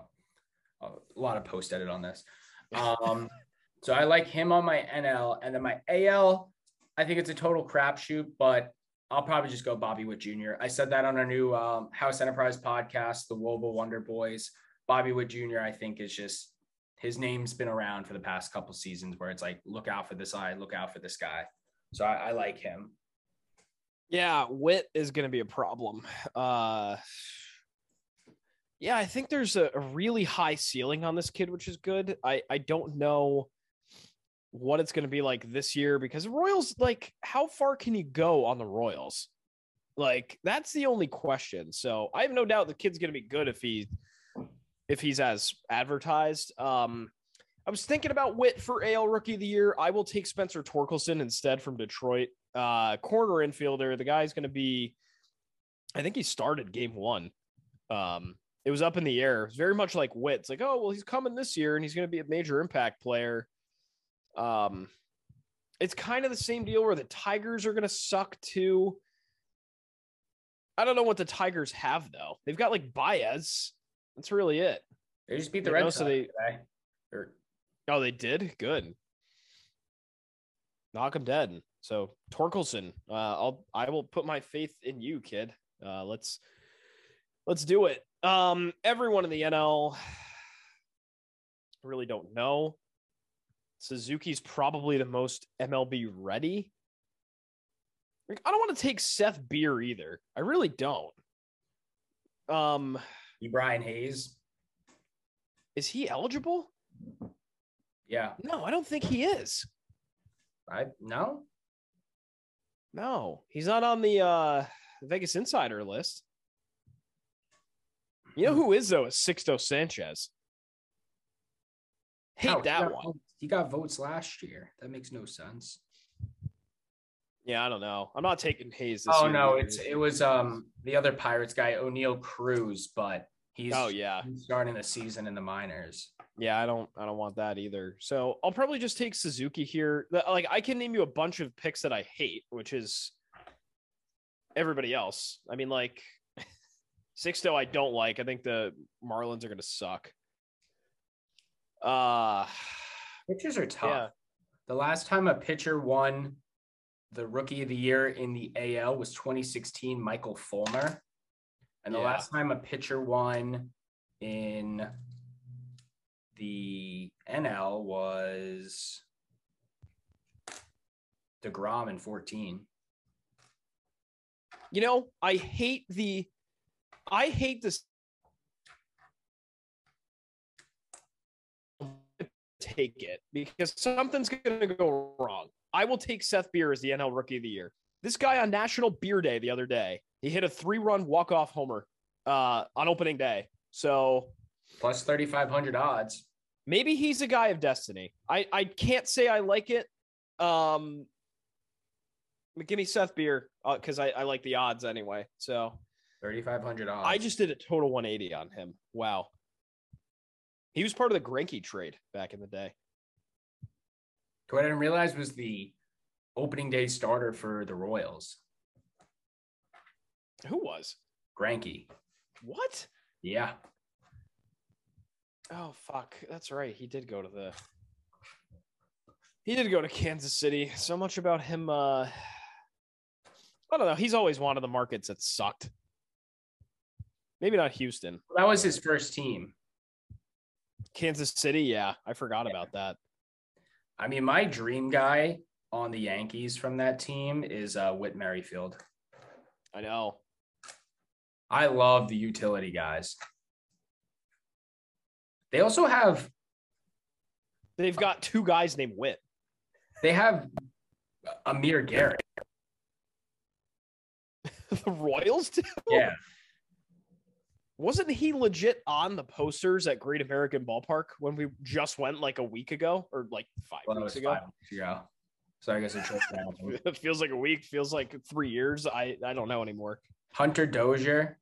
[0.82, 2.24] a lot of post edit on this.
[2.74, 3.28] Um,
[3.84, 6.54] so I like him on my NL, and then my AL.
[6.98, 8.74] I think it's a total crapshoot, but
[9.10, 10.54] I'll probably just go Bobby Witt Jr.
[10.58, 14.52] I said that on our new um, House Enterprise podcast, the Wobo Wonder Boys.
[14.88, 15.60] Bobby Witt Jr.
[15.60, 16.54] I think is just
[16.98, 20.16] his name's been around for the past couple seasons, where it's like look out for
[20.16, 21.44] this eye, look out for this guy.
[21.94, 22.92] So I, I like him.
[24.10, 26.04] Yeah, Witt is going to be a problem.
[26.36, 26.98] Uh,
[28.80, 32.18] yeah, I think there's a, really high ceiling on this kid, which is good.
[32.24, 33.48] I I don't know
[34.52, 38.04] what it's going to be like this year because Royals, like, how far can you
[38.04, 39.30] go on the Royals?
[39.98, 41.72] Like, that's the only question.
[41.72, 43.88] So I have no doubt the kid's going to be good if he
[44.92, 46.52] if he's as advertised.
[46.60, 47.10] Um,
[47.66, 49.74] I was thinking about Witt for AL Rookie of the Year.
[49.80, 52.28] I will take Spencer Torkelson instead from Detroit.
[52.54, 53.98] Uh, corner infielder.
[53.98, 54.96] The guy's going to be.
[55.96, 57.32] I think he started game one.
[57.90, 58.36] Um,
[58.66, 59.50] it was up in the air.
[59.56, 60.42] Very much like Witt.
[60.42, 62.60] It's like, oh well, he's coming this year and he's going to be a major
[62.60, 63.48] impact player.
[64.38, 64.90] Um,
[65.80, 68.98] it's kind of the same deal where the Tigers are going to suck too.
[70.78, 72.40] I don't know what the Tigers have though.
[72.46, 73.72] They've got like Baez.
[74.16, 74.84] That's really it.
[75.28, 76.60] They just beat the You Red know, Sox so they- today.
[77.14, 77.34] Or
[77.88, 78.56] Oh, they did.
[78.58, 78.96] Good.
[80.94, 81.62] Knock them dead.
[81.82, 85.54] So Torkelson, uh, I'll I will put my faith in you, kid.
[85.84, 86.40] Uh, let's
[87.48, 88.06] let's do it.
[88.24, 89.96] Um, everyone in the NL
[91.84, 92.76] really don't know.
[93.80, 96.70] Suzuki's probably the most MLB ready.
[98.30, 100.22] Like, I don't want to take Seth Beer either.
[100.38, 101.12] I really don't.
[102.48, 103.00] Um,
[103.50, 104.36] Brian Hayes.
[105.76, 106.72] is he eligible?
[108.08, 108.34] Yeah.
[108.44, 109.66] No, I don't think he is.
[110.70, 111.44] I no.
[112.94, 114.66] No, he's not on the uh
[115.04, 116.24] Vegas Insider list.
[118.36, 119.06] You know who is though?
[119.06, 120.30] Is Sixto Sanchez.
[122.36, 122.50] Hate?
[122.50, 123.04] He that got one.
[123.06, 124.72] votes- He got votes last year.
[124.80, 125.80] That makes no sense.
[127.44, 128.12] Yeah, I don't know.
[128.16, 129.04] I'm not taking Hayes.
[129.06, 129.66] This Oh no, either.
[129.66, 134.44] it's it was um the other Pirates guy, Oneil Cruz, but he's Oh yeah, he's
[134.44, 136.12] starting the season in the minors.
[136.38, 136.60] yeah.
[136.60, 136.90] I don't.
[136.98, 137.98] I don't want that either.
[138.00, 140.08] So I'll probably just take Suzuki here.
[140.12, 143.12] Like I can name you a bunch of picks that I hate, which is
[144.56, 145.40] everybody else.
[145.50, 146.02] I mean, like
[147.18, 148.20] Sixto, I don't like.
[148.20, 148.74] I think the
[149.04, 150.12] Marlins are going to suck.
[151.82, 152.46] Uh
[153.30, 153.90] Pitchers are tough.
[153.90, 154.08] Yeah.
[154.68, 156.36] The last time a pitcher won
[157.12, 161.02] the rookie of the year in the AL was 2016, Michael Fulmer.
[161.84, 162.06] And the Yeah.
[162.06, 163.74] last time a pitcher won
[164.20, 164.88] in
[166.36, 169.04] the NL was
[171.42, 172.68] DeGrom in 14.
[174.74, 176.30] you know, I hate the
[177.12, 177.84] I hate this
[182.62, 185.48] take it because something's going to go wrong.
[185.74, 187.74] I will take Seth Beer as the NL Rookie of the Year.
[188.02, 191.86] This guy on National Beer Day the other day, he hit a three-run walk-off homer
[192.26, 193.48] uh, on opening day.
[193.72, 194.28] So
[194.80, 196.26] Plus 3,500 odds.
[196.66, 198.14] maybe he's a guy of destiny.
[198.30, 199.88] I I can't say I like it.
[200.40, 201.06] Um,
[202.68, 205.26] give me Seth Beer because I, I like the odds anyway.
[205.38, 205.78] So
[206.22, 207.08] 3,500 odds.
[207.08, 208.74] I just did a total 180 on him.
[208.94, 209.28] Wow.
[210.74, 212.74] He was part of the Greinke trade back in the day.
[214.50, 215.72] What I didn't realize was the
[216.36, 218.38] opening day starter for the Royals,
[220.48, 220.96] Who was?
[221.40, 221.88] Greinke.
[222.42, 222.88] What?
[223.22, 223.52] Yeah.
[225.52, 226.16] Oh fuck.
[226.30, 226.76] That's right.
[226.76, 227.52] He did go to the
[229.44, 230.72] He did go to Kansas City.
[230.76, 232.08] So much about him uh
[233.74, 233.96] I don't know.
[233.96, 235.70] He's always one of the markets that sucked.
[237.40, 238.20] Maybe not Houston.
[238.36, 239.54] That was his first team.
[240.94, 241.94] Kansas City, yeah.
[242.06, 242.98] I forgot about that.
[243.98, 245.40] I mean, my dream guy
[245.72, 248.78] on the Yankees from that team is uh, Whit Merrifield.
[249.74, 250.18] I know.
[251.52, 253.18] I love the utility guys.
[255.52, 256.30] They also have
[257.78, 259.18] They've got two guys named Witt.
[260.02, 260.48] they have
[261.46, 262.22] Amir Garrett.
[264.70, 265.62] the Royals too?
[265.90, 266.12] Yeah,
[267.78, 272.38] Wasn't he legit on the posters at Great American Ballpark when we just went like
[272.38, 274.34] a week ago or like five well, weeks ago?
[274.34, 275.00] five weeks ago.
[275.60, 276.12] So I guess just
[276.86, 278.88] it feels like a week, feels like three years.
[278.88, 280.00] I, I don't know anymore.
[280.34, 281.38] Hunter Dozier,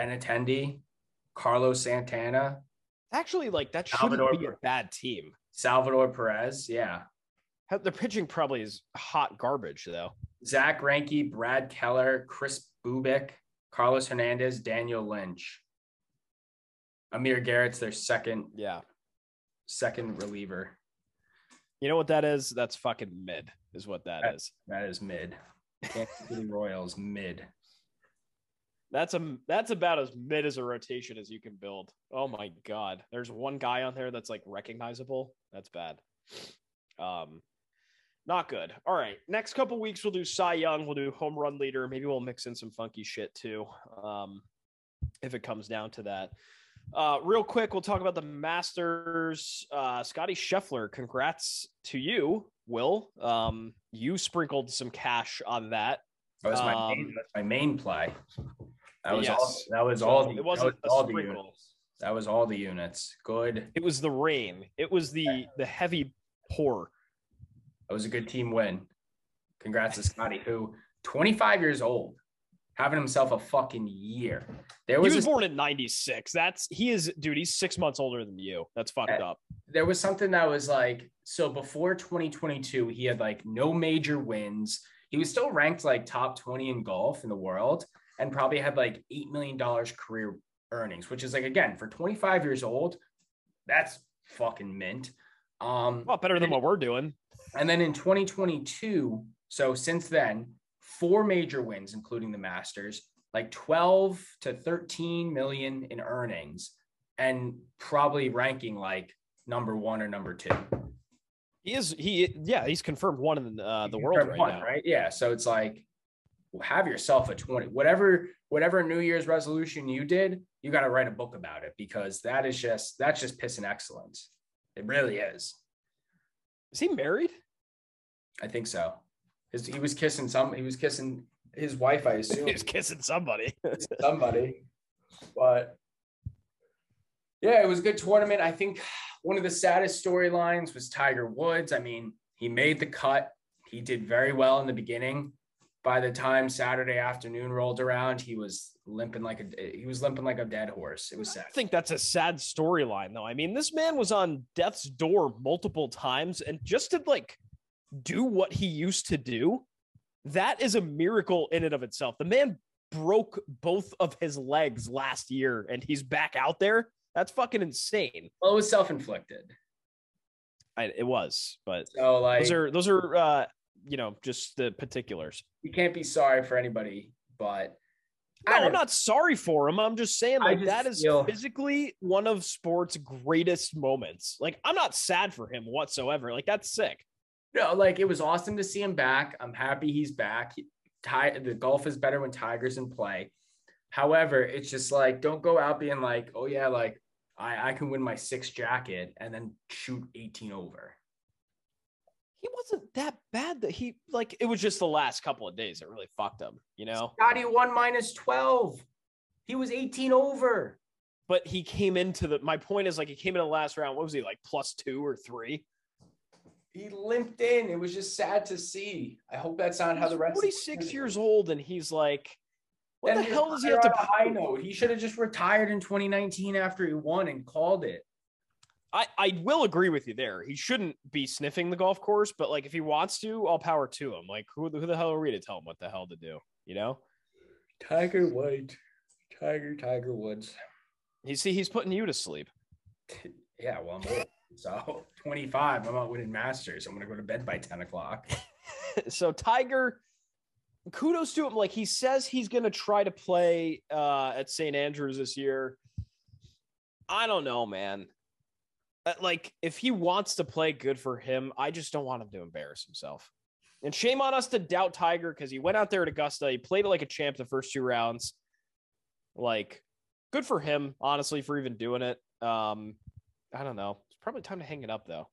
[0.00, 0.80] Benintendi,
[1.34, 2.60] Carlos Santana,
[3.12, 5.32] Actually, like that shouldn't Salvador be a bad team.
[5.50, 6.68] Salvador Perez.
[6.68, 7.02] Yeah.
[7.82, 10.12] The pitching probably is hot garbage though.
[10.46, 13.30] Zack Greinke, Brad Keller, Kris Bubic,
[13.72, 15.60] Carlos Hernandez, Daniel Lynch.
[17.12, 18.82] Amir Garrett's their second Yeah.
[19.66, 20.78] second reliever.
[21.80, 22.50] You know what that is?
[22.50, 24.52] That's fucking mid, is what that is.
[24.68, 25.36] That is mid.
[25.82, 27.44] Kansas City Royals mid.
[28.92, 31.92] That's a that's about as mid as a rotation as you can build.
[32.12, 33.04] Oh my god.
[33.12, 35.32] There's one guy on there that's like recognizable.
[35.52, 35.98] That's bad.
[36.98, 37.40] Um
[38.26, 38.72] not good.
[38.86, 39.18] All right.
[39.28, 41.86] Next couple weeks we'll do Cy Young, we'll do home run leader.
[41.88, 43.66] Maybe we'll mix in some funky shit too.
[44.02, 44.42] Um
[45.22, 46.30] if it comes down to that.
[46.94, 49.66] Uh, real quick, we'll talk about the Masters.
[49.70, 53.10] Uh, Scotty Scheffler, congrats to you, Will.
[53.20, 56.00] Um, you sprinkled some cash on that.
[56.42, 58.12] That was my Um, main, that's my main play.
[59.04, 59.54] That was all.
[59.70, 60.24] That was So all.
[60.28, 61.74] The, it wasn't was all the units.
[62.00, 63.16] That was all the units.
[63.24, 63.68] Good.
[63.74, 64.66] It was the rain.
[64.76, 66.12] It was the the heavy
[66.50, 66.90] pour.
[67.88, 68.82] That was a good team win.
[69.60, 70.74] Congrats to Scotty, who
[71.04, 72.14] 25 years old,
[72.74, 74.46] having himself a fucking year.
[74.86, 76.32] There He was, was a- born in '96.
[76.32, 77.36] That's he is, dude.
[77.36, 78.66] He's six months older than you.
[78.76, 79.38] That's fucked Eh, up.
[79.68, 84.80] there was something that was like so before 2022 he had like no major wins
[85.10, 87.84] he was still ranked like top 20 in golf in the world
[88.20, 89.58] and probably had like $8 million
[89.96, 90.36] career
[90.70, 92.96] earnings which is like again for 25 years old
[93.66, 95.10] that's fucking mint
[95.60, 97.12] um lot better than what we're doing.
[97.58, 100.46] and then in 2022 so since then
[100.80, 103.02] four major wins including the masters
[103.34, 106.70] like 12 to 13 million in earnings
[107.18, 109.12] and probably ranking like
[109.46, 110.50] number one or number two
[111.62, 111.94] He is.
[111.98, 112.66] He yeah.
[112.66, 114.62] He's confirmed one in uh, the world right one, now.
[114.62, 114.82] right?
[114.84, 115.10] Yeah.
[115.10, 115.84] So it's like
[116.62, 117.66] have yourself a 20.
[117.68, 121.74] Whatever, whatever New Year's resolution you did, you got to write a book about it
[121.78, 124.30] because that is just that's just pissing excellence.
[124.76, 125.56] It really is.
[126.72, 127.30] Is he married?
[128.42, 128.94] I think so.
[129.52, 130.52] His, he was kissing some.
[130.52, 131.24] He was kissing
[131.56, 132.06] his wife.
[132.06, 133.54] I assume He was kissing somebody.
[134.00, 134.64] somebody.
[135.36, 135.76] But
[137.40, 138.40] yeah, it was a good tournament.
[138.40, 138.80] I think
[139.22, 141.72] one of the saddest storylines was Tiger Woods.
[141.72, 143.30] I mean, he made the cut.
[143.68, 145.32] He did very well in the beginning.
[145.82, 150.24] By the time Saturday afternoon rolled around, he was limping like a he was limping
[150.24, 151.10] like a dead horse.
[151.10, 151.46] It was sad.
[151.48, 153.26] I think that's a sad storyline, though.
[153.26, 157.38] I mean, this man was on death's door multiple times, and just to like
[158.02, 159.64] do what he used to do,
[160.26, 162.16] that is a miracle in and of itself.
[162.18, 162.58] The man
[162.90, 166.88] broke both of his legs last year, and he's back out there.
[167.14, 168.28] That's fucking insane.
[168.42, 169.52] Well, it was self-inflicted.
[170.76, 173.46] I, it was, but So like those are those are uh,
[173.86, 175.42] you know just the particulars.
[175.62, 177.76] you can't be sorry for anybody, but
[178.48, 179.78] no, I'm not sorry for him.
[179.78, 184.38] I'm just saying, like, just that is feel- physically one of sports' greatest moments.
[184.40, 186.32] Like, I'm not sad for him whatsoever.
[186.32, 187.04] Like, that's sick.
[187.54, 189.36] No, like it was awesome to see him back.
[189.40, 190.52] I'm happy he's back.
[190.56, 190.66] He-
[191.02, 193.30] Ty, the golf is better when Tiger's in play.
[193.90, 197.00] However, it's just like don't go out being like, oh yeah, like
[197.36, 200.94] I, I can win my sixth jacket and then shoot 18 over.
[202.40, 203.60] He wasn't that bad.
[203.60, 206.58] That he like it was just the last couple of days that really fucked him,
[206.76, 207.12] you know.
[207.20, 208.82] Scotty won minus 12.
[209.46, 210.78] He was 18 over.
[211.28, 212.38] But he came into the.
[212.40, 213.96] My point is like he came in the last round.
[213.96, 215.64] What was he like plus two or three?
[216.72, 217.68] He limped in.
[217.68, 219.18] It was just sad to see.
[219.32, 220.34] I hope that's not how the rest.
[220.34, 222.36] 46 season- years old, and he's like,
[223.00, 224.60] what the hell does he have to high note?
[224.60, 228.02] He should have just retired in 2019 after he won and called it.
[228.92, 230.42] I, I will agree with you there.
[230.42, 233.86] He shouldn't be sniffing the golf course, but like if he wants to, all power
[233.86, 234.26] to him.
[234.28, 236.40] Like who, who the hell are we to tell him what the hell to do?
[236.66, 236.98] You know,
[237.88, 238.76] Tiger White,
[239.38, 240.54] Tiger, Tiger Woods.
[241.24, 242.48] You see he's putting you to sleep.
[243.62, 244.26] Yeah, well, I'm old.
[244.56, 246.86] So 25, I'm out winning Masters.
[246.86, 248.26] I'm going to go to bed by 10 o'clock.
[249.08, 250.00] so Tiger,
[250.92, 251.54] kudos to him.
[251.54, 254.74] Like he says he's gonna try to play uh, at St.
[254.74, 255.76] Andrews this year.
[257.08, 258.06] I don't know, man.
[259.06, 261.52] Uh, Like if he wants to play, good for him.
[261.58, 263.30] I just don't want him to embarrass himself.
[263.82, 266.50] And shame on us to doubt Tiger because he went out there at Augusta.
[266.50, 268.34] He played it like a champ the first two rounds.
[269.34, 269.82] Like,
[270.32, 272.18] good for him, honestly, for even doing it.
[272.42, 272.96] Um,
[273.54, 273.98] I don't know.
[274.10, 275.28] It's probably time to hang it up though.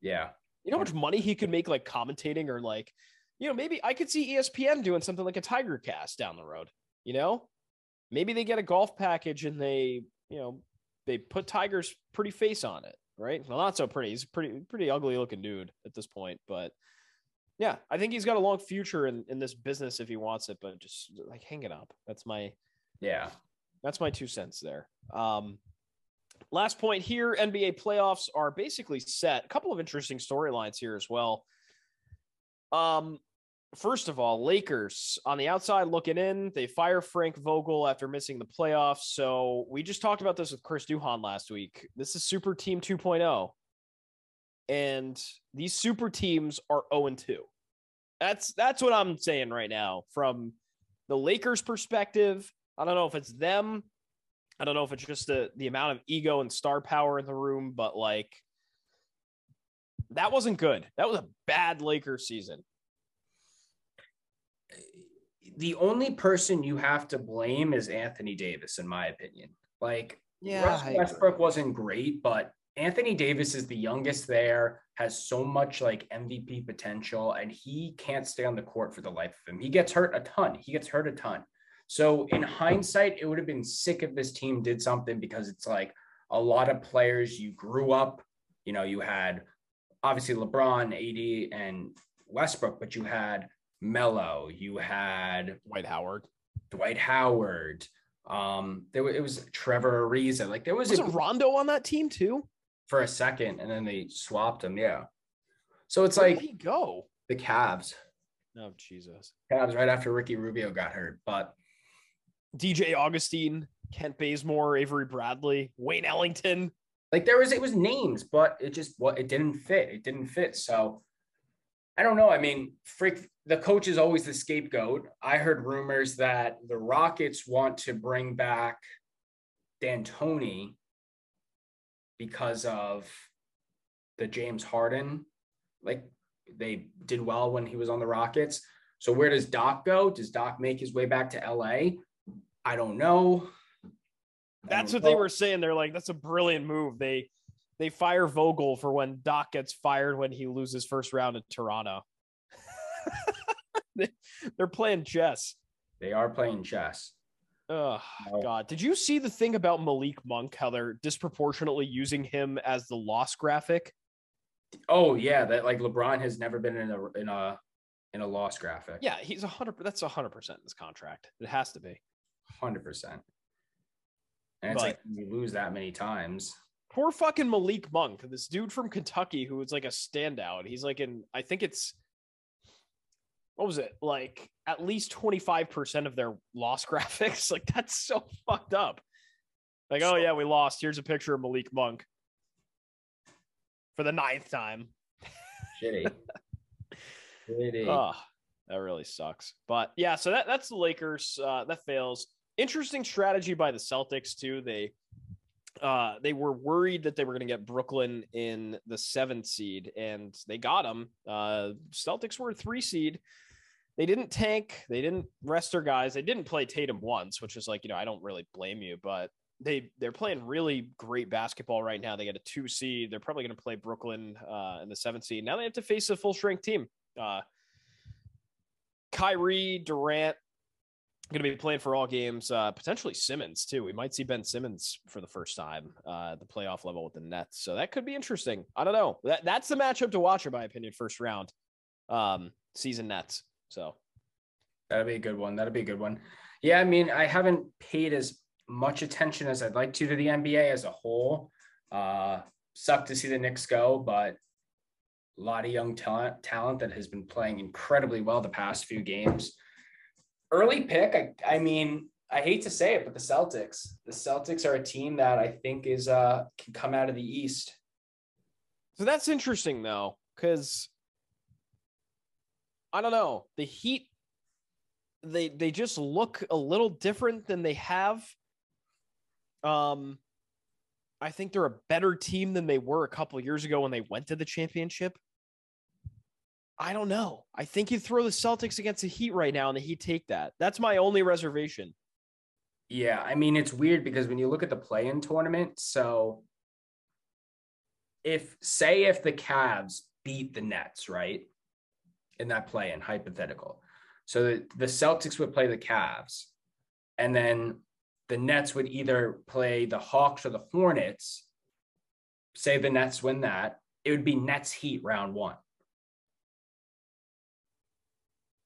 [0.00, 0.30] Yeah.
[0.64, 2.92] You know how much money he could make like commentating or like,
[3.38, 6.44] you know, maybe I could see ESPN doing something like a Tiger cast down the
[6.44, 6.68] road.
[7.04, 7.48] You know,
[8.10, 10.60] maybe they get a golf package and they, you know,
[11.08, 12.94] they put Tiger's pretty face on it.
[13.18, 13.42] right?
[13.48, 14.10] Well, not so pretty.
[14.10, 16.70] He's a pretty pretty ugly looking dude at this point, but
[17.58, 20.48] yeah, I think he's got a long future in, in this business if he wants
[20.48, 21.92] it, but just like hang it up.
[22.06, 22.52] That's my
[23.00, 23.30] Yeah.
[23.82, 24.86] that's my two cents there.
[25.12, 25.58] Um,
[26.52, 29.44] last point here NBA playoffs are basically set.
[29.44, 31.44] A couple of interesting storylines here as well.
[32.70, 33.18] Um,
[33.76, 38.38] first of all, Lakers on the outside looking in, they fire Frank Vogel after missing
[38.38, 39.02] the playoffs.
[39.12, 41.88] So we just talked about this with Chris Duhon last week.
[41.96, 43.50] This is Super Team 2.0.
[44.70, 45.20] And
[45.54, 47.42] these super teams are 0 2.
[48.20, 50.52] That's that's what I'm saying right now from
[51.08, 52.52] the Lakers perspective.
[52.76, 53.84] I don't know if it's them.
[54.60, 57.26] I don't know if it's just the the amount of ego and star power in
[57.26, 58.30] the room, but like
[60.10, 60.86] that wasn't good.
[60.96, 62.64] That was a bad Lakers season.
[65.56, 69.50] The only person you have to blame is Anthony Davis, in my opinion.
[69.80, 75.80] Like, Russell Westbrook wasn't great, but Anthony Davis is the youngest there, has so much
[75.80, 79.60] like MVP potential, and he can't stay on the court for the life of him.
[79.60, 80.56] He gets hurt a ton.
[80.60, 81.42] He gets hurt a ton.
[81.88, 85.66] So in hindsight, it would have been sick if this team did something because it's
[85.66, 85.92] like
[86.30, 88.22] a lot of players you grew up,
[88.64, 89.42] you know, you had
[90.02, 91.90] obviously LeBron, AD, and
[92.26, 93.48] Westbrook, but you had
[93.80, 96.24] Melo, you had Dwight Howard.
[96.70, 97.86] Dwight Howard.
[98.28, 100.48] Um, there was, it was Trevor Ariza.
[100.48, 102.46] Like there was, Was a, Rondo on that team too?
[102.88, 104.78] for a second, and then they swapped him.
[104.78, 105.04] Yeah.
[105.88, 107.06] So it's Where like he go?
[107.28, 107.94] the Cavs.
[108.58, 109.32] Oh Jesus.
[109.52, 111.52] Cavs right after Ricky Rubio got hurt, but
[112.56, 116.70] DJ Augustin, Kent Bazemore, Avery Bradley, Wayne Ellington.
[117.12, 119.90] like there was it was names, but it just what it didn't fit.
[119.90, 120.56] It didn't fit.
[120.56, 121.02] So
[121.98, 122.30] I don't know.
[122.30, 125.08] I mean, freak the coach is always the scapegoat.
[125.20, 128.78] I heard rumors that the Rockets want to bring back
[129.82, 130.76] D'Antoni
[132.16, 133.10] because of
[134.16, 135.26] the James Harden.
[135.82, 136.04] Like
[136.56, 138.60] they did well when he was on the Rockets.
[139.00, 140.08] So where does Doc go?
[140.08, 141.98] Does Doc make his way back to LA?
[142.64, 143.48] I don't know.
[143.84, 143.88] I
[144.68, 145.60] That's don't what they were saying.
[145.60, 146.98] They're like, that's a brilliant move.
[146.98, 147.30] They
[147.78, 152.02] they fire Vogel for when Doc gets fired when he loses first round in Toronto.
[153.96, 154.08] They-
[154.56, 155.54] They're playing chess.
[156.00, 157.12] They are playing chess.
[157.68, 158.00] Oh.
[158.42, 158.66] God!
[158.68, 160.54] Did you see the thing about Malik Monk?
[160.54, 163.92] How they're disproportionately using him as the loss graphic?
[164.88, 167.58] Oh yeah, that like LeBron has never been in a in a
[168.14, 168.98] in a loss graphic.
[169.02, 169.74] Yeah, he's a hundred.
[169.80, 171.30] That's a hundred percent in this contract.
[171.40, 172.00] It has to be.
[172.60, 173.20] hundred percent.
[174.62, 176.54] And it's like you lose that many times.
[176.98, 180.66] Poor fucking Malik Monk, this dude from Kentucky who was like a standout.
[180.66, 181.94] He's like in, I think it's,
[183.54, 183.96] what was it?
[184.02, 187.52] Like at least 25% of their loss graphics.
[187.52, 189.00] Like that's so fucked up.
[189.92, 190.80] Like, oh yeah, we lost.
[190.80, 192.04] Here's a picture of Malik Monk
[193.96, 194.88] for the ninth time.
[195.80, 196.10] Shitty.
[197.48, 197.86] Shitty.
[197.86, 198.10] Oh,
[198.66, 199.54] that really sucks.
[199.68, 201.38] But yeah, so that, that's the Lakers.
[201.40, 202.26] Uh, that fails.
[202.56, 204.62] Interesting strategy by the Celtics too.
[204.62, 204.90] They
[205.82, 209.92] uh, they were worried that they were going to get Brooklyn in the seventh seed,
[209.96, 211.08] and they got them.
[211.26, 213.20] Uh, Celtics were a three seed.
[213.96, 214.84] They didn't tank.
[214.88, 216.14] They didn't rest their guys.
[216.14, 218.96] They didn't play Tatum once, which is like you know I don't really blame you,
[219.02, 219.30] but
[219.60, 222.16] they they're playing really great basketball right now.
[222.16, 223.10] They got a two seed.
[223.10, 225.44] They're probably going to play Brooklyn uh, in the seventh seed.
[225.44, 226.88] Now they have to face a full strength team.
[227.20, 227.40] Uh,
[229.10, 230.36] Kyrie, Durant,
[231.32, 232.50] going to be playing for all games.
[232.50, 233.84] Uh, potentially Simmons too.
[233.84, 237.20] We might see Ben Simmons for the first time uh, the playoff level with the
[237.20, 237.62] Nets.
[237.62, 238.64] So that could be interesting.
[238.76, 239.18] I don't know.
[239.24, 240.92] That that's the matchup to watch, in my opinion.
[240.92, 241.52] First round,
[242.08, 243.42] um, season Nets.
[243.68, 243.94] So
[244.90, 245.56] That'd be a good one.
[245.56, 246.18] That'd be a good one.
[246.62, 248.38] Yeah, I mean, I haven't paid as
[248.68, 251.50] much attention as I'd like to to the NBA as a whole.
[251.92, 252.40] Uh,
[252.74, 254.36] sucked to see the Knicks go, but
[255.38, 259.02] a lot of young talent talent that has been playing incredibly well the past few
[259.02, 259.54] games.
[260.50, 263.94] Early pick, I, I mean, I hate to say it, but the Celtics.
[264.06, 267.22] The Celtics are a team that I think is uh can come out of the
[267.22, 267.74] East.
[268.96, 270.88] So that's interesting though, because
[272.92, 273.46] I don't know.
[273.56, 274.08] The Heat
[275.22, 278.22] they they just look a little different than they have.
[279.62, 280.18] Um
[281.20, 284.02] I think they're a better team than they were a couple years ago when they
[284.02, 285.18] went to the championship.
[286.78, 287.44] I don't know.
[287.54, 290.26] I think you throw the Celtics against the Heat right now and the Heat take
[290.28, 290.52] that.
[290.60, 291.94] That's my only reservation.
[292.88, 296.42] Yeah, I mean it's weird because when you look at the play-in tournament, so
[298.24, 301.42] if say if the Cavs beat the Nets, right?
[302.38, 303.82] In that play-in hypothetical.
[304.26, 306.44] So the, the Celtics would play the Cavs
[307.18, 307.80] and then
[308.28, 311.44] the Nets would either play the Hawks or the Hornets.
[312.54, 315.56] say the Nets win that, it would be Nets Heat round one.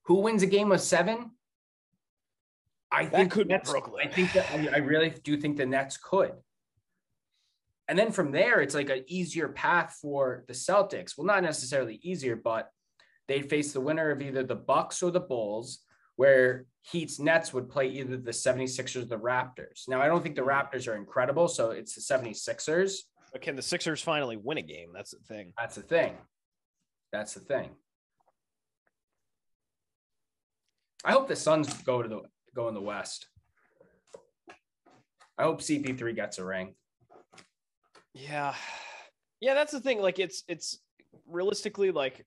[0.04, 1.32] Who wins a game of seven?
[2.90, 4.06] I That think could Nets, Brooklyn.
[4.06, 6.32] I think that I, I really do think the Nets could.
[7.88, 11.16] And then from there, it's like an easier path for the Celtics.
[11.16, 12.70] Well, not necessarily easier, but
[13.28, 15.80] they'd face the winner of either the Bucks or the Bulls,
[16.16, 19.88] where Heat's Nets would play either the 76ers or the Raptors.
[19.88, 22.98] Now, I don't think the Raptors are incredible, so it's the 76ers.
[23.32, 24.90] But can the Sixers finally win a game?
[24.94, 25.52] That's the thing.
[25.58, 26.14] That's the thing.
[27.12, 27.70] That's the thing.
[31.04, 32.20] I hope the Suns go to the
[32.54, 33.26] go in the West.
[35.38, 36.74] I hope CP3 gets a ring.
[38.14, 38.54] Yeah.
[39.40, 40.00] Yeah, that's the thing.
[40.00, 40.78] Like it's it's
[41.26, 42.24] realistically like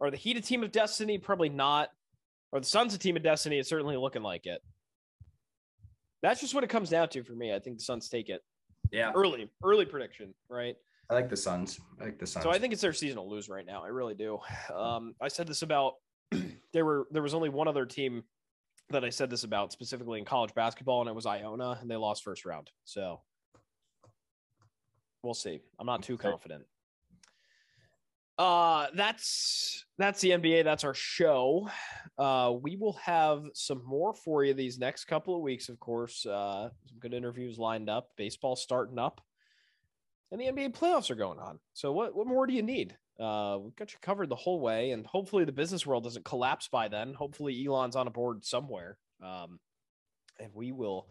[0.00, 1.18] are the Heat a team of destiny?
[1.18, 1.90] Probably not.
[2.52, 3.58] Or the Suns a team of destiny?
[3.58, 4.60] It's certainly looking like it.
[6.22, 7.54] That's just what it comes down to for me.
[7.54, 8.42] I think the Suns take it.
[8.92, 10.74] Yeah, Early, early prediction, right?
[11.08, 11.78] I like the Suns.
[12.00, 12.42] I like the Suns.
[12.42, 13.84] So I think it's their season to lose right now.
[13.84, 14.38] I really do.
[14.74, 15.94] Um, I said this about
[16.72, 18.24] there were there was only one other team
[18.90, 21.96] that I said this about specifically in college basketball, and it was Iona, and they
[21.96, 22.70] lost first round.
[22.84, 23.20] So
[25.22, 25.60] we'll see.
[25.78, 26.64] I'm not too confident.
[28.38, 30.64] Uh, that's that's the NBA.
[30.64, 31.68] That's our show.
[32.18, 35.68] Uh, we will have some more for you these next couple of weeks.
[35.68, 38.08] Of course, uh, some good interviews lined up.
[38.16, 39.20] Baseball starting up
[40.30, 41.58] and the NBA playoffs are going on.
[41.74, 42.96] So what what more do you need?
[43.20, 46.68] Uh, we've got you covered the whole way, and hopefully the business world doesn't collapse
[46.68, 47.12] by then.
[47.12, 49.60] Hopefully Elon's on a board somewhere, um,
[50.38, 51.06] and we will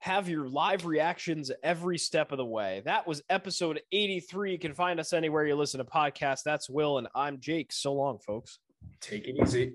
[0.00, 2.82] have your live reactions every step of the way.
[2.84, 4.52] That was episode 83.
[4.52, 6.42] You can find us anywhere you listen to podcasts.
[6.44, 7.72] That's Will, and I'm Jake.
[7.72, 8.58] So long, folks.
[9.00, 9.74] take it easy.